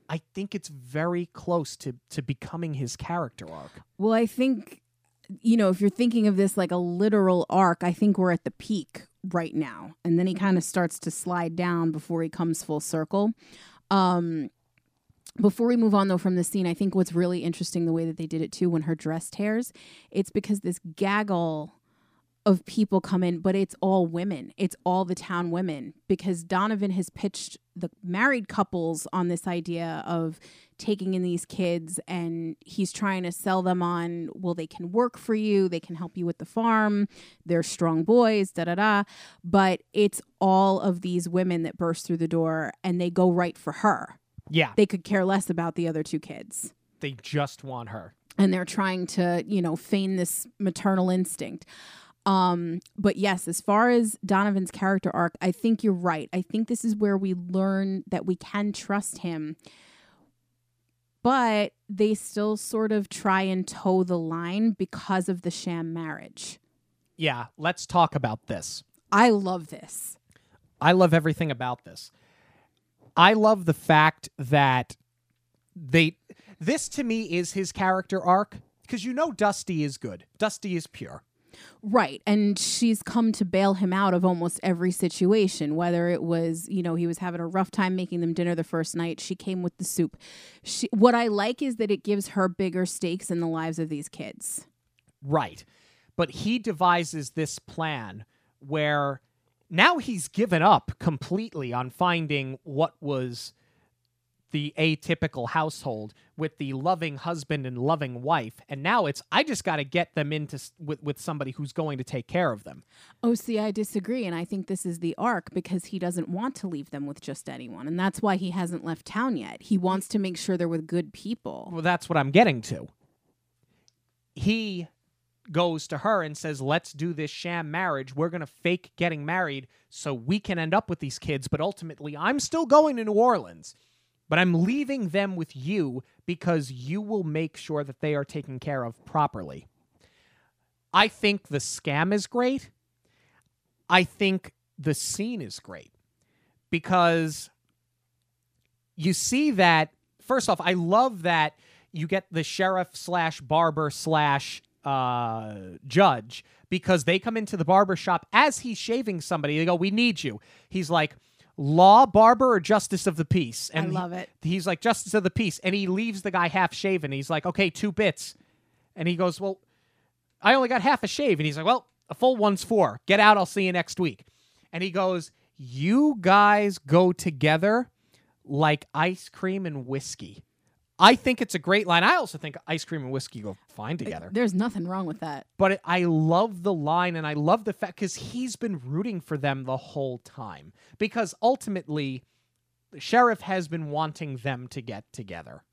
i 0.09 0.21
think 0.33 0.53
it's 0.53 0.67
very 0.69 1.25
close 1.33 1.75
to 1.75 1.95
to 2.09 2.21
becoming 2.21 2.75
his 2.75 2.95
character 2.95 3.49
arc 3.51 3.81
Well, 3.97 4.13
I 4.13 4.25
think, 4.25 4.81
you 5.41 5.55
know, 5.57 5.69
if 5.69 5.79
you're 5.79 5.89
thinking 5.89 6.27
of 6.27 6.35
this 6.37 6.57
like 6.57 6.71
a 6.71 6.77
literal 6.77 7.45
arc, 7.49 7.83
I 7.83 7.93
think 7.93 8.17
we're 8.17 8.31
at 8.31 8.43
the 8.43 8.51
peak 8.51 9.03
right 9.31 9.55
now. 9.55 9.95
And 10.03 10.17
then 10.19 10.27
he 10.27 10.33
kind 10.33 10.57
of 10.57 10.63
starts 10.63 10.99
to 10.99 11.11
slide 11.11 11.55
down 11.55 11.91
before 11.91 12.21
he 12.23 12.29
comes 12.29 12.63
full 12.63 12.79
circle. 12.79 13.31
Um, 13.91 14.49
before 15.39 15.67
we 15.67 15.77
move 15.77 15.95
on, 15.95 16.07
though, 16.07 16.17
from 16.17 16.35
the 16.35 16.43
scene, 16.43 16.67
I 16.67 16.73
think 16.73 16.93
what's 16.93 17.13
really 17.13 17.39
interesting 17.39 17.85
the 17.85 17.93
way 17.93 18.05
that 18.05 18.17
they 18.17 18.27
did 18.27 18.41
it 18.41 18.51
too 18.51 18.69
when 18.69 18.83
her 18.83 18.95
dress 18.95 19.29
tears, 19.29 19.71
it's 20.11 20.29
because 20.29 20.59
this 20.59 20.79
gaggle 20.95 21.73
of 22.45 22.65
people 22.65 23.01
come 23.01 23.23
in, 23.23 23.39
but 23.39 23.55
it's 23.55 23.75
all 23.81 24.07
women. 24.07 24.51
It's 24.57 24.75
all 24.83 25.05
the 25.05 25.15
town 25.15 25.51
women 25.51 25.93
because 26.07 26.43
Donovan 26.43 26.91
has 26.91 27.09
pitched 27.09 27.57
the 27.75 27.89
married 28.03 28.47
couples 28.47 29.07
on 29.13 29.27
this 29.27 29.47
idea 29.47 30.03
of 30.07 30.39
taking 30.79 31.13
in 31.13 31.21
these 31.21 31.45
kids 31.45 31.99
and 32.07 32.55
he's 32.59 32.91
trying 32.91 33.21
to 33.23 33.31
sell 33.31 33.61
them 33.61 33.83
on, 33.83 34.29
well, 34.33 34.55
they 34.55 34.65
can 34.65 34.91
work 34.91 35.17
for 35.17 35.35
you, 35.35 35.69
they 35.69 35.79
can 35.79 35.95
help 35.95 36.17
you 36.17 36.25
with 36.25 36.39
the 36.39 36.45
farm, 36.45 37.07
they're 37.45 37.61
strong 37.61 38.03
boys, 38.03 38.51
da 38.51 38.63
da 38.63 38.75
da. 38.75 39.03
But 39.43 39.83
it's 39.93 40.21
all 40.39 40.79
of 40.79 41.01
these 41.01 41.29
women 41.29 41.61
that 41.61 41.77
burst 41.77 42.07
through 42.07 42.17
the 42.17 42.27
door 42.27 42.71
and 42.83 42.99
they 42.99 43.11
go 43.11 43.31
right 43.31 43.57
for 43.57 43.73
her. 43.73 44.19
Yeah. 44.51 44.73
They 44.75 44.85
could 44.85 45.03
care 45.03 45.23
less 45.23 45.49
about 45.49 45.75
the 45.75 45.87
other 45.87 46.03
two 46.03 46.19
kids. 46.19 46.73
They 46.99 47.15
just 47.21 47.63
want 47.63 47.89
her. 47.89 48.13
And 48.37 48.53
they're 48.53 48.65
trying 48.65 49.07
to, 49.07 49.43
you 49.47 49.61
know, 49.61 49.75
feign 49.75 50.17
this 50.17 50.45
maternal 50.59 51.09
instinct. 51.09 51.65
Um, 52.25 52.81
but 52.97 53.15
yes, 53.15 53.47
as 53.47 53.61
far 53.61 53.89
as 53.89 54.17
Donovan's 54.23 54.69
character 54.69 55.09
arc, 55.15 55.33
I 55.41 55.51
think 55.51 55.83
you're 55.83 55.93
right. 55.93 56.29
I 56.31 56.41
think 56.41 56.67
this 56.67 56.85
is 56.85 56.95
where 56.95 57.17
we 57.17 57.33
learn 57.33 58.03
that 58.07 58.25
we 58.25 58.35
can 58.35 58.73
trust 58.73 59.19
him. 59.19 59.55
But 61.23 61.73
they 61.87 62.13
still 62.13 62.57
sort 62.57 62.91
of 62.91 63.09
try 63.09 63.43
and 63.43 63.67
toe 63.67 64.03
the 64.03 64.19
line 64.19 64.71
because 64.71 65.29
of 65.29 65.43
the 65.43 65.51
sham 65.51 65.93
marriage. 65.93 66.59
Yeah, 67.15 67.47
let's 67.57 67.85
talk 67.85 68.15
about 68.15 68.47
this. 68.47 68.83
I 69.11 69.29
love 69.29 69.67
this. 69.67 70.17
I 70.79 70.93
love 70.93 71.13
everything 71.13 71.51
about 71.51 71.85
this. 71.85 72.11
I 73.15 73.33
love 73.33 73.65
the 73.65 73.73
fact 73.73 74.29
that 74.37 74.97
they 75.75 76.17
this 76.59 76.89
to 76.89 77.03
me 77.03 77.23
is 77.23 77.53
his 77.53 77.71
character 77.71 78.23
arc 78.23 78.57
because 78.83 79.03
you 79.03 79.13
know 79.13 79.31
Dusty 79.31 79.83
is 79.83 79.97
good. 79.97 80.25
Dusty 80.37 80.75
is 80.75 80.87
pure. 80.87 81.23
Right. 81.83 82.21
And 82.27 82.57
she's 82.57 83.01
come 83.01 83.31
to 83.33 83.45
bail 83.45 83.73
him 83.75 83.91
out 83.93 84.13
of 84.13 84.23
almost 84.23 84.59
every 84.61 84.91
situation, 84.91 85.75
whether 85.75 86.09
it 86.09 86.21
was, 86.21 86.67
you 86.69 86.83
know, 86.83 86.95
he 86.95 87.07
was 87.07 87.17
having 87.17 87.41
a 87.41 87.47
rough 87.47 87.71
time 87.71 87.95
making 87.95 88.21
them 88.21 88.33
dinner 88.33 88.55
the 88.55 88.63
first 88.63 88.95
night. 88.95 89.19
She 89.19 89.35
came 89.35 89.63
with 89.63 89.77
the 89.77 89.83
soup. 89.83 90.17
She, 90.63 90.87
what 90.91 91.15
I 91.15 91.27
like 91.27 91.61
is 91.61 91.77
that 91.77 91.91
it 91.91 92.03
gives 92.03 92.29
her 92.29 92.47
bigger 92.47 92.85
stakes 92.85 93.31
in 93.31 93.39
the 93.39 93.47
lives 93.47 93.79
of 93.79 93.89
these 93.89 94.09
kids. 94.09 94.67
Right. 95.23 95.65
But 96.15 96.31
he 96.31 96.59
devises 96.59 97.31
this 97.31 97.59
plan 97.59 98.25
where 98.59 99.21
now 99.71 99.97
he's 99.97 100.27
given 100.27 100.61
up 100.61 100.91
completely 100.99 101.71
on 101.73 101.89
finding 101.89 102.59
what 102.63 102.93
was 103.01 103.53
the 104.51 104.73
atypical 104.77 105.47
household 105.51 106.13
with 106.35 106.57
the 106.57 106.73
loving 106.73 107.15
husband 107.15 107.65
and 107.65 107.77
loving 107.77 108.21
wife 108.21 108.59
and 108.67 108.83
now 108.83 109.05
it's 109.05 109.21
i 109.31 109.43
just 109.43 109.63
got 109.63 109.77
to 109.77 109.85
get 109.85 110.13
them 110.13 110.33
into 110.33 110.59
with, 110.77 111.01
with 111.01 111.17
somebody 111.17 111.51
who's 111.51 111.71
going 111.71 111.97
to 111.97 112.03
take 112.03 112.27
care 112.27 112.51
of 112.51 112.65
them 112.65 112.83
Oh, 113.23 113.33
see, 113.33 113.59
I 113.59 113.71
disagree. 113.71 114.25
And 114.25 114.35
I 114.35 114.43
think 114.43 114.67
this 114.67 114.85
is 114.85 114.99
the 114.99 115.15
arc 115.17 115.53
because 115.53 115.85
he 115.85 115.99
doesn't 115.99 116.27
want 116.27 116.55
to 116.55 116.67
leave 116.67 116.89
them 116.89 117.05
with 117.05 117.21
just 117.21 117.47
anyone. 117.47 117.87
And 117.87 117.97
that's 117.99 118.19
why 118.21 118.35
he 118.35 118.49
hasn't 118.49 118.83
left 118.83 119.05
town 119.05 119.37
yet. 119.37 119.61
He 119.61 119.77
wants 119.77 120.07
to 120.09 120.19
make 120.19 120.37
sure 120.37 120.57
they're 120.57 120.67
with 120.67 120.87
good 120.87 121.13
people. 121.13 121.69
well 121.71 121.81
that's 121.81 122.09
what 122.09 122.17
i'm 122.17 122.31
getting 122.31 122.61
to 122.61 122.87
he 124.35 124.87
goes 125.51 125.87
to 125.87 125.99
her 125.99 126.21
and 126.23 126.37
says 126.37 126.61
let's 126.61 126.93
do 126.93 127.13
this 127.13 127.31
sham 127.31 127.71
marriage. 127.71 128.15
We're 128.15 128.29
going 128.29 128.41
to 128.41 128.47
fake 128.47 128.91
getting 128.95 129.25
married 129.25 129.67
so 129.89 130.13
we 130.13 130.39
can 130.39 130.57
end 130.57 130.73
up 130.73 130.89
with 130.89 130.99
these 130.99 131.19
kids 131.19 131.47
but 131.49 131.59
ultimately 131.59 132.15
i'm 132.15 132.39
still 132.39 132.65
going 132.65 132.95
to 132.95 133.03
new 133.03 133.11
orleans 133.11 133.75
but 134.29 134.39
i'm 134.39 134.63
leaving 134.63 135.09
them 135.09 135.35
with 135.35 135.55
you 135.55 136.01
because 136.25 136.71
you 136.71 137.01
will 137.01 137.23
make 137.23 137.57
sure 137.57 137.83
that 137.83 137.99
they 137.99 138.15
are 138.15 138.23
taken 138.23 138.57
care 138.57 138.85
of 138.85 139.03
properly. 139.05 139.67
I 140.93 141.09
think 141.09 141.47
the 141.49 141.57
scam 141.57 142.13
is 142.13 142.27
great. 142.27 142.69
I 143.89 144.05
think 144.05 144.53
the 144.79 144.93
scene 144.93 145.41
is 145.41 145.59
great 145.59 145.91
because 146.69 147.49
you 148.95 149.13
see 149.13 149.51
that 149.51 149.91
first 150.21 150.49
off 150.49 150.61
i 150.61 150.73
love 150.73 151.23
that 151.23 151.53
you 151.91 152.07
get 152.07 152.25
the 152.31 152.43
sheriff 152.43 152.89
slash 152.93 153.41
barber 153.41 153.89
slash 153.89 154.61
uh, 154.83 155.55
judge 155.87 156.43
because 156.69 157.03
they 157.03 157.19
come 157.19 157.37
into 157.37 157.57
the 157.57 157.65
barber 157.65 157.95
shop 157.95 158.25
as 158.33 158.59
he's 158.59 158.77
shaving 158.77 159.21
somebody. 159.21 159.57
They 159.57 159.65
go 159.65 159.75
we 159.75 159.91
need 159.91 160.23
you. 160.23 160.39
He's 160.69 160.89
like 160.89 161.15
law 161.57 162.05
barber 162.05 162.53
or 162.53 162.59
justice 162.59 163.05
of 163.07 163.17
the 163.17 163.25
peace? 163.25 163.69
I 163.73 163.79
and 163.79 163.87
he- 163.89 163.93
love 163.93 164.13
it. 164.13 164.29
he's 164.41 164.65
like 164.65 164.81
justice 164.81 165.13
of 165.13 165.23
the 165.23 165.29
peace. 165.29 165.59
And 165.59 165.75
he 165.75 165.87
leaves 165.87 166.21
the 166.21 166.31
guy 166.31 166.47
half 166.47 166.73
shaven. 166.73 167.11
He's 167.11 167.29
like 167.29 167.45
okay 167.45 167.69
two 167.69 167.91
bits. 167.91 168.35
And 168.95 169.07
he 169.07 169.15
goes 169.15 169.39
well 169.39 169.59
i 170.43 170.55
only 170.55 170.69
got 170.69 170.81
half 170.81 171.03
a 171.03 171.07
shave. 171.07 171.39
And 171.39 171.45
he's 171.45 171.57
like 171.57 171.65
well 171.65 171.85
a 172.09 172.15
full 172.15 172.35
one's 172.35 172.63
four. 172.63 172.99
Get 173.05 173.19
out. 173.19 173.37
I'll 173.37 173.45
see 173.45 173.65
you 173.65 173.71
next 173.71 173.99
week. 173.99 174.25
And 174.73 174.83
he 174.83 174.91
goes 174.91 175.31
you 175.57 176.17
guys 176.19 176.79
go 176.79 177.11
together 177.11 177.89
like 178.43 178.87
ice 178.95 179.29
cream 179.29 179.65
and 179.67 179.85
whiskey 179.85 180.43
i 181.01 181.15
think 181.15 181.41
it's 181.41 181.55
a 181.55 181.59
great 181.59 181.85
line 181.85 182.03
i 182.03 182.15
also 182.15 182.37
think 182.37 182.55
ice 182.67 182.85
cream 182.85 183.01
and 183.01 183.11
whiskey 183.11 183.41
go 183.41 183.57
fine 183.75 183.97
together 183.97 184.29
There's 184.31 184.53
nothing 184.53 184.87
wrong 184.87 185.05
with 185.05 185.19
that. 185.19 185.47
but 185.57 185.73
it, 185.73 185.81
I 185.83 186.05
love 186.05 186.63
the 186.63 186.73
line 186.73 187.15
and 187.17 187.27
I 187.27 187.33
love 187.33 187.65
the 187.65 187.73
fact 187.73 187.95
because 187.95 188.15
he's 188.15 188.55
been 188.55 188.79
rooting 188.79 189.19
for 189.19 189.37
them 189.37 189.65
the 189.65 189.77
whole 189.77 190.19
time. 190.19 190.71
Because 190.97 191.33
ultimately, 191.41 192.23
the 192.91 192.99
sheriff 192.99 193.41
has 193.41 193.67
been 193.67 193.89
wanting 193.89 194.37
them 194.37 194.67
to 194.69 194.81
get 194.81 195.03
together. 195.11 195.63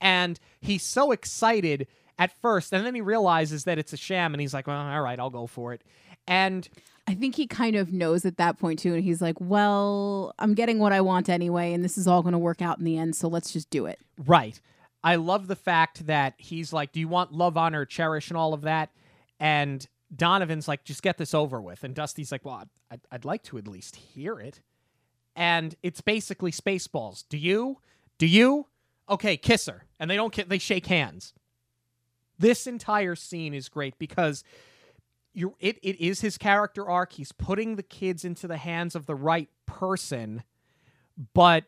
And 0.00 0.38
he's 0.60 0.82
so 0.82 1.12
excited 1.12 1.86
at 2.18 2.32
first, 2.40 2.72
and 2.72 2.84
then 2.84 2.94
he 2.94 3.00
realizes 3.00 3.64
that 3.64 3.78
it's 3.78 3.92
a 3.92 3.96
sham, 3.96 4.34
and 4.34 4.40
he's 4.40 4.54
like, 4.54 4.66
well, 4.66 4.80
all 4.80 5.02
right, 5.02 5.18
I'll 5.18 5.30
go 5.30 5.46
for 5.46 5.72
it. 5.72 5.82
And 6.26 6.68
I 7.08 7.14
think 7.14 7.36
he 7.36 7.46
kind 7.46 7.74
of 7.74 7.90
knows 7.90 8.26
at 8.26 8.36
that 8.36 8.58
point 8.58 8.80
too. 8.80 8.92
And 8.92 9.02
he's 9.02 9.22
like, 9.22 9.36
well, 9.40 10.34
I'm 10.38 10.52
getting 10.52 10.78
what 10.78 10.92
I 10.92 11.00
want 11.00 11.30
anyway. 11.30 11.72
And 11.72 11.82
this 11.82 11.96
is 11.96 12.06
all 12.06 12.20
going 12.20 12.32
to 12.32 12.38
work 12.38 12.60
out 12.60 12.78
in 12.78 12.84
the 12.84 12.98
end. 12.98 13.16
So 13.16 13.28
let's 13.28 13.50
just 13.50 13.70
do 13.70 13.86
it. 13.86 13.98
Right. 14.26 14.60
I 15.02 15.16
love 15.16 15.46
the 15.46 15.56
fact 15.56 16.06
that 16.06 16.34
he's 16.36 16.70
like, 16.70 16.92
Do 16.92 17.00
you 17.00 17.08
want 17.08 17.32
love, 17.32 17.56
honor, 17.56 17.86
cherish, 17.86 18.28
and 18.28 18.36
all 18.36 18.52
of 18.52 18.60
that? 18.62 18.90
And 19.40 19.88
Donovan's 20.14 20.68
like, 20.68 20.84
Just 20.84 21.02
get 21.02 21.16
this 21.16 21.32
over 21.32 21.62
with. 21.62 21.82
And 21.82 21.94
Dusty's 21.94 22.30
like, 22.30 22.44
Well, 22.44 22.64
I'd, 22.90 23.00
I'd 23.10 23.24
like 23.24 23.42
to 23.44 23.56
at 23.56 23.66
least 23.66 23.96
hear 23.96 24.38
it. 24.38 24.60
And 25.34 25.76
it's 25.82 26.02
basically 26.02 26.50
Spaceballs. 26.50 27.24
Do 27.30 27.38
you? 27.38 27.78
Do 28.18 28.26
you? 28.26 28.66
Okay, 29.08 29.38
kiss 29.38 29.64
her. 29.64 29.86
And 29.98 30.10
they 30.10 30.16
don't 30.16 30.48
they 30.48 30.58
shake 30.58 30.86
hands. 30.86 31.32
This 32.38 32.66
entire 32.66 33.14
scene 33.14 33.54
is 33.54 33.70
great 33.70 33.98
because 33.98 34.44
you're, 35.38 35.54
it, 35.60 35.78
it 35.82 36.00
is 36.00 36.20
his 36.20 36.38
character 36.38 36.88
arc. 36.88 37.12
He's 37.12 37.32
putting 37.32 37.76
the 37.76 37.82
kids 37.82 38.24
into 38.24 38.46
the 38.48 38.56
hands 38.56 38.94
of 38.94 39.06
the 39.06 39.14
right 39.14 39.48
person, 39.66 40.42
but 41.34 41.64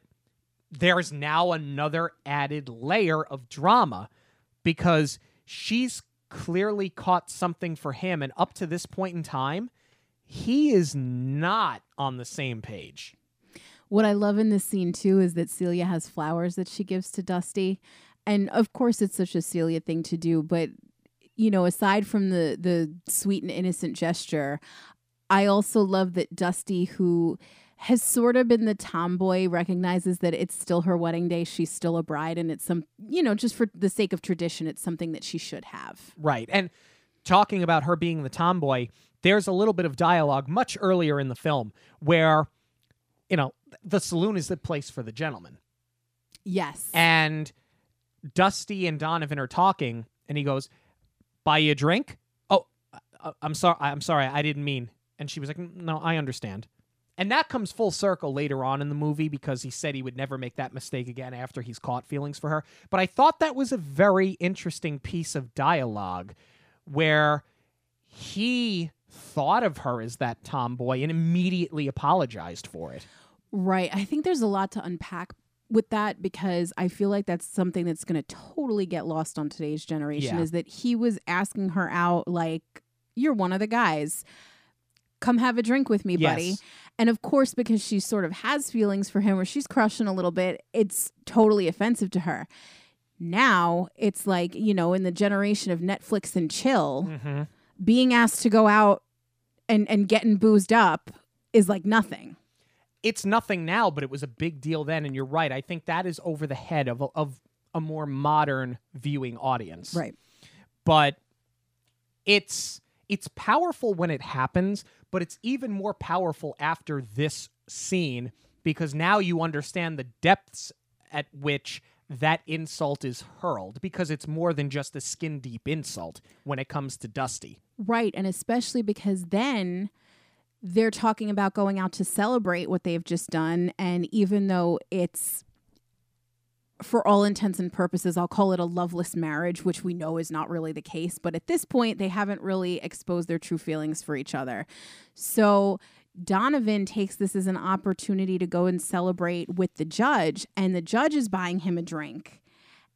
there's 0.71 1.13
now 1.13 1.53
another 1.53 2.13
added 2.27 2.69
layer 2.69 3.23
of 3.25 3.49
drama 3.49 4.09
because 4.63 5.19
she's 5.45 6.03
clearly 6.29 6.89
caught 6.89 7.31
something 7.31 7.75
for 7.77 7.93
him 7.93 8.23
and 8.23 8.33
up 8.37 8.55
to 8.55 8.67
this 8.67 8.87
point 8.87 9.17
in 9.17 9.23
time 9.23 9.71
he 10.25 10.71
is 10.71 10.95
not 10.95 11.83
on 11.99 12.17
the 12.19 12.25
same 12.25 12.63
page 12.63 13.17
What 13.89 14.05
I 14.05 14.13
love 14.13 14.39
in 14.39 14.51
this 14.51 14.65
scene 14.65 14.93
too 14.93 15.19
is 15.19 15.35
that 15.35 15.51
Celia 15.51 15.85
has 15.87 16.09
flowers 16.09 16.55
that 16.55 16.69
she 16.69 16.85
gives 16.85 17.11
to 17.13 17.23
Dusty. 17.25 17.81
And 18.25 18.49
of 18.51 18.73
course 18.73 19.03
it's 19.03 19.17
such 19.17 19.35
a 19.35 19.43
Celia 19.43 19.81
thing 19.81 20.05
to 20.05 20.17
do, 20.17 20.43
but 20.45 20.71
you 21.41 21.51
know, 21.51 21.65
aside 21.65 22.07
from 22.07 22.29
the 22.31 22.57
the 22.61 22.93
sweet 23.11 23.43
and 23.43 23.51
innocent 23.51 23.97
gesture, 23.97 24.61
I 25.31 25.47
also 25.47 25.81
love 25.81 26.15
that 26.15 26.35
Dusty 26.35 26.85
who 26.85 27.39
has 27.77 28.03
sort 28.03 28.37
of 28.37 28.47
been 28.47 28.67
the 28.67 28.75
tomboy 28.75 29.49
recognizes 29.49 30.19
that 30.19 30.35
it's 30.35 30.55
still 30.55 30.83
her 30.83 30.99
wedding 30.99 31.29
day, 31.29 31.45
she's 31.45 31.71
still 31.71 31.97
a 31.97 32.03
bride 32.03 32.37
and 32.37 32.51
it's 32.51 32.65
some, 32.65 32.85
you 33.09 33.23
know, 33.23 33.35
just 33.35 33.55
for 33.55 33.69
the 33.75 33.89
sake 33.89 34.13
of 34.13 34.21
tradition, 34.21 34.67
it's 34.67 34.83
something 34.83 35.13
that 35.13 35.25
she 35.25 35.39
should 35.39 35.65
have. 35.65 36.13
right 36.19 36.49
and 36.53 36.69
talking 37.25 37.63
about 37.63 37.85
her 37.85 37.97
being 37.97 38.23
the 38.23 38.29
tomboy 38.31 38.89
there's 39.23 39.47
a 39.47 39.53
little 39.53 39.75
bit 39.75 39.85
of 39.87 39.95
dialogue 39.97 40.49
much 40.49 40.77
earlier 40.81 41.21
in 41.21 41.29
the 41.29 41.35
film 41.35 41.71
where 42.01 42.47
you 43.31 43.37
know 43.37 43.53
the 43.85 44.01
saloon 44.01 44.37
is 44.37 44.49
the 44.49 44.57
place 44.57 44.89
for 44.91 45.03
the 45.03 45.13
gentleman 45.13 45.57
Yes. 46.45 46.91
and 46.95 47.53
Dusty 48.35 48.87
and 48.87 48.99
Donovan 48.99 49.39
are 49.39 49.47
talking, 49.47 50.05
and 50.29 50.37
he 50.39 50.45
goes, 50.45 50.69
"Buy 51.51 51.59
you 51.59 51.73
a 51.73 51.75
drink." 51.75 52.19
Oh, 52.49 52.67
uh, 53.23 53.33
I'm 53.43 53.55
sorry. 53.55 53.77
I'm 53.81 54.01
sorry. 54.01 54.27
I 54.27 54.43
didn't 54.43 54.65
mean. 54.65 54.91
And 55.19 55.31
she 55.31 55.41
was 55.41 55.49
like, 55.49 55.59
"No, 55.59 55.99
I 55.99 56.17
understand." 56.17 56.67
And 57.19 57.31
that 57.31 57.51
comes 57.51 57.71
full 57.71 57.91
circle 57.91 58.33
later 58.33 58.65
on 58.65 58.81
in 58.81 58.89
the 58.89 58.95
movie 58.95 59.29
because 59.29 59.61
he 59.61 59.71
said 59.71 59.95
he 59.95 60.03
would 60.03 60.17
never 60.17 60.39
make 60.39 60.57
that 60.57 60.73
mistake 60.73 61.07
again 61.07 61.35
after 61.35 61.61
he's 61.61 61.79
caught 61.79 62.07
feelings 62.07 62.39
for 62.39 62.49
her. 62.49 62.65
But 62.89 63.01
I 63.01 63.07
thought 63.07 63.41
that 63.41 63.55
was 63.55 63.73
a 63.73 63.77
very 63.77 64.31
interesting 64.41 64.99
piece 64.99 65.35
of 65.35 65.55
dialogue 65.55 66.35
where 66.85 67.45
he 68.07 68.91
thought 69.11 69.63
of 69.63 69.79
her 69.79 70.01
as 70.01 70.17
that 70.17 70.43
tomboy 70.45 71.03
and 71.03 71.11
immediately 71.11 71.89
apologized 71.89 72.67
for 72.67 72.95
it. 72.95 73.07
Right. 73.53 73.91
I 73.93 74.05
think 74.05 74.25
there's 74.25 74.41
a 74.41 74.47
lot 74.47 74.71
to 74.73 74.83
unpack 74.83 75.35
with 75.71 75.89
that 75.91 76.21
because 76.21 76.73
I 76.77 76.89
feel 76.89 77.09
like 77.11 77.27
that's 77.27 77.47
something 77.47 77.85
that's 77.87 78.05
going 78.05 78.21
to 78.23 78.35
totally 78.55 78.87
get 78.87 79.07
lost 79.07 79.39
on 79.39 79.49
today's 79.49 79.85
generation 79.85 80.37
Yeah. 80.37 80.43
is 80.43 80.51
that 80.51 80.67
he 80.69 80.97
was 80.97 81.19
asking 81.29 81.71
her 81.71 81.89
out 81.91 82.27
like 82.29 82.63
you're 83.15 83.33
one 83.33 83.53
of 83.53 83.61
the 83.61 83.67
guys. 83.67 84.25
Come 85.21 85.39
have 85.39 85.59
a 85.59 85.63
drink 85.63 85.89
with 85.89 86.05
me, 86.05 86.17
buddy. 86.17 86.57
And 86.99 87.09
of 87.11 87.21
course 87.23 87.55
because 87.55 87.85
she 87.85 88.01
sort 88.01 88.25
of 88.25 88.33
has 88.33 88.71
feelings 88.71 89.11
for 89.11 89.21
him 89.21 89.39
or 89.39 89.45
she's 89.45 89.67
crushing 89.67 90.07
a 90.07 90.13
little 90.13 90.31
bit, 90.31 90.63
it's 90.73 91.13
totally 91.27 91.69
offensive 91.69 92.11
to 92.13 92.21
her. 92.21 92.47
Now, 93.19 93.89
it's 93.97 94.27
like, 94.27 94.55
you 94.55 94.73
know, 94.73 94.95
in 94.95 95.03
the 95.03 95.13
generation 95.13 95.73
of 95.73 95.81
Netflix 95.81 96.37
and 96.37 96.51
chill, 96.51 97.07
Mm-hmm. 97.09 97.43
being 97.85 98.15
asked 98.15 98.43
to 98.43 98.51
go 98.51 98.67
out 98.67 99.03
and 99.69 99.89
and 99.91 100.09
getting 100.09 100.37
boozed 100.37 100.73
up 100.73 101.11
is 101.53 101.69
like 101.69 101.85
nothing. 101.85 102.37
It's 103.03 103.25
nothing 103.25 103.65
now, 103.65 103.91
but 103.91 104.03
it 104.03 104.11
was 104.11 104.23
a 104.23 104.29
big 104.29 104.61
deal 104.61 104.85
then. 104.85 105.05
And 105.07 105.15
you're 105.15 105.25
right. 105.25 105.51
I 105.51 105.61
think 105.61 105.87
that 105.87 106.07
is 106.07 106.21
over 106.25 106.47
the 106.47 106.55
head 106.55 106.89
of 106.89 107.01
a, 107.01 107.07
of 107.15 107.41
a 107.75 107.81
more 107.81 108.07
modern 108.07 108.79
viewing 108.95 109.37
audience. 109.37 109.95
Right. 109.95 110.15
But 110.85 111.17
it's 112.27 112.81
it's 113.09 113.29
powerful 113.35 113.93
when 113.93 114.11
it 114.11 114.23
happens, 114.23 114.85
but 115.11 115.21
it's 115.21 115.39
even 115.43 115.73
more 115.73 115.95
powerful 115.95 116.55
after 116.61 117.03
this 117.03 117.49
scene 117.69 118.31
because 118.63 118.95
now 118.95 119.19
you 119.19 119.43
understand 119.43 119.99
the 119.99 120.05
depths 120.21 120.73
at 121.11 121.27
which 121.33 121.83
that 122.09 122.41
insult 122.47 123.05
is 123.05 123.25
hurled 123.41 123.81
because 123.81 124.11
it's 124.11 124.29
more 124.29 124.53
than 124.53 124.71
just 124.71 124.95
a 124.95 125.01
skin 125.01 125.41
deep 125.41 125.67
insult 125.67 126.21
when 126.45 126.59
it 126.59 126.69
comes 126.69 126.97
to 126.99 127.09
Dusty. 127.09 127.61
Right. 127.79 128.13
And 128.17 128.27
especially 128.27 128.83
because 128.83 129.25
then 129.27 129.91
they're 130.63 130.91
talking 130.91 131.31
about 131.31 131.55
going 131.55 131.79
out 131.79 131.93
to 131.93 132.05
celebrate 132.05 132.69
what 132.69 132.85
they've 132.85 133.05
just 133.05 133.31
done. 133.31 133.73
And 133.79 134.13
even 134.13 134.49
though 134.49 134.79
it's, 134.91 135.45
for 136.83 137.07
all 137.07 137.25
intents 137.25 137.59
and 137.59 137.73
purposes, 137.73 138.17
I'll 138.17 138.29
call 138.29 138.53
it 138.53 138.61
a 138.61 138.65
loveless 138.65 139.17
marriage, 139.17 139.65
which 139.65 139.83
we 139.85 139.95
know 139.95 140.19
is 140.19 140.31
not 140.31 140.51
really 140.51 140.73
the 140.73 140.83
case. 140.83 141.19
But 141.19 141.35
at 141.35 141.47
this 141.47 141.65
point, 141.65 141.99
they 141.99 142.09
haven't 142.09 142.43
really 142.43 142.79
exposed 142.83 143.29
their 143.29 143.39
true 143.39 143.59
feelings 143.59 144.03
for 144.03 144.17
each 144.17 144.35
other. 144.35 144.67
So 145.15 145.79
Donovan 146.23 146.85
takes 146.87 147.17
this 147.17 147.37
as 147.37 147.47
an 147.47 147.57
opportunity 147.57 148.39
to 148.39 148.47
go 148.47 148.67
and 148.67 148.83
celebrate 148.83 149.55
with 149.55 149.75
the 149.77 149.85
judge, 149.85 150.47
and 150.57 150.75
the 150.75 150.83
judge 150.83 151.15
is 151.15 151.29
buying 151.29 151.61
him 151.61 151.79
a 151.79 151.83
drink. 151.83 152.43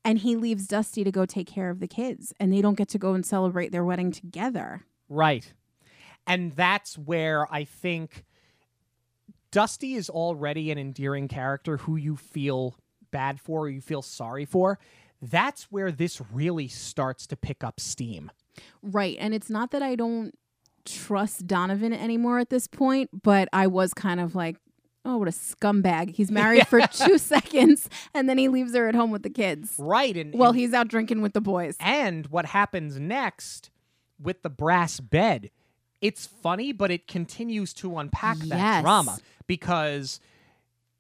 And 0.05 0.19
he 0.19 0.37
leaves 0.37 0.67
Dusty 0.67 1.03
to 1.05 1.11
go 1.11 1.25
take 1.25 1.47
care 1.47 1.71
of 1.71 1.81
the 1.81 1.89
kids, 1.89 2.35
and 2.39 2.53
they 2.53 2.61
don't 2.61 2.77
get 2.77 2.89
to 2.89 2.99
go 2.99 3.15
and 3.15 3.25
celebrate 3.25 3.73
their 3.73 3.85
wedding 3.85 4.11
together. 4.11 4.83
Right. 5.09 5.53
And 6.27 6.53
that's 6.53 6.97
where 6.97 7.53
I 7.53 7.65
think 7.65 8.25
Dusty 9.51 9.95
is 9.95 10.11
already 10.11 10.71
an 10.71 10.79
endearing 10.79 11.29
character 11.29 11.77
who 11.79 11.97
you 11.97 12.17
feel 12.17 12.77
bad 13.11 13.41
for, 13.41 13.63
or 13.63 13.69
you 13.69 13.81
feel 13.81 14.03
sorry 14.03 14.45
for. 14.45 14.79
That's 15.23 15.65
where 15.65 15.93
this 15.93 16.21
really 16.33 16.69
starts 16.69 17.27
to 17.29 17.37
pick 17.37 17.63
up 17.63 17.79
steam. 17.81 18.31
Right. 18.83 19.17
And 19.21 19.35
it's 19.35 19.49
not 19.51 19.71
that 19.71 19.83
I 19.83 19.95
don't 19.95 20.33
trust 20.85 21.47
Donovan 21.47 21.93
anymore 21.93 22.39
at 22.39 22.51
this 22.51 22.67
point, 22.67 23.11
but 23.23 23.49
I 23.53 23.67
was 23.67 23.95
kind 23.95 24.21
of 24.21 24.35
like, 24.35 24.57
oh, 25.05 25.19
what 25.19 25.29
a 25.29 25.33
scumbag. 25.33 26.11
He's 26.15 26.31
married 26.31 26.67
for 26.67 26.81
two 26.93 27.19
seconds 27.19 27.89
and 28.13 28.29
then 28.29 28.39
he 28.39 28.49
leaves 28.49 28.75
her 28.75 28.89
at 28.89 28.95
home 28.95 29.11
with 29.11 29.23
the 29.23 29.31
kids. 29.31 29.75
Right. 29.79 30.17
And 30.17 30.35
Well, 30.35 30.51
and, 30.51 30.59
he's 30.59 30.75
out 30.75 30.89
drinking 30.89 31.23
with 31.23 31.33
the 31.33 31.41
boys. 31.41 31.77
and 31.79 32.27
what 32.27 32.47
happens 32.47 32.99
next 32.99 33.71
with 34.21 34.43
the 34.43 34.51
brass 34.51 35.01
bed. 35.01 35.51
It's 36.05 36.27
funny, 36.27 36.73
but 36.73 36.91
it 36.91 37.09
continues 37.09 37.73
to 37.75 37.99
unpack 37.99 38.37
that 38.39 38.59
Yes. 38.59 38.83
drama 38.83 39.19
because 39.47 40.21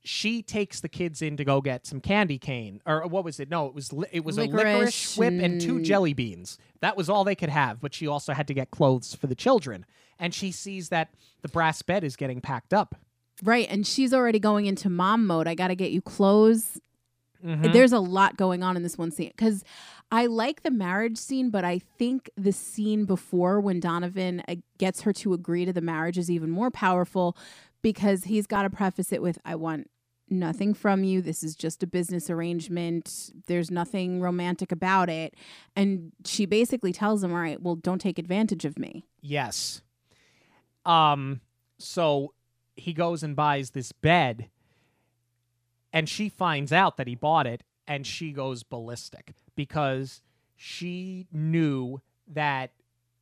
she 0.02 0.42
takes 0.42 0.80
the 0.80 0.88
kids 0.88 1.22
in 1.22 1.36
to 1.36 1.44
go 1.44 1.60
get 1.60 1.86
some 1.86 2.00
candy 2.00 2.38
cane 2.38 2.80
or 2.86 3.06
what 3.06 3.24
was 3.24 3.38
it? 3.40 3.48
No, 3.50 3.66
it 3.66 3.74
was 3.74 3.92
li- 3.92 4.08
it 4.12 4.24
was 4.24 4.36
a 4.38 4.42
licorice 4.42 4.56
Licorice 4.56 5.16
whip 5.18 5.34
and 5.42 5.60
two 5.60 5.80
jelly 5.82 6.12
beans. 6.12 6.58
That 6.80 6.96
was 6.96 7.08
all 7.08 7.24
they 7.24 7.34
could 7.34 7.48
have, 7.48 7.80
but 7.80 7.94
she 7.94 8.06
also 8.06 8.32
had 8.34 8.46
to 8.48 8.54
get 8.54 8.70
clothes 8.70 9.14
for 9.14 9.26
the 9.26 9.34
children. 9.34 9.86
And 10.18 10.32
she 10.34 10.52
sees 10.52 10.90
that 10.90 11.08
the 11.42 11.48
brass 11.48 11.82
bed 11.82 12.04
is 12.04 12.16
getting 12.16 12.40
packed 12.40 12.72
up. 12.74 12.94
Right. 13.42 13.66
And 13.70 13.86
she's 13.86 14.14
already 14.14 14.38
going 14.38 14.66
into 14.66 14.88
mom 14.88 15.26
mode. 15.26 15.48
I 15.48 15.54
got 15.54 15.68
to 15.68 15.74
get 15.74 15.90
you 15.90 16.00
clothes. 16.00 16.78
Mhm. 17.44 17.72
There's 17.72 17.92
a 17.92 18.00
lot 18.00 18.36
going 18.36 18.62
on 18.62 18.76
in 18.76 18.82
this 18.82 18.96
one 18.96 19.10
scene 19.10 19.28
because 19.28 19.64
I 20.10 20.26
like 20.26 20.62
the 20.62 20.70
marriage 20.70 21.18
scene, 21.18 21.50
but 21.50 21.64
I 21.64 21.78
think 21.78 22.30
the 22.36 22.52
scene 22.52 23.04
before 23.04 23.60
when 23.60 23.80
Donovan 23.80 24.42
uh, 24.48 24.56
gets 24.78 25.02
her 25.02 25.12
to 25.14 25.34
agree 25.34 25.64
to 25.64 25.72
the 25.72 25.80
marriage 25.80 26.16
is 26.16 26.30
even 26.30 26.50
more 26.50 26.70
powerful 26.70 27.36
because 27.82 28.24
he's 28.24 28.46
got 28.46 28.62
to 28.62 28.70
preface 28.70 29.12
it 29.12 29.20
with, 29.20 29.38
I 29.44 29.56
want 29.56 29.90
nothing 30.30 30.72
from 30.72 31.04
you. 31.04 31.20
This 31.20 31.42
is 31.42 31.54
just 31.54 31.82
a 31.82 31.86
business 31.86 32.30
arrangement. 32.30 33.30
There's 33.46 33.70
nothing 33.70 34.20
romantic 34.20 34.72
about 34.72 35.10
it. 35.10 35.34
And 35.76 36.12
she 36.24 36.46
basically 36.46 36.92
tells 36.94 37.22
him, 37.22 37.32
All 37.32 37.38
right, 37.38 37.60
well, 37.60 37.76
don't 37.76 38.00
take 38.00 38.18
advantage 38.18 38.64
of 38.64 38.78
me. 38.78 39.04
Yes. 39.20 39.82
Um 40.86 41.40
so 41.78 42.32
he 42.76 42.92
goes 42.92 43.22
and 43.22 43.36
buys 43.36 43.70
this 43.70 43.92
bed 43.92 44.48
and 45.94 46.08
she 46.08 46.28
finds 46.28 46.72
out 46.72 46.96
that 46.96 47.06
he 47.06 47.14
bought 47.14 47.46
it 47.46 47.62
and 47.86 48.04
she 48.04 48.32
goes 48.32 48.64
ballistic 48.64 49.32
because 49.54 50.20
she 50.56 51.28
knew 51.32 52.02
that 52.26 52.72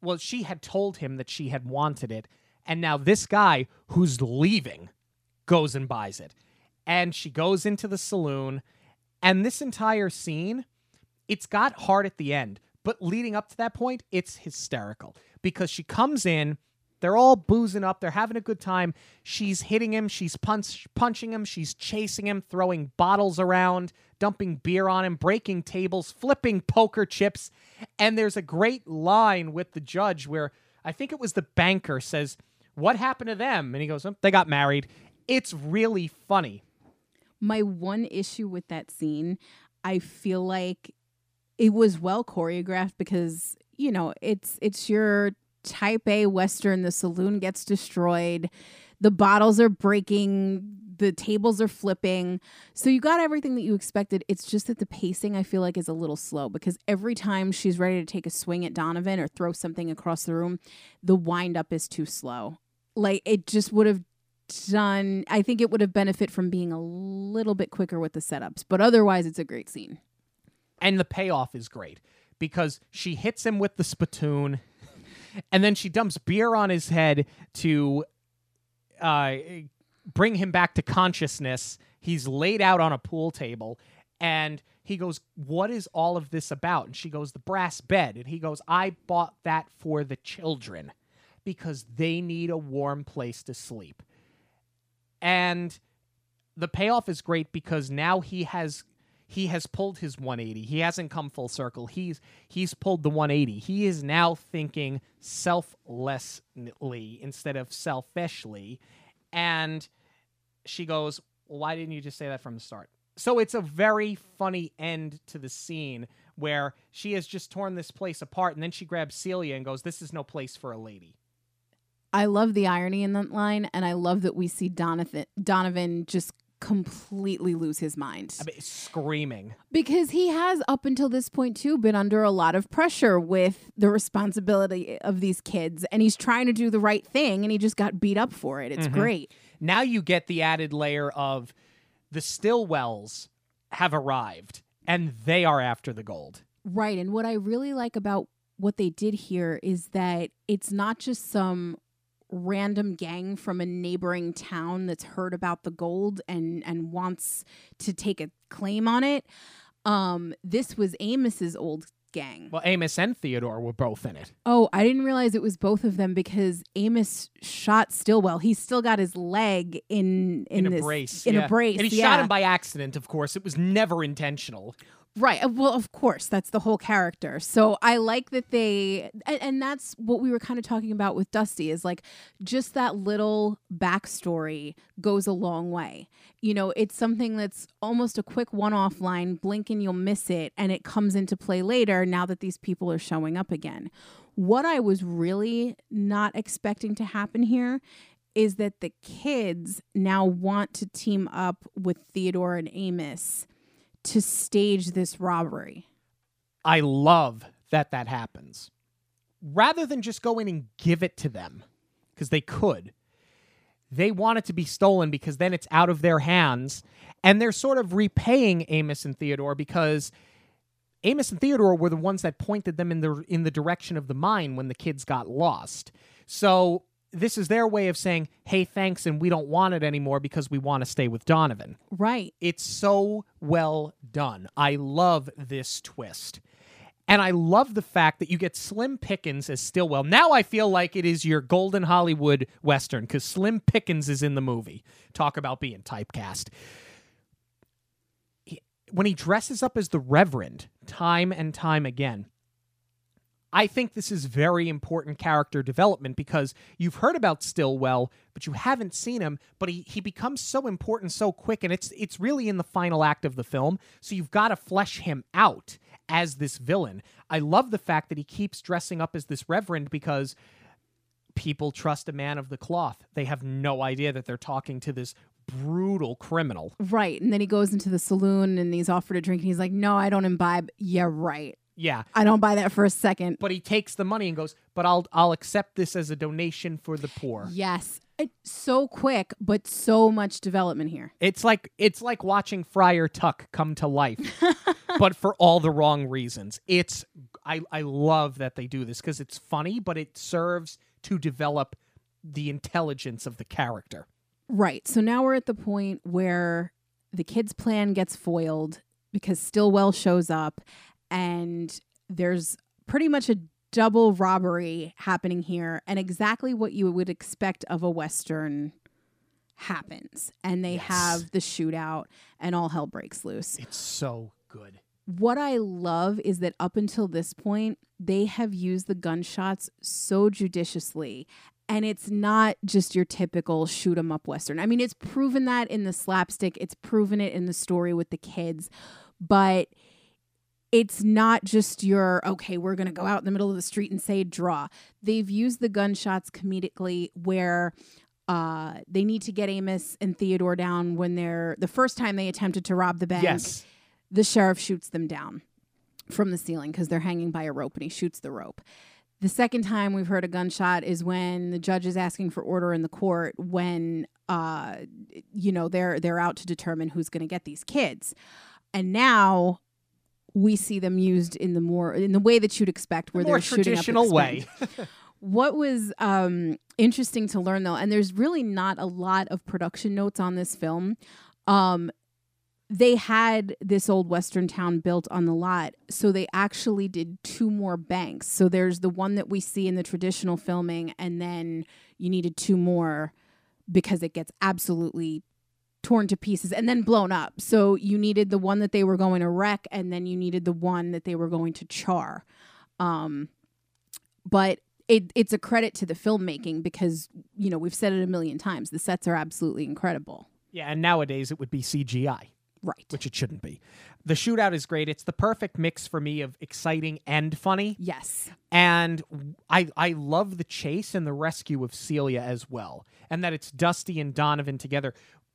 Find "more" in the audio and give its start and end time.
371.60-371.92, 373.24-373.34, 387.52-387.76, 392.56-393.12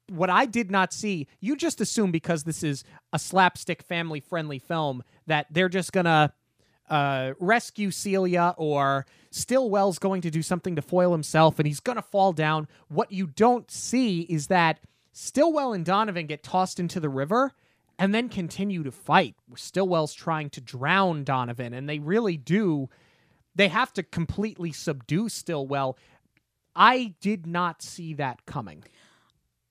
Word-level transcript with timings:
What 0.09 0.29
I 0.29 0.45
did 0.45 0.71
not 0.71 0.93
see, 0.93 1.27
you 1.39 1.55
just 1.55 1.81
assume 1.81 2.11
because 2.11 2.43
this 2.43 2.63
is 2.63 2.83
a 3.11 3.19
slapstick 3.19 3.83
family 3.83 4.19
friendly 4.19 4.59
film 4.59 5.03
that 5.25 5.47
they're 5.51 5.69
just 5.69 5.91
gonna 5.91 6.33
uh, 6.89 7.33
rescue 7.39 7.91
Celia 7.91 8.55
or 8.57 9.05
Stillwell's 9.31 9.99
going 9.99 10.21
to 10.21 10.31
do 10.31 10.41
something 10.41 10.75
to 10.77 10.81
foil 10.81 11.11
himself 11.11 11.59
and 11.59 11.67
he's 11.67 11.81
gonna 11.81 12.01
fall 12.01 12.31
down. 12.31 12.67
What 12.87 13.11
you 13.11 13.27
don't 13.27 13.69
see 13.69 14.21
is 14.21 14.47
that 14.47 14.79
Stillwell 15.11 15.73
and 15.73 15.83
Donovan 15.83 16.27
get 16.27 16.43
tossed 16.43 16.79
into 16.79 16.99
the 16.99 17.09
river 17.09 17.51
and 17.99 18.13
then 18.13 18.29
continue 18.29 18.83
to 18.83 18.91
fight. 18.91 19.35
Stillwell's 19.55 20.13
trying 20.13 20.49
to 20.51 20.61
drown 20.61 21.23
Donovan, 21.23 21.73
and 21.73 21.89
they 21.89 21.99
really 21.99 22.37
do. 22.37 22.89
They 23.55 23.69
have 23.69 23.91
to 23.93 24.03
completely 24.03 24.71
subdue 24.71 25.29
Stillwell. 25.29 25.97
I 26.75 27.15
did 27.19 27.47
not 27.47 27.81
see 27.81 28.13
that 28.13 28.45
coming. 28.45 28.83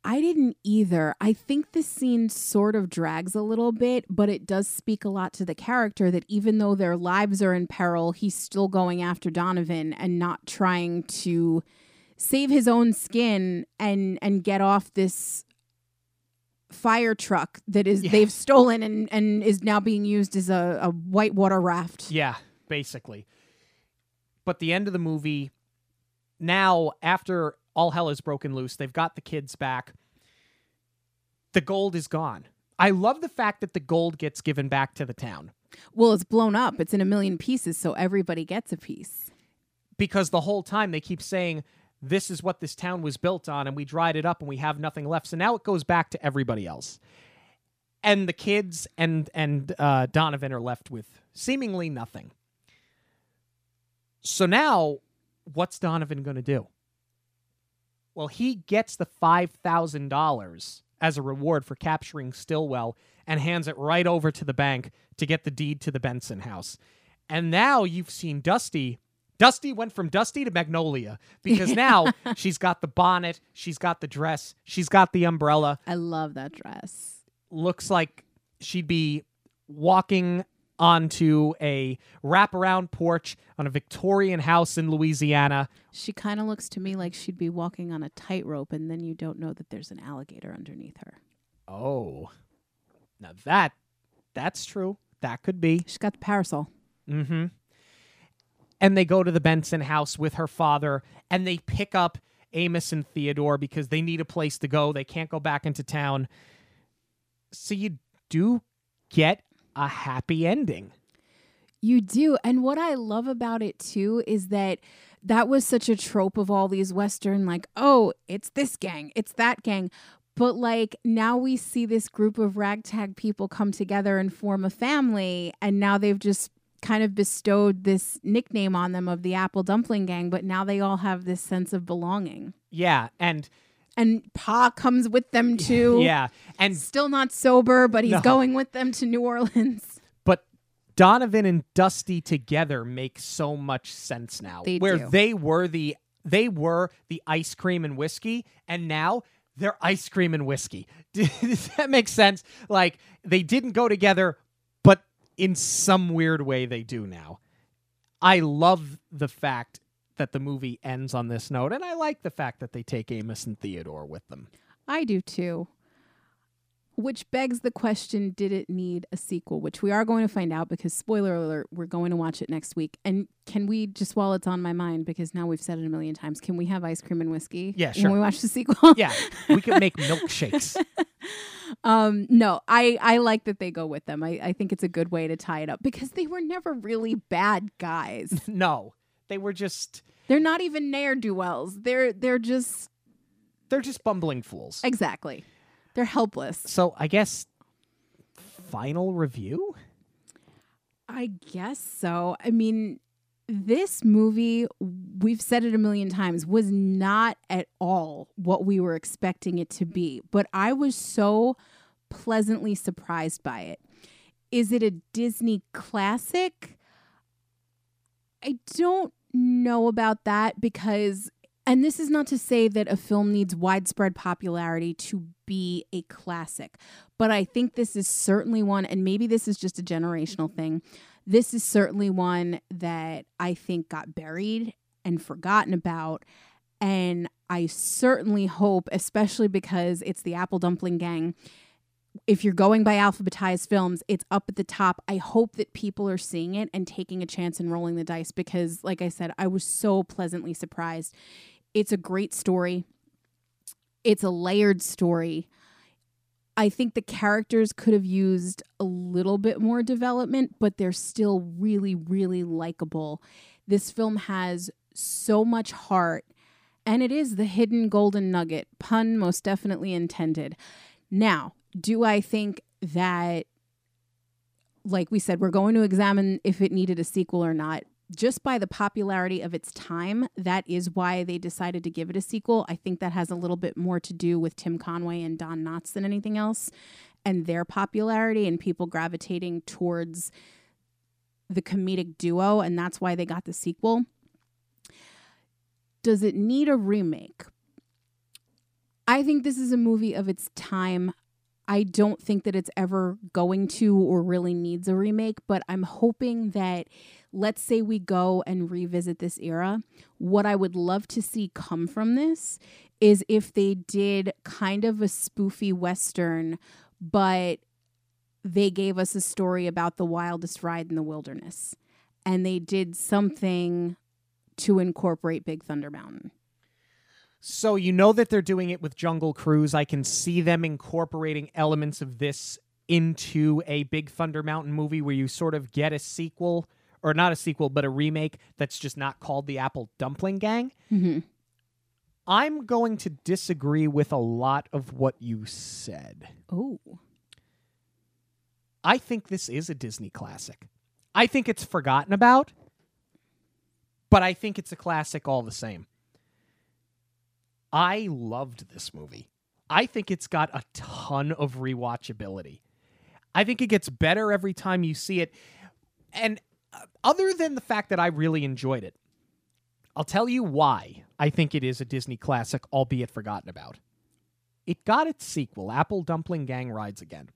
I 0.08 0.20
didn't 0.20 0.56
either. 0.62 1.14
I 1.20 1.32
think 1.32 1.72
this 1.72 1.86
scene 1.88 2.28
sort 2.28 2.76
of 2.76 2.88
drags 2.88 3.34
a 3.34 3.42
little 3.42 3.72
bit, 3.72 4.04
but 4.08 4.28
it 4.28 4.46
does 4.46 4.68
speak 4.68 5.04
a 5.04 5.08
lot 5.08 5.32
to 5.34 5.44
the 5.44 5.54
character 5.54 6.10
that 6.12 6.24
even 6.28 6.58
though 6.58 6.76
their 6.76 6.96
lives 6.96 7.42
are 7.42 7.52
in 7.52 7.66
peril, 7.66 8.12
he's 8.12 8.34
still 8.36 8.68
going 8.68 9.02
after 9.02 9.30
Donovan 9.30 9.92
and 9.94 10.18
not 10.18 10.46
trying 10.46 11.02
to 11.04 11.62
save 12.16 12.50
his 12.50 12.68
own 12.68 12.92
skin 12.92 13.66
and 13.80 14.18
and 14.22 14.42
get 14.44 14.60
off 14.60 14.94
this 14.94 15.44
fire 16.70 17.14
truck 17.14 17.60
that 17.68 17.86
is 17.86 18.02
Yeah. 18.02 18.10
they've 18.10 18.32
stolen 18.32 18.82
and 18.82 19.08
and 19.12 19.42
is 19.42 19.62
now 19.62 19.80
being 19.80 20.04
used 20.04 20.36
as 20.36 20.48
a, 20.48 20.78
a 20.82 20.90
whitewater 20.90 21.60
raft. 21.60 22.10
Yeah, 22.10 22.36
basically. 22.68 23.26
But 24.44 24.60
the 24.60 24.72
end 24.72 24.86
of 24.86 24.92
the 24.92 24.98
movie, 25.00 25.50
now 26.38 26.92
after 27.02 27.56
all 27.76 27.92
hell 27.92 28.10
is 28.10 28.22
broken 28.22 28.56
loose, 28.56 28.76
they've 28.76 28.92
got 28.94 29.16
the 29.16 29.22
kids 29.22 29.56
back. 29.56 29.94
The 31.54 31.62
gold 31.62 31.96
is 31.96 32.08
gone. 32.08 32.46
I 32.78 32.90
love 32.90 33.22
the 33.22 33.28
fact 33.30 33.60
that 33.62 33.74
the 33.74 33.80
gold 33.80 34.18
gets 34.18 34.40
given 34.42 34.68
back 34.68 34.94
to 34.96 35.06
the 35.06 35.14
town 35.14 35.52
Well, 35.94 36.12
it's 36.14 36.24
blown 36.24 36.56
up. 36.56 36.80
It's 36.80 36.94
in 36.94 37.00
a 37.02 37.06
million 37.06 37.38
pieces, 37.38 37.78
so 37.78 37.94
everybody 37.94 38.44
gets 38.46 38.72
a 38.72 38.78
piece. 38.78 39.30
because 39.98 40.30
the 40.30 40.42
whole 40.42 40.62
time 40.62 40.90
they 40.92 41.00
keep 41.00 41.22
saying 41.22 41.64
this 42.02 42.30
is 42.30 42.42
what 42.42 42.60
this 42.60 42.74
town 42.76 43.02
was 43.02 43.16
built 43.18 43.48
on 43.48 43.66
and 43.66 43.76
we 43.76 43.84
dried 43.84 44.16
it 44.16 44.26
up 44.26 44.40
and 44.40 44.48
we 44.48 44.58
have 44.58 44.78
nothing 44.80 45.06
left. 45.08 45.26
So 45.28 45.36
now 45.36 45.56
it 45.56 45.64
goes 45.64 45.84
back 45.84 46.10
to 46.10 46.26
everybody 46.26 46.66
else. 46.66 47.00
And 48.02 48.28
the 48.28 48.32
kids 48.34 48.88
and 48.98 49.30
and 49.34 49.74
uh, 49.78 50.06
Donovan 50.06 50.52
are 50.52 50.60
left 50.60 50.90
with 50.90 51.20
seemingly 51.34 51.90
nothing. 51.90 52.32
So 54.22 54.46
now 54.46 54.98
what's 55.52 55.78
Donovan 55.78 56.22
going 56.22 56.36
to 56.36 56.42
do? 56.42 56.68
Well, 58.16 58.28
he 58.28 58.56
gets 58.66 58.96
the 58.96 59.06
$5,000 59.06 60.82
as 61.02 61.18
a 61.18 61.22
reward 61.22 61.66
for 61.66 61.74
capturing 61.74 62.32
Stillwell 62.32 62.96
and 63.26 63.38
hands 63.38 63.68
it 63.68 63.76
right 63.76 64.06
over 64.06 64.32
to 64.32 64.44
the 64.44 64.54
bank 64.54 64.90
to 65.18 65.26
get 65.26 65.44
the 65.44 65.50
deed 65.50 65.82
to 65.82 65.90
the 65.90 66.00
Benson 66.00 66.40
house. 66.40 66.78
And 67.28 67.50
now 67.50 67.84
you've 67.84 68.08
seen 68.08 68.40
Dusty. 68.40 68.98
Dusty 69.36 69.70
went 69.70 69.92
from 69.92 70.08
Dusty 70.08 70.46
to 70.46 70.50
Magnolia 70.50 71.18
because 71.42 71.72
now 71.74 72.06
she's 72.36 72.56
got 72.56 72.80
the 72.80 72.88
bonnet, 72.88 73.38
she's 73.52 73.76
got 73.76 74.00
the 74.00 74.08
dress, 74.08 74.54
she's 74.64 74.88
got 74.88 75.12
the 75.12 75.24
umbrella. 75.24 75.78
I 75.86 75.94
love 75.94 76.34
that 76.34 76.52
dress. 76.52 77.18
Looks 77.50 77.90
like 77.90 78.24
she'd 78.60 78.86
be 78.86 79.24
walking 79.68 80.46
onto 80.78 81.52
a 81.60 81.98
wraparound 82.24 82.90
porch 82.90 83.36
on 83.58 83.66
a 83.66 83.70
Victorian 83.70 84.40
house 84.40 84.76
in 84.76 84.90
Louisiana. 84.90 85.68
She 85.92 86.12
kind 86.12 86.40
of 86.40 86.46
looks 86.46 86.68
to 86.70 86.80
me 86.80 86.94
like 86.94 87.14
she'd 87.14 87.38
be 87.38 87.48
walking 87.48 87.92
on 87.92 88.02
a 88.02 88.10
tightrope, 88.10 88.72
and 88.72 88.90
then 88.90 89.00
you 89.00 89.14
don't 89.14 89.38
know 89.38 89.52
that 89.52 89.70
there's 89.70 89.90
an 89.90 90.00
alligator 90.00 90.52
underneath 90.52 90.98
her. 90.98 91.14
Oh. 91.68 92.30
Now 93.18 93.30
that 93.44 93.72
that's 94.34 94.64
true. 94.66 94.98
That 95.22 95.42
could 95.42 95.60
be. 95.60 95.82
She's 95.86 95.98
got 95.98 96.12
the 96.12 96.18
parasol. 96.18 96.68
Mm-hmm. 97.08 97.46
And 98.80 98.96
they 98.96 99.06
go 99.06 99.22
to 99.22 99.30
the 99.30 99.40
Benson 99.40 99.80
house 99.80 100.18
with 100.18 100.34
her 100.34 100.46
father 100.46 101.02
and 101.30 101.46
they 101.46 101.56
pick 101.58 101.94
up 101.94 102.18
Amos 102.52 102.92
and 102.92 103.06
Theodore 103.08 103.56
because 103.56 103.88
they 103.88 104.02
need 104.02 104.20
a 104.20 104.26
place 104.26 104.58
to 104.58 104.68
go. 104.68 104.92
They 104.92 105.04
can't 105.04 105.30
go 105.30 105.40
back 105.40 105.64
into 105.64 105.82
town. 105.82 106.28
So 107.52 107.74
you 107.74 107.98
do 108.28 108.60
get 109.08 109.42
a 109.76 109.86
happy 109.88 110.46
ending. 110.46 110.92
You 111.80 112.00
do. 112.00 112.36
And 112.42 112.64
what 112.64 112.78
I 112.78 112.94
love 112.94 113.26
about 113.28 113.62
it 113.62 113.78
too 113.78 114.24
is 114.26 114.48
that 114.48 114.78
that 115.22 115.48
was 115.48 115.66
such 115.66 115.88
a 115.88 115.96
trope 115.96 116.38
of 116.38 116.50
all 116.50 116.68
these 116.68 116.92
Western, 116.92 117.46
like, 117.46 117.68
oh, 117.76 118.12
it's 118.28 118.50
this 118.50 118.76
gang, 118.76 119.12
it's 119.14 119.32
that 119.34 119.62
gang. 119.62 119.90
But 120.34 120.56
like 120.56 120.96
now 121.04 121.36
we 121.36 121.56
see 121.56 121.86
this 121.86 122.08
group 122.08 122.38
of 122.38 122.56
ragtag 122.56 123.16
people 123.16 123.48
come 123.48 123.72
together 123.72 124.18
and 124.18 124.32
form 124.32 124.64
a 124.64 124.70
family. 124.70 125.52
And 125.60 125.78
now 125.78 125.98
they've 125.98 126.18
just 126.18 126.50
kind 126.82 127.02
of 127.02 127.14
bestowed 127.14 127.84
this 127.84 128.18
nickname 128.22 128.76
on 128.76 128.92
them 128.92 129.08
of 129.08 129.22
the 129.22 129.34
Apple 129.34 129.62
Dumpling 129.62 130.06
Gang. 130.06 130.30
But 130.30 130.44
now 130.44 130.64
they 130.64 130.80
all 130.80 130.98
have 130.98 131.24
this 131.24 131.40
sense 131.40 131.72
of 131.72 131.86
belonging. 131.86 132.52
Yeah, 132.70 133.08
and 133.18 133.48
And 133.96 134.22
Pa 134.34 134.70
comes 134.70 135.08
with 135.08 135.30
them 135.30 135.56
too. 135.56 136.00
yeah, 136.02 136.28
and 136.58 136.76
Still 136.76 137.08
not 137.08 137.32
sober, 137.32 137.88
but 137.88 138.04
he's 138.04 138.12
No. 138.12 138.20
going 138.20 138.52
with 138.54 138.72
them 138.72 138.92
to 138.92 139.06
New 139.06 139.22
Orleans. 139.22 140.00
but 140.24 140.44
Donovan 140.96 141.46
and 141.46 141.64
Dusty 141.74 142.20
together 142.20 142.84
make 142.84 143.18
so 143.18 143.56
much 143.56 143.92
sense 143.92 144.42
now. 144.42 144.62
They 144.64 144.78
where 144.78 144.98
do. 144.98 145.08
they 145.10 145.32
were 145.34 145.66
the 145.66 145.96
they 146.24 146.48
were 146.48 146.90
the 147.08 147.22
ice 147.26 147.54
cream 147.54 147.84
and 147.84 147.96
whiskey, 147.96 148.44
and 148.68 148.86
now 148.88 149.22
they're 149.56 149.76
ice 149.80 150.08
cream 150.08 150.34
and 150.34 150.44
whiskey. 150.44 150.86
Does 151.14 151.68
that 151.78 151.88
make 151.88 152.08
sense? 152.08 152.42
Like 152.68 152.98
they 153.24 153.42
didn't 153.42 153.72
go 153.72 153.88
together, 153.88 154.36
but 154.84 155.04
in 155.38 155.54
some 155.54 156.10
weird 156.10 156.42
way 156.42 156.66
they 156.66 156.82
do 156.82 157.06
now. 157.06 157.38
I 158.20 158.40
love 158.40 158.98
the 159.12 159.28
fact 159.28 159.80
that 160.16 160.32
the 160.32 160.40
movie 160.40 160.78
ends 160.82 161.14
on 161.14 161.28
this 161.28 161.50
note, 161.50 161.72
and 161.72 161.84
I 161.84 161.94
like 161.94 162.22
the 162.22 162.30
fact 162.30 162.60
that 162.60 162.72
they 162.72 162.82
take 162.82 163.10
Amos 163.10 163.46
and 163.46 163.58
Theodore 163.58 164.04
with 164.06 164.26
them. 164.28 164.48
I 164.88 165.04
do 165.04 165.20
too. 165.20 165.68
Which 166.98 167.30
begs 167.30 167.60
the 167.60 167.70
question 167.70 168.30
did 168.30 168.52
it 168.52 168.70
need 168.70 169.06
a 169.12 169.18
sequel? 169.18 169.60
Which 169.60 169.82
we 169.82 169.90
are 169.90 170.06
going 170.06 170.26
to 170.26 170.32
find 170.32 170.50
out 170.50 170.70
because, 170.70 170.94
spoiler 170.94 171.34
alert, 171.34 171.66
we're 171.70 171.84
going 171.84 172.08
to 172.08 172.16
watch 172.16 172.40
it 172.40 172.48
next 172.48 172.74
week. 172.74 172.96
And 173.04 173.28
can 173.44 173.66
we, 173.66 173.86
just 173.86 174.16
while 174.16 174.32
it's 174.32 174.46
on 174.46 174.62
my 174.62 174.72
mind, 174.72 175.04
because 175.04 175.34
now 175.34 175.46
we've 175.46 175.60
said 175.60 175.78
it 175.78 175.84
a 175.84 175.90
million 175.90 176.14
times, 176.14 176.40
can 176.40 176.56
we 176.56 176.64
have 176.66 176.84
ice 176.84 177.02
cream 177.02 177.20
and 177.20 177.30
whiskey 177.30 177.74
Yeah, 177.76 177.88
when 177.88 177.94
sure. 177.94 178.10
we 178.12 178.18
watch 178.18 178.40
the 178.40 178.48
sequel? 178.48 178.94
Yeah, 178.96 179.12
we 179.50 179.60
could 179.60 179.78
make 179.78 179.94
milkshakes. 179.98 180.82
um, 181.84 182.26
no, 182.30 182.60
I, 182.66 182.96
I 183.02 183.18
like 183.18 183.44
that 183.44 183.58
they 183.58 183.70
go 183.70 183.84
with 183.84 184.06
them. 184.06 184.22
I, 184.22 184.40
I 184.42 184.52
think 184.54 184.72
it's 184.72 184.82
a 184.82 184.88
good 184.88 185.10
way 185.10 185.28
to 185.28 185.36
tie 185.36 185.60
it 185.60 185.68
up 185.68 185.82
because 185.82 186.12
they 186.12 186.26
were 186.26 186.40
never 186.40 186.72
really 186.72 187.14
bad 187.14 187.68
guys. 187.76 188.40
no, 188.46 188.94
they 189.28 189.38
were 189.38 189.52
just 189.52 190.02
they're 190.28 190.40
not 190.40 190.60
even 190.60 190.90
ne'er 190.90 191.14
do 191.14 191.34
wells. 191.34 191.80
They're 191.80 192.12
they're 192.12 192.38
just 192.38 192.90
they're 193.68 193.80
just 193.80 194.04
bumbling 194.04 194.42
fools. 194.42 194.80
exactly. 194.84 195.44
They're 195.94 196.04
helpless. 196.04 196.62
So 196.66 196.94
I 196.98 197.06
guess 197.06 197.46
final 198.70 199.12
review. 199.12 199.74
I 201.08 201.30
guess 201.52 201.78
so. 201.78 202.36
I 202.44 202.50
mean, 202.50 203.00
this 203.48 204.04
movie, 204.04 204.66
we've 204.80 205.40
said 205.40 205.64
it 205.64 205.74
a 205.74 205.78
million 205.78 206.08
times, 206.08 206.44
was 206.44 206.70
not 206.70 207.38
at 207.48 207.68
all 207.78 208.28
what 208.36 208.64
we 208.64 208.80
were 208.80 208.94
expecting 208.94 209.58
it 209.58 209.70
to 209.70 209.86
be. 209.86 210.20
But 210.30 210.46
I 210.52 210.72
was 210.72 210.94
so 210.94 211.56
pleasantly 212.10 212.74
surprised 212.74 213.42
by 213.42 213.60
it. 213.60 213.80
Is 214.50 214.72
it 214.72 214.82
a 214.82 214.90
Disney 215.12 215.62
classic? 215.72 216.76
I 218.44 218.58
don't 218.74 219.12
know 219.36 219.88
about 219.88 220.24
that 220.24 220.60
because, 220.60 221.30
and 221.66 221.84
this 221.84 222.00
is 222.00 222.10
not 222.10 222.26
to 222.28 222.38
say 222.38 222.68
that 222.68 222.88
a 222.88 222.96
film 222.96 223.32
needs 223.32 223.54
widespread 223.54 224.14
popularity 224.14 224.94
to 224.94 225.26
be 225.46 225.84
a 225.92 226.02
classic, 226.02 226.76
but 227.18 227.30
I 227.30 227.44
think 227.44 227.74
this 227.74 227.96
is 227.96 228.08
certainly 228.08 228.62
one, 228.62 228.84
and 228.84 229.04
maybe 229.04 229.26
this 229.26 229.46
is 229.46 229.56
just 229.56 229.78
a 229.78 229.82
generational 229.82 230.52
thing. 230.52 230.82
This 231.26 231.54
is 231.54 231.64
certainly 231.64 232.10
one 232.10 232.60
that 232.70 233.26
I 233.40 233.54
think 233.54 233.88
got 233.88 234.14
buried 234.14 234.74
and 235.04 235.22
forgotten 235.22 235.72
about. 235.74 236.24
And 236.80 237.28
I 237.48 237.66
certainly 237.66 238.46
hope, 238.46 238.88
especially 238.92 239.48
because 239.48 240.02
it's 240.04 240.22
the 240.22 240.34
Apple 240.34 240.58
Dumpling 240.58 240.98
Gang, 240.98 241.34
if 242.26 242.44
you're 242.44 242.54
going 242.54 242.84
by 242.84 242.94
alphabetized 242.94 243.68
films, 243.68 244.02
it's 244.08 244.24
up 244.30 244.44
at 244.48 244.56
the 244.56 244.64
top. 244.64 245.02
I 245.08 245.16
hope 245.16 245.56
that 245.56 245.72
people 245.72 246.08
are 246.08 246.18
seeing 246.18 246.54
it 246.54 246.68
and 246.72 246.86
taking 246.86 247.22
a 247.22 247.26
chance 247.26 247.60
and 247.60 247.72
rolling 247.72 247.96
the 247.96 248.04
dice 248.04 248.32
because, 248.32 248.82
like 248.82 249.02
I 249.02 249.08
said, 249.08 249.32
I 249.38 249.46
was 249.46 249.64
so 249.64 250.02
pleasantly 250.02 250.54
surprised. 250.54 251.14
It's 251.74 251.92
a 251.92 251.96
great 251.96 252.34
story, 252.34 252.84
it's 254.04 254.22
a 254.22 254.30
layered 254.30 254.82
story. 254.82 255.48
I 256.56 256.70
think 256.70 256.94
the 256.94 257.02
characters 257.02 257.74
could 257.74 257.92
have 257.92 258.06
used 258.06 258.62
a 258.80 258.84
little 258.84 259.36
bit 259.36 259.60
more 259.60 259.82
development, 259.82 260.54
but 260.58 260.78
they're 260.78 260.90
still 260.90 261.40
really, 261.40 261.94
really 261.94 262.44
likable. 262.44 263.20
This 263.68 263.90
film 263.90 264.16
has 264.16 264.70
so 264.94 265.44
much 265.44 265.72
heart, 265.72 266.24
and 266.86 267.02
it 267.02 267.12
is 267.12 267.36
the 267.36 267.44
hidden 267.44 267.90
golden 267.90 268.30
nugget, 268.30 268.68
pun 268.78 269.18
most 269.18 269.44
definitely 269.44 269.92
intended. 269.92 270.56
Now, 271.10 271.54
do 271.78 272.04
I 272.04 272.20
think 272.20 272.62
that, 272.82 273.46
like 274.84 275.10
we 275.10 275.18
said, 275.18 275.40
we're 275.40 275.50
going 275.50 275.74
to 275.74 275.82
examine 275.82 276.40
if 276.44 276.60
it 276.60 276.72
needed 276.72 276.98
a 276.98 277.04
sequel 277.04 277.44
or 277.44 277.54
not? 277.54 277.84
Just 278.14 278.44
by 278.44 278.56
the 278.58 278.68
popularity 278.68 279.40
of 279.40 279.52
its 279.52 279.72
time, 279.72 280.28
that 280.36 280.64
is 280.68 280.90
why 280.90 281.24
they 281.24 281.38
decided 281.38 281.82
to 281.84 281.90
give 281.90 282.08
it 282.08 282.16
a 282.16 282.20
sequel. 282.20 282.64
I 282.68 282.76
think 282.76 283.00
that 283.00 283.12
has 283.12 283.30
a 283.30 283.34
little 283.34 283.56
bit 283.56 283.76
more 283.76 283.98
to 283.98 284.12
do 284.12 284.38
with 284.38 284.54
Tim 284.54 284.78
Conway 284.78 285.22
and 285.22 285.36
Don 285.36 285.64
Knotts 285.64 285.92
than 285.92 286.04
anything 286.04 286.38
else, 286.38 286.70
and 287.24 287.46
their 287.46 287.64
popularity 287.64 288.46
and 288.46 288.60
people 288.60 288.86
gravitating 288.86 289.62
towards 289.62 290.30
the 291.50 291.62
comedic 291.62 292.16
duo, 292.16 292.60
and 292.60 292.78
that's 292.78 293.00
why 293.00 293.16
they 293.16 293.26
got 293.26 293.44
the 293.44 293.52
sequel. 293.52 294.04
does 296.06 296.22
it 296.22 296.36
need 296.36 296.68
a 296.68 296.76
remake? 296.76 297.42
I 299.08 299.22
think 299.22 299.44
this 299.44 299.58
is 299.58 299.72
a 299.72 299.76
movie 299.76 300.14
of 300.14 300.28
its 300.28 300.50
time. 300.54 301.12
I 301.68 301.82
don't 301.82 302.20
think 302.20 302.44
that 302.44 302.56
it's 302.56 302.70
ever 302.76 303.18
going 303.32 303.68
to 303.68 303.96
or 303.96 304.22
really 304.22 304.54
needs 304.54 304.88
a 304.88 304.94
remake, 304.96 305.38
but 305.46 305.62
I'm 305.68 305.82
hoping 305.82 306.50
that 306.50 306.88
let's 307.32 307.62
say 307.62 307.82
we 307.82 307.98
go 307.98 308.42
and 308.46 308.70
revisit 308.70 309.18
this 309.18 309.38
era. 309.40 309.82
What 310.18 310.46
I 310.46 310.56
would 310.56 310.74
love 310.74 311.06
to 311.08 311.22
see 311.22 311.50
come 311.54 311.86
from 311.86 312.14
this 312.14 312.58
is 313.00 313.24
if 313.28 313.52
they 313.52 313.74
did 313.74 314.32
kind 314.44 314.84
of 314.84 315.02
a 315.02 315.06
spoofy 315.06 315.72
Western, 315.72 316.58
but 317.00 317.58
they 318.42 318.70
gave 318.70 318.96
us 318.96 319.14
a 319.14 319.20
story 319.20 319.66
about 319.66 319.96
the 319.96 320.04
wildest 320.04 320.62
ride 320.62 320.88
in 320.88 320.96
the 320.96 321.02
wilderness. 321.02 321.74
And 322.24 322.44
they 322.44 322.58
did 322.58 322.96
something 322.96 323.96
to 324.58 324.78
incorporate 324.78 325.44
Big 325.44 325.62
Thunder 325.62 325.90
Mountain. 325.90 326.30
So 327.48 327.76
you 327.76 327.92
know 327.92 328.12
that 328.12 328.28
they're 328.28 328.42
doing 328.42 328.70
it 328.70 328.82
with 328.82 328.96
Jungle 328.96 329.32
Cruise. 329.32 329.72
I 329.72 329.84
can 329.84 330.02
see 330.02 330.40
them 330.40 330.64
incorporating 330.64 331.48
elements 331.54 332.02
of 332.02 332.18
this 332.18 332.58
into 332.88 333.62
a 333.68 333.84
Big 333.84 334.10
Thunder 334.10 334.42
Mountain 334.42 334.72
movie 334.72 335.00
where 335.00 335.14
you 335.14 335.28
sort 335.28 335.54
of 335.54 335.70
get 335.70 335.92
a 335.92 336.00
sequel 336.00 336.68
or 337.04 337.14
not 337.14 337.30
a 337.30 337.36
sequel 337.36 337.70
but 337.70 337.84
a 337.84 337.88
remake 337.88 338.38
that's 338.56 338.80
just 338.80 338.96
not 338.96 339.20
called 339.20 339.46
the 339.46 339.58
Apple 339.58 339.90
Dumpling 339.96 340.38
Gang. 340.38 340.72
Mm-hmm. 340.90 341.20
I'm 342.26 342.66
going 342.66 342.96
to 342.96 343.10
disagree 343.10 343.86
with 343.86 344.10
a 344.10 344.16
lot 344.16 344.68
of 344.72 344.94
what 344.94 345.14
you 345.20 345.46
said. 345.46 346.26
Oh, 346.50 346.80
I 348.82 348.98
think 348.98 349.28
this 349.28 349.48
is 349.48 349.70
a 349.70 349.74
Disney 349.76 350.10
classic. 350.10 350.66
I 351.14 351.28
think 351.28 351.48
it's 351.48 351.64
forgotten 351.64 352.12
about, 352.12 352.52
but 354.10 354.24
I 354.24 354.32
think 354.34 354.58
it's 354.58 354.72
a 354.72 354.76
classic 354.76 355.28
all 355.28 355.42
the 355.42 355.52
same. 355.52 355.86
I 357.76 358.08
loved 358.10 358.72
this 358.72 358.94
movie. 358.94 359.28
I 359.68 359.84
think 359.84 360.10
it's 360.10 360.28
got 360.28 360.48
a 360.54 360.62
ton 360.72 361.30
of 361.32 361.56
rewatchability. 361.56 362.60
I 363.34 363.44
think 363.44 363.60
it 363.60 363.66
gets 363.66 363.90
better 363.90 364.32
every 364.32 364.54
time 364.54 364.82
you 364.82 364.94
see 364.94 365.20
it. 365.20 365.34
And 366.14 366.40
uh, 366.72 366.78
other 367.04 367.34
than 367.34 367.54
the 367.54 367.60
fact 367.60 367.90
that 367.90 368.00
I 368.00 368.06
really 368.06 368.46
enjoyed 368.46 368.82
it, 368.82 368.96
I'll 369.94 370.04
tell 370.04 370.26
you 370.26 370.42
why 370.42 371.04
I 371.18 371.28
think 371.28 371.54
it 371.54 371.62
is 371.62 371.82
a 371.82 371.84
Disney 371.84 372.16
classic, 372.16 372.62
albeit 372.72 373.10
forgotten 373.10 373.50
about. 373.50 373.76
It 374.66 374.82
got 374.86 375.06
its 375.06 375.26
sequel, 375.26 375.70
Apple 375.70 376.02
Dumpling 376.02 376.46
Gang 376.46 376.70
Rides 376.70 377.02
Again, 377.02 377.28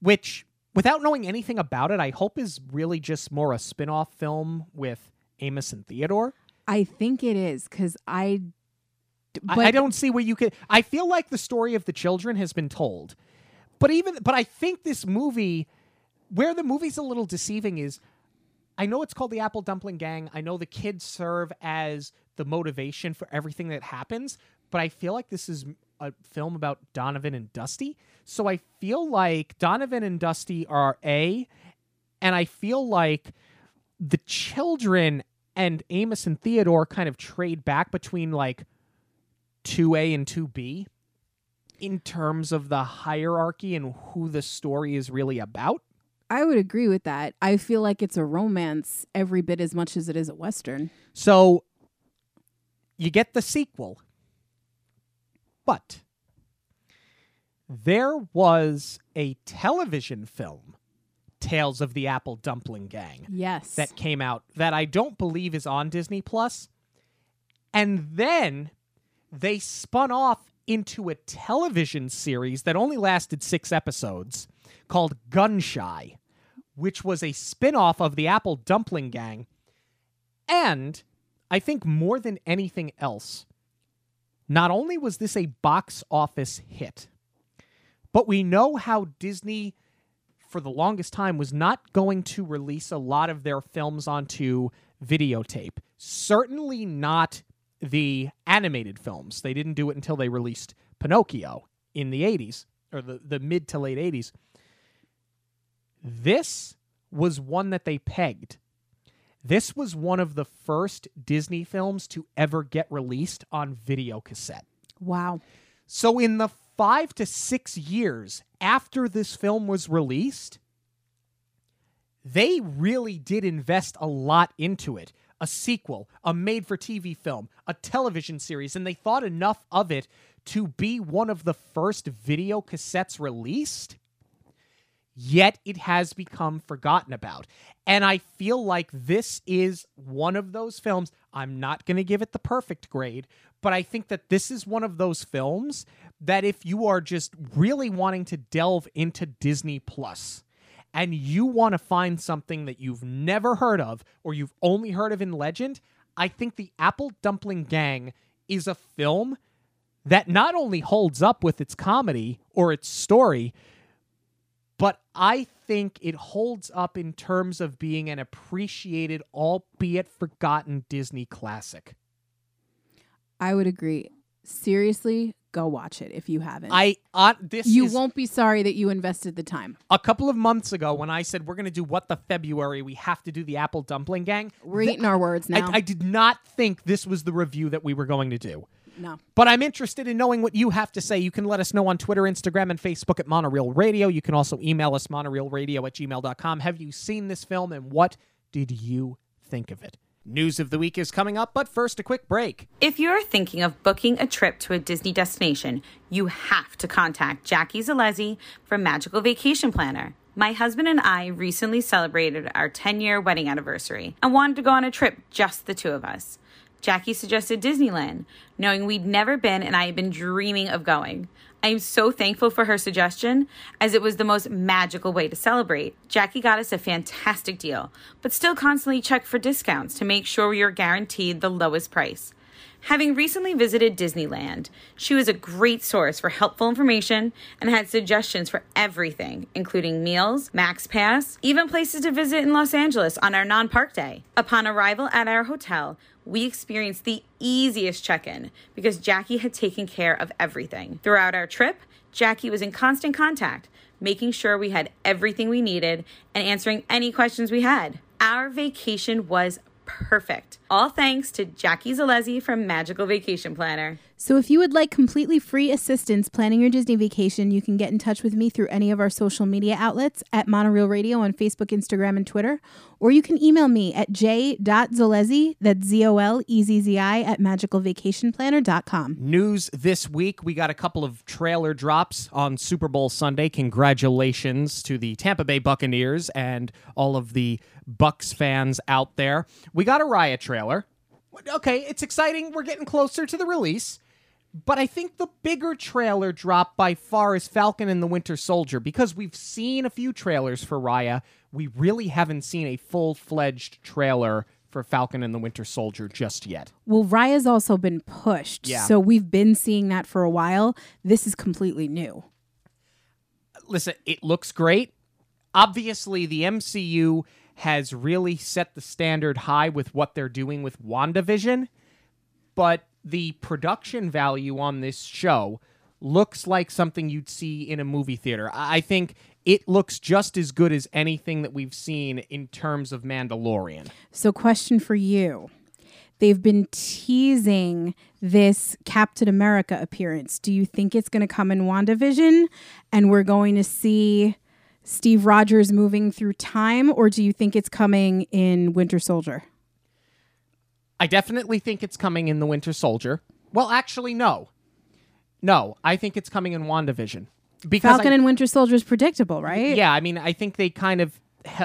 which, 0.00 0.46
without 0.74 1.02
knowing 1.02 1.26
anything 1.26 1.58
about 1.58 1.90
it, 1.90 2.00
I 2.00 2.08
hope 2.08 2.38
is 2.38 2.58
really 2.72 3.00
just 3.00 3.30
more 3.30 3.52
a 3.52 3.58
spin 3.58 3.90
off 3.90 4.14
film 4.14 4.64
with 4.72 5.12
Amos 5.40 5.74
and 5.74 5.86
Theodore. 5.86 6.32
I 6.66 6.84
think 6.84 7.22
it 7.22 7.36
is 7.36 7.68
because 7.68 7.98
I. 8.08 8.40
I, 9.48 9.66
I 9.66 9.70
don't 9.70 9.94
see 9.94 10.10
where 10.10 10.22
you 10.22 10.36
could. 10.36 10.52
I 10.68 10.82
feel 10.82 11.08
like 11.08 11.30
the 11.30 11.38
story 11.38 11.74
of 11.74 11.84
the 11.84 11.92
children 11.92 12.36
has 12.36 12.52
been 12.52 12.68
told, 12.68 13.14
but 13.78 13.90
even 13.90 14.18
but 14.22 14.34
I 14.34 14.44
think 14.44 14.82
this 14.82 15.06
movie, 15.06 15.66
where 16.30 16.54
the 16.54 16.62
movie's 16.62 16.96
a 16.96 17.02
little 17.02 17.26
deceiving, 17.26 17.78
is 17.78 18.00
I 18.78 18.86
know 18.86 19.02
it's 19.02 19.14
called 19.14 19.30
the 19.30 19.40
Apple 19.40 19.62
Dumpling 19.62 19.96
Gang. 19.96 20.30
I 20.34 20.40
know 20.40 20.58
the 20.58 20.66
kids 20.66 21.04
serve 21.04 21.52
as 21.62 22.12
the 22.36 22.44
motivation 22.44 23.14
for 23.14 23.28
everything 23.32 23.68
that 23.68 23.82
happens, 23.82 24.38
but 24.70 24.80
I 24.80 24.88
feel 24.88 25.12
like 25.12 25.30
this 25.30 25.48
is 25.48 25.64
a 26.00 26.12
film 26.22 26.54
about 26.54 26.78
Donovan 26.92 27.34
and 27.34 27.52
Dusty. 27.52 27.96
So 28.24 28.48
I 28.48 28.58
feel 28.80 29.08
like 29.08 29.58
Donovan 29.58 30.02
and 30.02 30.20
Dusty 30.20 30.66
are 30.66 30.98
A, 31.04 31.48
and 32.20 32.34
I 32.34 32.44
feel 32.44 32.86
like 32.86 33.32
the 33.98 34.18
children 34.18 35.22
and 35.54 35.82
Amos 35.88 36.26
and 36.26 36.38
Theodore 36.40 36.84
kind 36.84 37.08
of 37.08 37.16
trade 37.16 37.64
back 37.64 37.90
between 37.90 38.30
like 38.30 38.64
2A 39.66 40.14
and 40.14 40.26
2B 40.26 40.86
in 41.78 42.00
terms 42.00 42.52
of 42.52 42.68
the 42.68 42.84
hierarchy 42.84 43.74
and 43.74 43.94
who 44.12 44.28
the 44.28 44.42
story 44.42 44.96
is 44.96 45.10
really 45.10 45.38
about. 45.38 45.82
I 46.30 46.44
would 46.44 46.56
agree 46.58 46.88
with 46.88 47.04
that. 47.04 47.34
I 47.42 47.56
feel 47.56 47.82
like 47.82 48.02
it's 48.02 48.16
a 48.16 48.24
romance 48.24 49.06
every 49.14 49.42
bit 49.42 49.60
as 49.60 49.74
much 49.74 49.96
as 49.96 50.08
it 50.08 50.16
is 50.16 50.28
a 50.28 50.34
western. 50.34 50.90
So 51.12 51.64
you 52.96 53.10
get 53.10 53.34
the 53.34 53.42
sequel. 53.42 54.00
But 55.64 56.00
there 57.68 58.16
was 58.32 58.98
a 59.16 59.34
television 59.44 60.24
film, 60.26 60.76
Tales 61.40 61.80
of 61.80 61.94
the 61.94 62.06
Apple 62.06 62.36
Dumpling 62.36 62.86
Gang, 62.86 63.26
Yes. 63.28 63.74
that 63.74 63.96
came 63.96 64.20
out 64.22 64.44
that 64.56 64.72
I 64.72 64.84
don't 64.84 65.18
believe 65.18 65.54
is 65.54 65.66
on 65.66 65.90
Disney 65.90 66.22
Plus. 66.22 66.68
And 67.74 68.08
then 68.12 68.70
they 69.40 69.58
spun 69.58 70.10
off 70.10 70.50
into 70.66 71.08
a 71.08 71.14
television 71.14 72.08
series 72.08 72.62
that 72.62 72.76
only 72.76 72.96
lasted 72.96 73.42
6 73.42 73.70
episodes 73.72 74.48
called 74.88 75.16
Gun 75.30 75.60
Shy, 75.60 76.16
which 76.74 77.04
was 77.04 77.22
a 77.22 77.32
spin-off 77.32 78.00
of 78.00 78.16
the 78.16 78.26
Apple 78.26 78.56
Dumpling 78.56 79.10
Gang. 79.10 79.46
And 80.48 81.02
I 81.50 81.58
think 81.58 81.84
more 81.84 82.18
than 82.18 82.38
anything 82.46 82.92
else, 82.98 83.46
not 84.48 84.70
only 84.70 84.98
was 84.98 85.18
this 85.18 85.36
a 85.36 85.46
box 85.46 86.02
office 86.10 86.60
hit, 86.68 87.08
but 88.12 88.28
we 88.28 88.42
know 88.42 88.76
how 88.76 89.08
Disney 89.18 89.74
for 90.48 90.60
the 90.60 90.70
longest 90.70 91.12
time 91.12 91.38
was 91.38 91.52
not 91.52 91.92
going 91.92 92.22
to 92.22 92.44
release 92.44 92.90
a 92.90 92.98
lot 92.98 93.30
of 93.30 93.42
their 93.42 93.60
films 93.60 94.06
onto 94.06 94.70
videotape. 95.04 95.78
Certainly 95.98 96.86
not 96.86 97.42
the 97.80 98.30
animated 98.46 98.98
films. 98.98 99.42
They 99.42 99.54
didn't 99.54 99.74
do 99.74 99.90
it 99.90 99.96
until 99.96 100.16
they 100.16 100.28
released 100.28 100.74
Pinocchio 100.98 101.68
in 101.94 102.10
the 102.10 102.22
80s 102.22 102.66
or 102.92 103.02
the, 103.02 103.20
the 103.24 103.38
mid 103.38 103.68
to 103.68 103.78
late 103.78 103.98
80s. 103.98 104.32
This 106.02 106.76
was 107.10 107.40
one 107.40 107.70
that 107.70 107.84
they 107.84 107.98
pegged. 107.98 108.58
This 109.42 109.76
was 109.76 109.94
one 109.94 110.20
of 110.20 110.34
the 110.34 110.44
first 110.44 111.08
Disney 111.24 111.62
films 111.62 112.08
to 112.08 112.26
ever 112.36 112.62
get 112.62 112.86
released 112.90 113.44
on 113.52 113.74
video 113.74 114.20
cassette. 114.20 114.66
wow. 115.00 115.40
So, 115.86 116.18
in 116.18 116.38
the 116.38 116.48
five 116.76 117.14
to 117.14 117.24
six 117.24 117.78
years 117.78 118.42
after 118.60 119.08
this 119.08 119.36
film 119.36 119.68
was 119.68 119.88
released, 119.88 120.58
they 122.24 122.60
really 122.60 123.18
did 123.18 123.44
invest 123.44 123.96
a 124.00 124.06
lot 124.08 124.52
into 124.58 124.96
it. 124.96 125.12
A 125.40 125.46
sequel, 125.46 126.08
a 126.24 126.32
made 126.32 126.66
for 126.66 126.76
TV 126.76 127.16
film, 127.16 127.48
a 127.66 127.74
television 127.74 128.38
series, 128.38 128.74
and 128.74 128.86
they 128.86 128.94
thought 128.94 129.24
enough 129.24 129.64
of 129.70 129.92
it 129.92 130.08
to 130.46 130.68
be 130.68 130.98
one 130.98 131.28
of 131.28 131.44
the 131.44 131.54
first 131.54 132.06
video 132.06 132.60
cassettes 132.60 133.20
released. 133.20 133.96
Yet 135.14 135.58
it 135.64 135.78
has 135.78 136.12
become 136.12 136.60
forgotten 136.60 137.12
about. 137.12 137.46
And 137.86 138.04
I 138.04 138.18
feel 138.18 138.62
like 138.62 138.90
this 138.92 139.40
is 139.46 139.86
one 139.94 140.36
of 140.36 140.52
those 140.52 140.78
films. 140.78 141.10
I'm 141.32 141.58
not 141.58 141.86
going 141.86 141.96
to 141.96 142.04
give 142.04 142.20
it 142.20 142.32
the 142.32 142.38
perfect 142.38 142.90
grade, 142.90 143.26
but 143.62 143.72
I 143.72 143.82
think 143.82 144.08
that 144.08 144.28
this 144.28 144.50
is 144.50 144.66
one 144.66 144.84
of 144.84 144.98
those 144.98 145.24
films 145.24 145.86
that 146.20 146.44
if 146.44 146.64
you 146.66 146.86
are 146.86 147.00
just 147.00 147.34
really 147.54 147.90
wanting 147.90 148.24
to 148.26 148.36
delve 148.36 148.88
into 148.94 149.26
Disney 149.26 149.78
Plus 149.78 150.44
and 150.96 151.14
you 151.14 151.44
want 151.44 151.72
to 151.72 151.78
find 151.78 152.18
something 152.18 152.64
that 152.64 152.80
you've 152.80 153.04
never 153.04 153.56
heard 153.56 153.82
of 153.82 154.02
or 154.24 154.32
you've 154.32 154.54
only 154.62 154.92
heard 154.92 155.12
of 155.12 155.20
in 155.20 155.30
legend, 155.30 155.78
I 156.16 156.26
think 156.26 156.56
the 156.56 156.72
Apple 156.78 157.12
Dumpling 157.22 157.64
Gang 157.64 158.14
is 158.48 158.66
a 158.66 158.74
film 158.74 159.36
that 160.06 160.26
not 160.26 160.54
only 160.54 160.80
holds 160.80 161.22
up 161.22 161.44
with 161.44 161.60
its 161.60 161.74
comedy 161.74 162.40
or 162.54 162.72
its 162.72 162.88
story, 162.88 163.52
but 164.78 165.02
I 165.14 165.46
think 165.66 165.98
it 166.00 166.14
holds 166.14 166.70
up 166.74 166.96
in 166.96 167.12
terms 167.12 167.60
of 167.60 167.78
being 167.78 168.08
an 168.08 168.18
appreciated, 168.18 169.22
albeit 169.34 170.08
forgotten 170.08 170.86
Disney 170.88 171.26
classic. 171.26 171.94
I 173.38 173.54
would 173.54 173.66
agree. 173.66 174.08
Seriously, 174.44 175.34
go 175.56 175.66
watch 175.66 176.02
it 176.02 176.12
if 176.12 176.28
you 176.28 176.40
haven't. 176.40 176.70
I 176.70 176.96
uh, 177.14 177.32
this 177.40 177.66
you 177.66 177.86
is 177.86 177.94
won't 177.94 178.14
be 178.14 178.26
sorry 178.26 178.62
that 178.62 178.74
you 178.74 178.90
invested 178.90 179.36
the 179.36 179.42
time. 179.42 179.78
a 179.90 179.98
couple 179.98 180.28
of 180.28 180.36
months 180.36 180.70
ago 180.74 180.92
when 180.92 181.08
I 181.08 181.22
said 181.22 181.46
we're 181.46 181.54
going 181.54 181.64
to 181.64 181.70
do 181.70 181.82
what 181.82 182.08
the 182.08 182.16
February, 182.28 182.82
we 182.82 182.92
have 182.94 183.22
to 183.22 183.32
do 183.32 183.42
the 183.42 183.56
Apple 183.56 183.80
Dumpling 183.82 184.24
Gang. 184.24 184.52
We're 184.62 184.82
eating 184.82 185.06
our 185.06 185.16
words 185.16 185.48
now. 185.48 185.68
I, 185.68 185.76
I 185.78 185.80
did 185.80 186.02
not 186.02 186.46
think 186.46 186.84
this 186.84 187.06
was 187.06 187.24
the 187.24 187.32
review 187.32 187.70
that 187.70 187.82
we 187.82 187.94
were 187.94 188.04
going 188.04 188.28
to 188.30 188.38
do. 188.38 188.66
no. 188.98 189.18
But 189.34 189.48
I'm 189.48 189.62
interested 189.62 190.06
in 190.06 190.18
knowing 190.18 190.42
what 190.42 190.54
you 190.54 190.68
have 190.70 190.92
to 190.92 191.00
say. 191.00 191.16
You 191.18 191.30
can 191.30 191.46
let 191.46 191.58
us 191.58 191.72
know 191.72 191.86
on 191.88 191.96
Twitter, 191.96 192.22
Instagram, 192.22 192.70
and 192.70 192.78
Facebook 192.78 193.18
at 193.18 193.26
Monorail 193.26 193.72
Radio. 193.72 194.08
You 194.08 194.20
can 194.20 194.34
also 194.34 194.58
email 194.60 194.94
us 194.94 195.06
monorailradio 195.06 195.86
at 195.86 195.94
gmail.com. 195.94 196.60
Have 196.60 196.80
you 196.82 196.92
seen 196.92 197.28
this 197.28 197.44
film 197.44 197.72
and 197.72 197.90
what 197.90 198.18
did 198.52 198.70
you 198.70 199.16
think 199.48 199.70
of 199.70 199.82
it? 199.82 199.96
News 200.28 200.58
of 200.58 200.70
the 200.70 200.78
week 200.78 200.98
is 200.98 201.12
coming 201.12 201.38
up, 201.38 201.52
but 201.54 201.68
first, 201.68 202.00
a 202.00 202.02
quick 202.02 202.26
break. 202.26 202.66
If 202.80 202.98
you're 202.98 203.22
thinking 203.22 203.62
of 203.62 203.80
booking 203.84 204.18
a 204.18 204.26
trip 204.26 204.58
to 204.60 204.72
a 204.72 204.78
Disney 204.80 205.12
destination, 205.12 205.82
you 206.10 206.26
have 206.26 206.76
to 206.78 206.88
contact 206.88 207.44
Jackie 207.44 207.80
Zolezzi 207.80 208.36
from 208.64 208.82
Magical 208.82 209.20
Vacation 209.20 209.70
Planner. 209.70 210.14
My 210.34 210.50
husband 210.50 210.88
and 210.88 210.98
I 210.98 211.26
recently 211.26 211.80
celebrated 211.80 212.50
our 212.56 212.68
10 212.68 213.00
year 213.00 213.20
wedding 213.20 213.48
anniversary 213.48 214.16
and 214.20 214.32
wanted 214.32 214.56
to 214.56 214.62
go 214.62 214.70
on 214.70 214.82
a 214.82 214.90
trip 214.90 215.18
just 215.30 215.66
the 215.66 215.74
two 215.74 215.92
of 215.92 216.04
us. 216.04 216.40
Jackie 216.80 217.14
suggested 217.14 217.62
Disneyland, 217.62 218.24
knowing 218.58 218.84
we'd 218.84 219.06
never 219.06 219.36
been 219.36 219.62
and 219.62 219.76
I 219.76 219.86
had 219.86 219.94
been 219.94 220.10
dreaming 220.10 220.68
of 220.68 220.82
going. 220.82 221.28
I 221.66 221.70
am 221.70 221.80
so 221.80 222.12
thankful 222.12 222.50
for 222.50 222.66
her 222.66 222.78
suggestion, 222.78 223.48
as 223.80 223.92
it 223.92 224.00
was 224.00 224.18
the 224.18 224.22
most 224.22 224.48
magical 224.48 225.12
way 225.12 225.26
to 225.26 225.34
celebrate. 225.34 225.96
Jackie 226.06 226.40
got 226.40 226.60
us 226.60 226.70
a 226.70 226.78
fantastic 226.78 227.58
deal, 227.58 227.90
but 228.22 228.32
still 228.32 228.54
constantly 228.54 229.00
checked 229.00 229.26
for 229.26 229.40
discounts 229.40 229.98
to 229.98 230.04
make 230.04 230.26
sure 230.26 230.48
we 230.48 230.62
are 230.62 230.70
guaranteed 230.70 231.40
the 231.40 231.50
lowest 231.50 231.90
price. 231.90 232.32
Having 232.86 233.16
recently 233.16 233.52
visited 233.52 233.98
Disneyland, 233.98 234.70
she 234.94 235.12
was 235.12 235.26
a 235.26 235.32
great 235.32 235.82
source 235.82 236.20
for 236.20 236.28
helpful 236.28 236.68
information 236.68 237.32
and 237.60 237.68
had 237.68 237.88
suggestions 237.88 238.48
for 238.48 238.62
everything, 238.76 239.48
including 239.56 240.04
meals, 240.04 240.50
Max 240.54 240.86
Pass, 240.86 241.36
even 241.42 241.68
places 241.68 242.02
to 242.02 242.12
visit 242.12 242.44
in 242.44 242.52
Los 242.52 242.74
Angeles 242.74 243.18
on 243.18 243.34
our 243.34 243.44
non 243.44 243.68
park 243.68 243.92
day. 243.92 244.22
Upon 244.36 244.68
arrival 244.68 245.08
at 245.12 245.26
our 245.26 245.42
hotel, 245.42 245.98
we 246.24 246.44
experienced 246.44 247.02
the 247.02 247.24
easiest 247.40 248.04
check 248.04 248.24
in 248.24 248.52
because 248.76 248.98
Jackie 248.98 249.38
had 249.38 249.52
taken 249.52 249.88
care 249.88 250.14
of 250.14 250.30
everything. 250.38 251.00
Throughout 251.02 251.34
our 251.34 251.48
trip, 251.48 251.80
Jackie 252.12 252.50
was 252.50 252.62
in 252.62 252.70
constant 252.70 253.16
contact, 253.16 253.68
making 254.00 254.30
sure 254.30 254.56
we 254.56 254.70
had 254.70 254.90
everything 255.04 255.48
we 255.48 255.60
needed 255.60 256.04
and 256.36 256.46
answering 256.46 256.84
any 256.88 257.10
questions 257.10 257.50
we 257.50 257.62
had. 257.62 257.98
Our 258.20 258.48
vacation 258.48 259.26
was 259.26 259.58
perfect. 259.86 260.58
All 260.68 260.88
thanks 260.88 261.30
to 261.32 261.44
Jackie 261.44 261.94
Zolezzi 261.94 262.42
from 262.42 262.66
Magical 262.66 263.06
Vacation 263.06 263.54
Planner. 263.54 264.00
So, 264.18 264.38
if 264.38 264.48
you 264.48 264.58
would 264.60 264.72
like 264.72 264.90
completely 264.90 265.38
free 265.38 265.70
assistance 265.70 266.30
planning 266.30 266.62
your 266.62 266.70
Disney 266.70 266.96
vacation, 266.96 267.50
you 267.50 267.60
can 267.60 267.76
get 267.76 267.92
in 267.92 267.98
touch 267.98 268.22
with 268.22 268.32
me 268.32 268.48
through 268.48 268.68
any 268.68 268.90
of 268.90 268.98
our 268.98 269.10
social 269.10 269.44
media 269.44 269.76
outlets 269.78 270.24
at 270.32 270.48
Monorail 270.48 270.88
Radio 270.88 271.20
on 271.20 271.34
Facebook, 271.34 271.66
Instagram, 271.66 272.16
and 272.16 272.26
Twitter, 272.26 272.60
or 272.98 273.10
you 273.10 273.20
can 273.20 273.40
email 273.42 273.68
me 273.68 273.92
at 273.92 274.10
j.zolezzi, 274.10 275.56
that's 275.60 275.86
Z 275.86 276.06
O 276.06 276.16
L 276.16 276.40
E 276.46 276.62
Z 276.62 276.80
Z 276.80 276.98
I, 276.98 277.20
at 277.20 277.40
magicalvacationplanner.com. 277.40 279.16
News 279.20 279.68
this 279.74 280.08
week 280.08 280.42
we 280.42 280.54
got 280.54 280.70
a 280.70 280.74
couple 280.74 281.04
of 281.04 281.22
trailer 281.26 281.74
drops 281.74 282.30
on 282.32 282.56
Super 282.56 282.88
Bowl 282.88 283.10
Sunday. 283.10 283.50
Congratulations 283.50 284.82
to 284.84 284.96
the 284.96 285.14
Tampa 285.16 285.44
Bay 285.44 285.58
Buccaneers 285.58 286.30
and 286.30 286.72
all 286.94 287.16
of 287.16 287.34
the 287.34 287.60
Bucs 287.88 288.34
fans 288.34 288.80
out 288.88 289.16
there. 289.16 289.46
We 289.72 289.84
got 289.84 290.00
a 290.00 290.04
Raya 290.04 290.40
trailer. 290.40 290.55
Okay, 291.54 291.80
it's 291.80 292.02
exciting. 292.02 292.52
We're 292.52 292.62
getting 292.62 292.86
closer 292.86 293.26
to 293.26 293.36
the 293.36 293.46
release. 293.46 293.98
But 294.64 294.78
I 294.78 294.86
think 294.86 295.18
the 295.18 295.28
bigger 295.42 295.74
trailer 295.74 296.32
drop 296.32 296.76
by 296.76 296.94
far 296.94 297.36
is 297.36 297.46
Falcon 297.46 297.88
and 297.88 298.02
the 298.02 298.06
Winter 298.06 298.36
Soldier 298.36 298.80
because 298.80 299.14
we've 299.14 299.34
seen 299.34 299.84
a 299.84 299.90
few 299.90 300.12
trailers 300.12 300.64
for 300.64 300.80
Raya. 300.80 301.20
We 301.52 301.66
really 301.66 302.06
haven't 302.08 302.42
seen 302.42 302.66
a 302.66 302.76
full 302.76 303.14
fledged 303.14 303.82
trailer 303.82 304.46
for 304.70 304.82
Falcon 304.82 305.22
and 305.22 305.34
the 305.34 305.38
Winter 305.38 305.64
Soldier 305.64 306.08
just 306.08 306.46
yet. 306.46 306.72
Well, 306.86 307.04
Raya's 307.04 307.46
also 307.46 307.76
been 307.76 308.00
pushed. 308.00 308.66
Yeah. 308.66 308.84
So, 308.84 308.98
we've 308.98 309.30
been 309.30 309.54
seeing 309.54 309.88
that 309.88 310.06
for 310.06 310.22
a 310.22 310.30
while. 310.30 310.76
This 311.04 311.26
is 311.26 311.34
completely 311.34 311.88
new. 311.88 312.24
Listen, 313.68 313.94
it 314.06 314.22
looks 314.22 314.52
great. 314.52 314.94
Obviously, 315.54 316.26
the 316.26 316.42
MCU 316.42 317.24
has 317.56 317.92
really 317.92 318.36
set 318.36 318.74
the 318.74 318.80
standard 318.80 319.38
high 319.38 319.68
with 319.68 319.94
what 319.94 320.14
they're 320.14 320.28
doing 320.28 320.62
with 320.62 320.82
WandaVision, 320.82 321.68
but 322.54 322.86
the 323.04 323.32
production 323.32 324.10
value 324.10 324.58
on 324.58 324.80
this 324.80 325.02
show 325.02 325.60
looks 326.00 326.46
like 326.46 326.70
something 326.70 327.08
you'd 327.08 327.28
see 327.28 327.62
in 327.62 327.80
a 327.80 327.84
movie 327.84 328.16
theater. 328.16 328.50
I 328.52 328.80
think 328.80 329.14
it 329.46 329.66
looks 329.66 329.98
just 329.98 330.36
as 330.36 330.52
good 330.52 330.72
as 330.72 330.86
anything 330.92 331.42
that 331.42 331.52
we've 331.52 331.72
seen 331.72 332.18
in 332.18 332.48
terms 332.48 332.92
of 332.92 333.02
Mandalorian. 333.02 333.88
So, 334.10 334.32
question 334.32 334.78
for 334.78 334.94
you. 334.94 335.48
They've 336.18 336.42
been 336.42 336.66
teasing 336.70 337.94
this 338.20 338.76
Captain 338.84 339.28
America 339.28 339.78
appearance. 339.80 340.38
Do 340.38 340.52
you 340.52 340.66
think 340.66 340.94
it's 340.94 341.08
going 341.08 341.20
to 341.20 341.26
come 341.26 341.50
in 341.50 341.62
WandaVision 341.62 342.46
and 342.92 343.10
we're 343.10 343.22
going 343.22 343.54
to 343.54 343.64
see 343.64 344.36
Steve 344.88 345.26
Rogers 345.26 345.72
moving 345.72 346.12
through 346.12 346.34
time, 346.34 346.92
or 346.92 347.10
do 347.10 347.20
you 347.22 347.32
think 347.32 347.56
it's 347.56 347.68
coming 347.68 348.22
in 348.30 348.72
Winter 348.72 349.00
Soldier? 349.00 349.42
I 351.00 351.08
definitely 351.08 351.58
think 351.58 351.82
it's 351.82 351.96
coming 351.96 352.28
in 352.28 352.38
The 352.38 352.46
Winter 352.46 352.72
Soldier. 352.72 353.20
Well, 353.52 353.70
actually, 353.70 354.14
no. 354.14 354.48
No, 355.42 355.76
I 355.82 355.96
think 355.96 356.16
it's 356.16 356.28
coming 356.28 356.52
in 356.52 356.62
WandaVision. 356.66 357.26
Because 357.68 357.96
Falcon 357.96 358.12
I- 358.12 358.14
and 358.14 358.24
Winter 358.24 358.46
Soldier 358.46 358.76
is 358.76 358.84
predictable, 358.84 359.42
right? 359.42 359.76
Yeah, 359.76 359.92
I 359.92 359.98
mean, 359.98 360.18
I 360.18 360.32
think 360.32 360.54
they 360.54 360.70
kind 360.70 361.00
of 361.00 361.20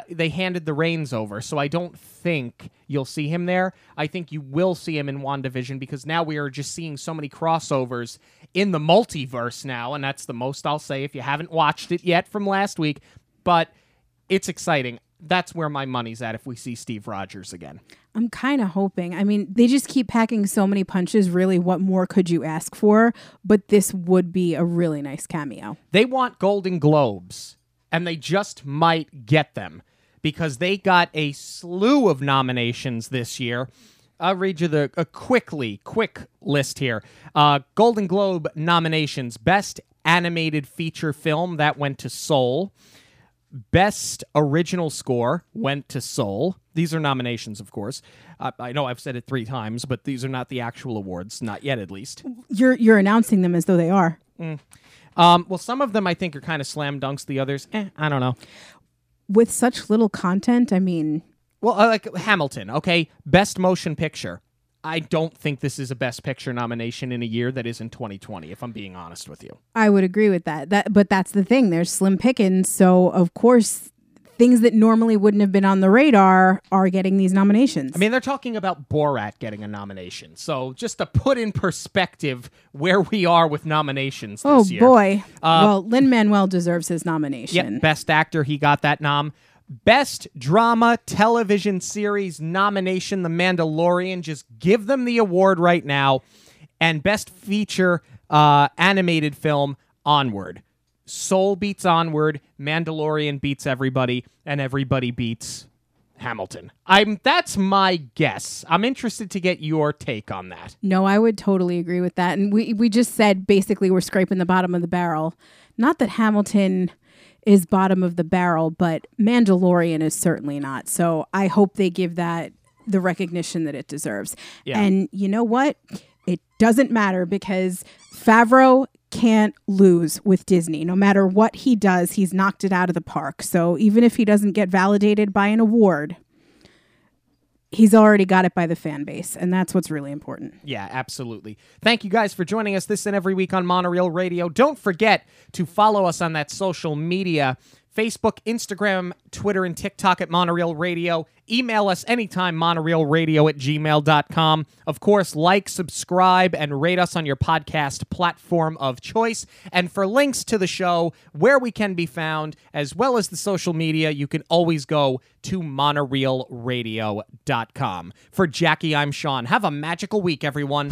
they 0.10 0.30
handed 0.30 0.66
the 0.66 0.74
reins 0.74 1.14
over, 1.14 1.42
so 1.42 1.58
I 1.60 1.68
don't 1.68 1.98
think 1.98 2.70
you'll 2.88 3.06
see 3.06 3.28
him 3.28 3.46
there. 3.46 3.74
I 3.98 4.08
think 4.08 4.32
you 4.32 4.42
will 4.42 4.74
see 4.76 4.98
him 4.98 5.10
in 5.10 5.20
WandaVision 5.22 5.80
because 5.80 6.06
now 6.08 6.24
we 6.24 6.38
are 6.38 6.50
just 6.50 6.72
seeing 6.74 6.98
so 6.98 7.14
many 7.14 7.30
crossovers 7.30 8.18
in 8.54 8.72
the 8.72 8.80
multiverse 8.80 9.66
now, 9.66 9.94
and 9.94 10.04
that's 10.04 10.26
the 10.26 10.34
most 10.34 10.66
I'll 10.66 10.80
say 10.80 11.04
if 11.04 11.16
you 11.16 11.22
haven't 11.22 11.52
watched 11.52 11.92
it 11.92 12.04
yet 12.04 12.28
from 12.28 12.46
last 12.46 12.80
week. 12.80 13.00
But 13.44 13.70
it's 14.30 14.50
exciting. 14.50 15.00
That's 15.20 15.54
where 15.54 15.70
my 15.70 15.86
money's 15.86 16.22
at 16.22 16.36
if 16.36 16.46
we 16.46 16.56
see 16.56 16.76
Steve 16.76 17.08
Rogers 17.08 17.54
again. 17.54 17.80
I'm 18.16 18.30
kind 18.30 18.62
of 18.62 18.70
hoping. 18.70 19.14
I 19.14 19.24
mean, 19.24 19.48
they 19.50 19.68
just 19.68 19.88
keep 19.88 20.08
packing 20.08 20.46
so 20.46 20.68
many 20.68 20.84
punches. 20.84 21.30
Really, 21.30 21.60
what 21.60 21.80
more 21.80 22.08
could 22.08 22.30
you 22.30 22.44
ask 22.44 22.76
for? 22.76 23.14
But 23.46 23.70
this 23.70 23.94
would 23.94 24.34
be 24.34 24.56
a 24.56 24.64
really 24.64 25.02
nice 25.02 25.28
cameo. 25.28 25.78
They 25.92 26.06
want 26.06 26.40
Golden 26.40 26.80
Globes, 26.80 27.58
and 27.92 28.06
they 28.06 28.16
just 28.16 28.66
might 28.66 29.26
get 29.26 29.54
them 29.54 29.82
because 30.22 30.58
they 30.58 30.78
got 30.78 31.10
a 31.14 31.32
slew 31.32 32.10
of 32.10 32.22
nominations 32.22 33.10
this 33.10 33.40
year. 33.40 33.70
I'll 34.22 34.36
read 34.36 34.62
you 34.62 34.68
the 34.68 34.92
a 34.96 35.04
quickly 35.04 35.82
quick 35.84 36.22
list 36.42 36.80
here. 36.80 37.04
Uh, 37.36 37.60
Golden 37.76 38.08
Globe 38.08 38.48
nominations: 38.56 39.38
Best 39.38 39.82
Animated 40.06 40.68
Feature 40.68 41.12
Film 41.12 41.58
that 41.58 41.78
went 41.78 41.98
to 42.00 42.10
Soul. 42.10 42.72
Best 43.72 44.24
Original 44.34 44.90
Score 44.90 45.44
went 45.54 45.90
to 45.90 46.00
Soul. 46.00 46.56
These 46.74 46.94
are 46.94 47.00
nominations, 47.02 47.60
of 47.60 47.72
course. 47.72 48.02
Uh, 48.40 48.52
I 48.60 48.72
know 48.72 48.86
I've 48.86 49.00
said 49.00 49.18
it 49.18 49.26
three 49.28 49.44
times, 49.44 49.84
but 49.84 50.06
these 50.06 50.24
are 50.24 50.30
not 50.30 50.48
the 50.48 50.62
actual 50.62 50.96
awards, 50.96 51.42
not 51.42 51.64
yet 51.64 51.78
at 51.80 51.92
least. 51.92 52.24
You're 52.50 52.76
you're 52.76 52.98
announcing 52.98 53.42
them 53.42 53.56
as 53.56 53.66
though 53.66 53.78
they 53.78 53.90
are. 53.90 54.20
Um, 55.18 55.46
well, 55.50 55.58
some 55.58 55.82
of 55.82 55.92
them 55.94 56.08
I 56.08 56.14
think 56.14 56.36
are 56.36 56.42
kind 56.42 56.62
of 56.62 56.68
slam 56.68 57.00
dunks. 57.00 57.26
The 57.26 57.40
others, 57.40 57.68
eh, 57.74 57.90
I 57.98 58.08
don't 58.08 58.22
know. 58.22 58.36
With 59.28 59.52
such 59.52 59.90
little 59.90 60.10
content, 60.10 60.72
I 60.72 60.80
mean, 60.80 61.22
Well, 61.62 61.76
like 61.76 62.14
Hamilton, 62.16 62.70
okay? 62.72 63.10
Best 63.26 63.60
motion 63.60 63.96
picture. 63.96 64.42
I 64.84 65.00
don't 65.00 65.38
think 65.38 65.60
this 65.60 65.78
is 65.78 65.92
a 65.92 65.96
best 65.96 66.24
picture 66.24 66.52
nomination 66.54 67.12
in 67.12 67.22
a 67.22 67.26
year 67.26 67.52
that 67.52 67.68
isn't 67.68 67.92
2020, 67.92 68.52
if 68.52 68.64
I'm 68.64 68.72
being 68.72 68.96
honest 68.96 69.30
with 69.30 69.44
you. 69.44 69.60
I 69.76 69.90
would 69.90 70.04
agree 70.04 70.30
with 70.30 70.46
that. 70.46 70.70
That 70.72 70.92
but 70.92 71.08
that's 71.08 71.32
the 71.32 71.44
thing. 71.44 71.70
There's 71.70 71.92
slim 71.92 72.18
pickings, 72.18 72.68
so 72.68 73.10
of 73.10 73.34
course 73.36 73.92
things 74.42 74.62
that 74.62 74.74
normally 74.74 75.16
wouldn't 75.16 75.42
have 75.42 75.52
been 75.52 75.66
on 75.66 75.82
the 75.82 75.90
radar 75.92 76.64
are 76.72 76.90
getting 76.90 77.18
these 77.18 77.32
nominations. 77.32 77.92
I 77.94 78.00
mean, 78.00 78.10
they're 78.10 78.20
talking 78.20 78.58
about 78.58 78.90
Borat 78.90 79.38
getting 79.38 79.64
a 79.64 79.68
nomination. 79.68 80.36
So 80.36 80.74
just 80.74 80.98
to 80.98 81.06
put 81.06 81.38
in 81.38 81.52
perspective 81.52 82.50
where 82.72 83.02
we 83.02 83.28
are 83.28 83.48
with 83.48 83.68
nominations 83.68 84.42
oh 84.44 84.64
year. 84.64 84.80
boy. 84.80 85.24
Uh, 85.44 85.62
well, 85.64 85.84
Lin 85.84 86.10
Manuel 86.10 86.48
deserves 86.48 86.88
his 86.88 87.06
nomination. 87.06 87.74
Yep, 87.74 87.82
best 87.84 88.10
actor, 88.10 88.42
he 88.42 88.58
got 88.58 88.82
that 88.82 89.00
nom. 89.00 89.32
Best 89.72 90.28
drama 90.38 90.98
television 91.06 91.80
series 91.80 92.42
nomination, 92.42 93.24
The 93.24 93.30
Mandalorian. 93.30 94.20
Just 94.20 94.46
give 94.60 94.86
them 94.86 95.06
the 95.06 95.18
award 95.18 95.60
right 95.60 95.86
now. 95.86 96.24
And 96.82 97.02
best 97.02 97.30
feature 97.30 98.02
uh, 98.30 98.68
animated 98.78 99.34
film, 99.34 99.78
Onward. 100.06 100.62
Soul 101.06 101.56
beats 101.56 101.86
Onward, 101.86 102.42
Mandalorian 102.60 103.40
beats 103.40 103.66
everybody, 103.66 104.26
and 104.46 104.60
everybody 104.60 105.12
beats 105.12 105.68
Hamilton. 106.18 106.72
I'm 106.86 107.20
that's 107.24 107.58
my 107.58 107.98
guess. 108.16 108.64
I'm 108.70 108.86
interested 108.86 109.32
to 109.32 109.40
get 109.40 109.62
your 109.62 109.92
take 109.92 110.32
on 110.32 110.50
that. 110.50 110.76
No, 110.82 111.06
I 111.06 111.18
would 111.18 111.38
totally 111.38 111.80
agree 111.80 112.02
with 112.02 112.16
that. 112.16 112.38
And 112.38 112.54
we 112.54 112.74
we 112.74 112.90
just 112.90 113.16
said 113.16 113.48
basically 113.48 113.90
we're 113.90 114.02
scraping 114.02 114.38
the 114.38 114.46
bottom 114.46 114.76
of 114.76 114.82
the 114.82 114.88
barrel. 114.88 115.34
Not 115.78 116.00
that 116.00 116.10
Hamilton 116.10 116.92
is 117.46 117.66
bottom 117.66 118.04
of 118.04 118.16
the 118.16 118.24
barrel, 118.24 118.70
but 118.70 119.08
Mandalorian 119.20 120.02
is 120.02 120.14
certainly 120.14 120.60
not. 120.60 120.88
So 120.88 121.26
I 121.34 121.48
hope 121.48 121.76
they 121.76 121.90
give 121.90 122.16
that 122.16 122.54
the 122.88 123.00
recognition 123.00 123.64
that 123.66 123.76
it 123.76 123.88
deserves. 123.88 124.36
Yeah. 124.66 124.80
And 124.80 125.10
you 125.12 125.28
know 125.28 125.44
what? 125.44 125.78
It 126.28 126.40
doesn't 126.60 126.92
matter 126.92 127.26
because 127.26 127.84
Favreau 128.14 128.86
can't 129.10 129.54
lose 129.68 130.24
with 130.24 130.46
Disney. 130.46 130.86
No 130.86 130.96
matter 130.96 131.28
what 131.28 131.56
he 131.56 131.76
does, 131.76 132.14
he's 132.14 132.34
knocked 132.34 132.64
it 132.64 132.72
out 132.72 132.90
of 132.90 132.94
the 132.94 133.02
park. 133.02 133.42
So 133.44 133.78
even 133.78 134.04
if 134.04 134.16
he 134.16 134.26
doesn't 134.26 134.54
get 134.54 134.70
validated 134.70 135.34
by 135.34 135.48
an 135.48 135.60
award, 135.60 136.16
he's 137.72 137.96
already 137.96 138.26
got 138.26 138.46
it 138.46 138.54
by 138.54 138.68
the 138.68 138.76
fan 138.76 139.04
base. 139.04 139.36
And 139.36 139.54
that's 139.54 139.74
what's 139.74 139.90
really 139.90 140.12
important. 140.12 140.56
Yeah, 140.64 140.88
absolutely. 140.92 141.58
Thank 141.82 142.04
you 142.04 142.10
guys 142.10 142.34
for 142.34 142.44
joining 142.44 142.76
us 142.76 142.86
this 142.86 143.06
and 143.06 143.16
every 143.16 143.34
week 143.34 143.54
on 143.54 143.66
Monorail 143.66 144.12
Radio. 144.12 144.50
Don't 144.50 144.78
forget 144.78 145.26
to 145.54 145.66
follow 145.66 146.06
us 146.06 146.22
on 146.22 146.34
that 146.34 146.52
social 146.52 146.96
media 146.96 147.58
Facebook, 147.96 148.40
Instagram, 148.46 149.12
Twitter, 149.32 149.66
and 149.66 149.76
TikTok 149.76 150.22
at 150.22 150.30
Monorail 150.30 150.76
Radio. 150.76 151.26
Email 151.50 151.90
us 151.90 152.06
anytime, 152.08 152.56
monorailradio 152.56 153.50
at 153.50 153.58
gmail.com. 153.58 154.66
Of 154.88 155.00
course, 155.00 155.36
like, 155.36 155.68
subscribe, 155.68 156.56
and 156.56 156.82
rate 156.82 157.00
us 157.00 157.16
on 157.16 157.26
your 157.26 157.36
podcast 157.36 158.10
platform 158.10 158.78
of 158.78 159.02
choice. 159.02 159.46
And 159.72 159.92
for 159.92 160.08
links 160.08 160.44
to 160.46 160.58
the 160.58 160.68
show, 160.68 161.14
where 161.34 161.60
we 161.60 161.72
can 161.72 161.94
be 161.94 162.06
found, 162.06 162.56
as 162.74 162.96
well 162.96 163.18
as 163.18 163.28
the 163.28 163.38
social 163.38 163.74
media, 163.74 164.12
you 164.12 164.28
can 164.28 164.44
always 164.50 164.86
go 164.86 165.20
to 165.44 165.62
monorailradio.com. 165.62 168.14
For 168.32 168.48
Jackie, 168.48 168.96
I'm 168.96 169.12
Sean. 169.12 169.46
Have 169.46 169.66
a 169.66 169.72
magical 169.72 170.22
week, 170.22 170.44
everyone. 170.44 170.92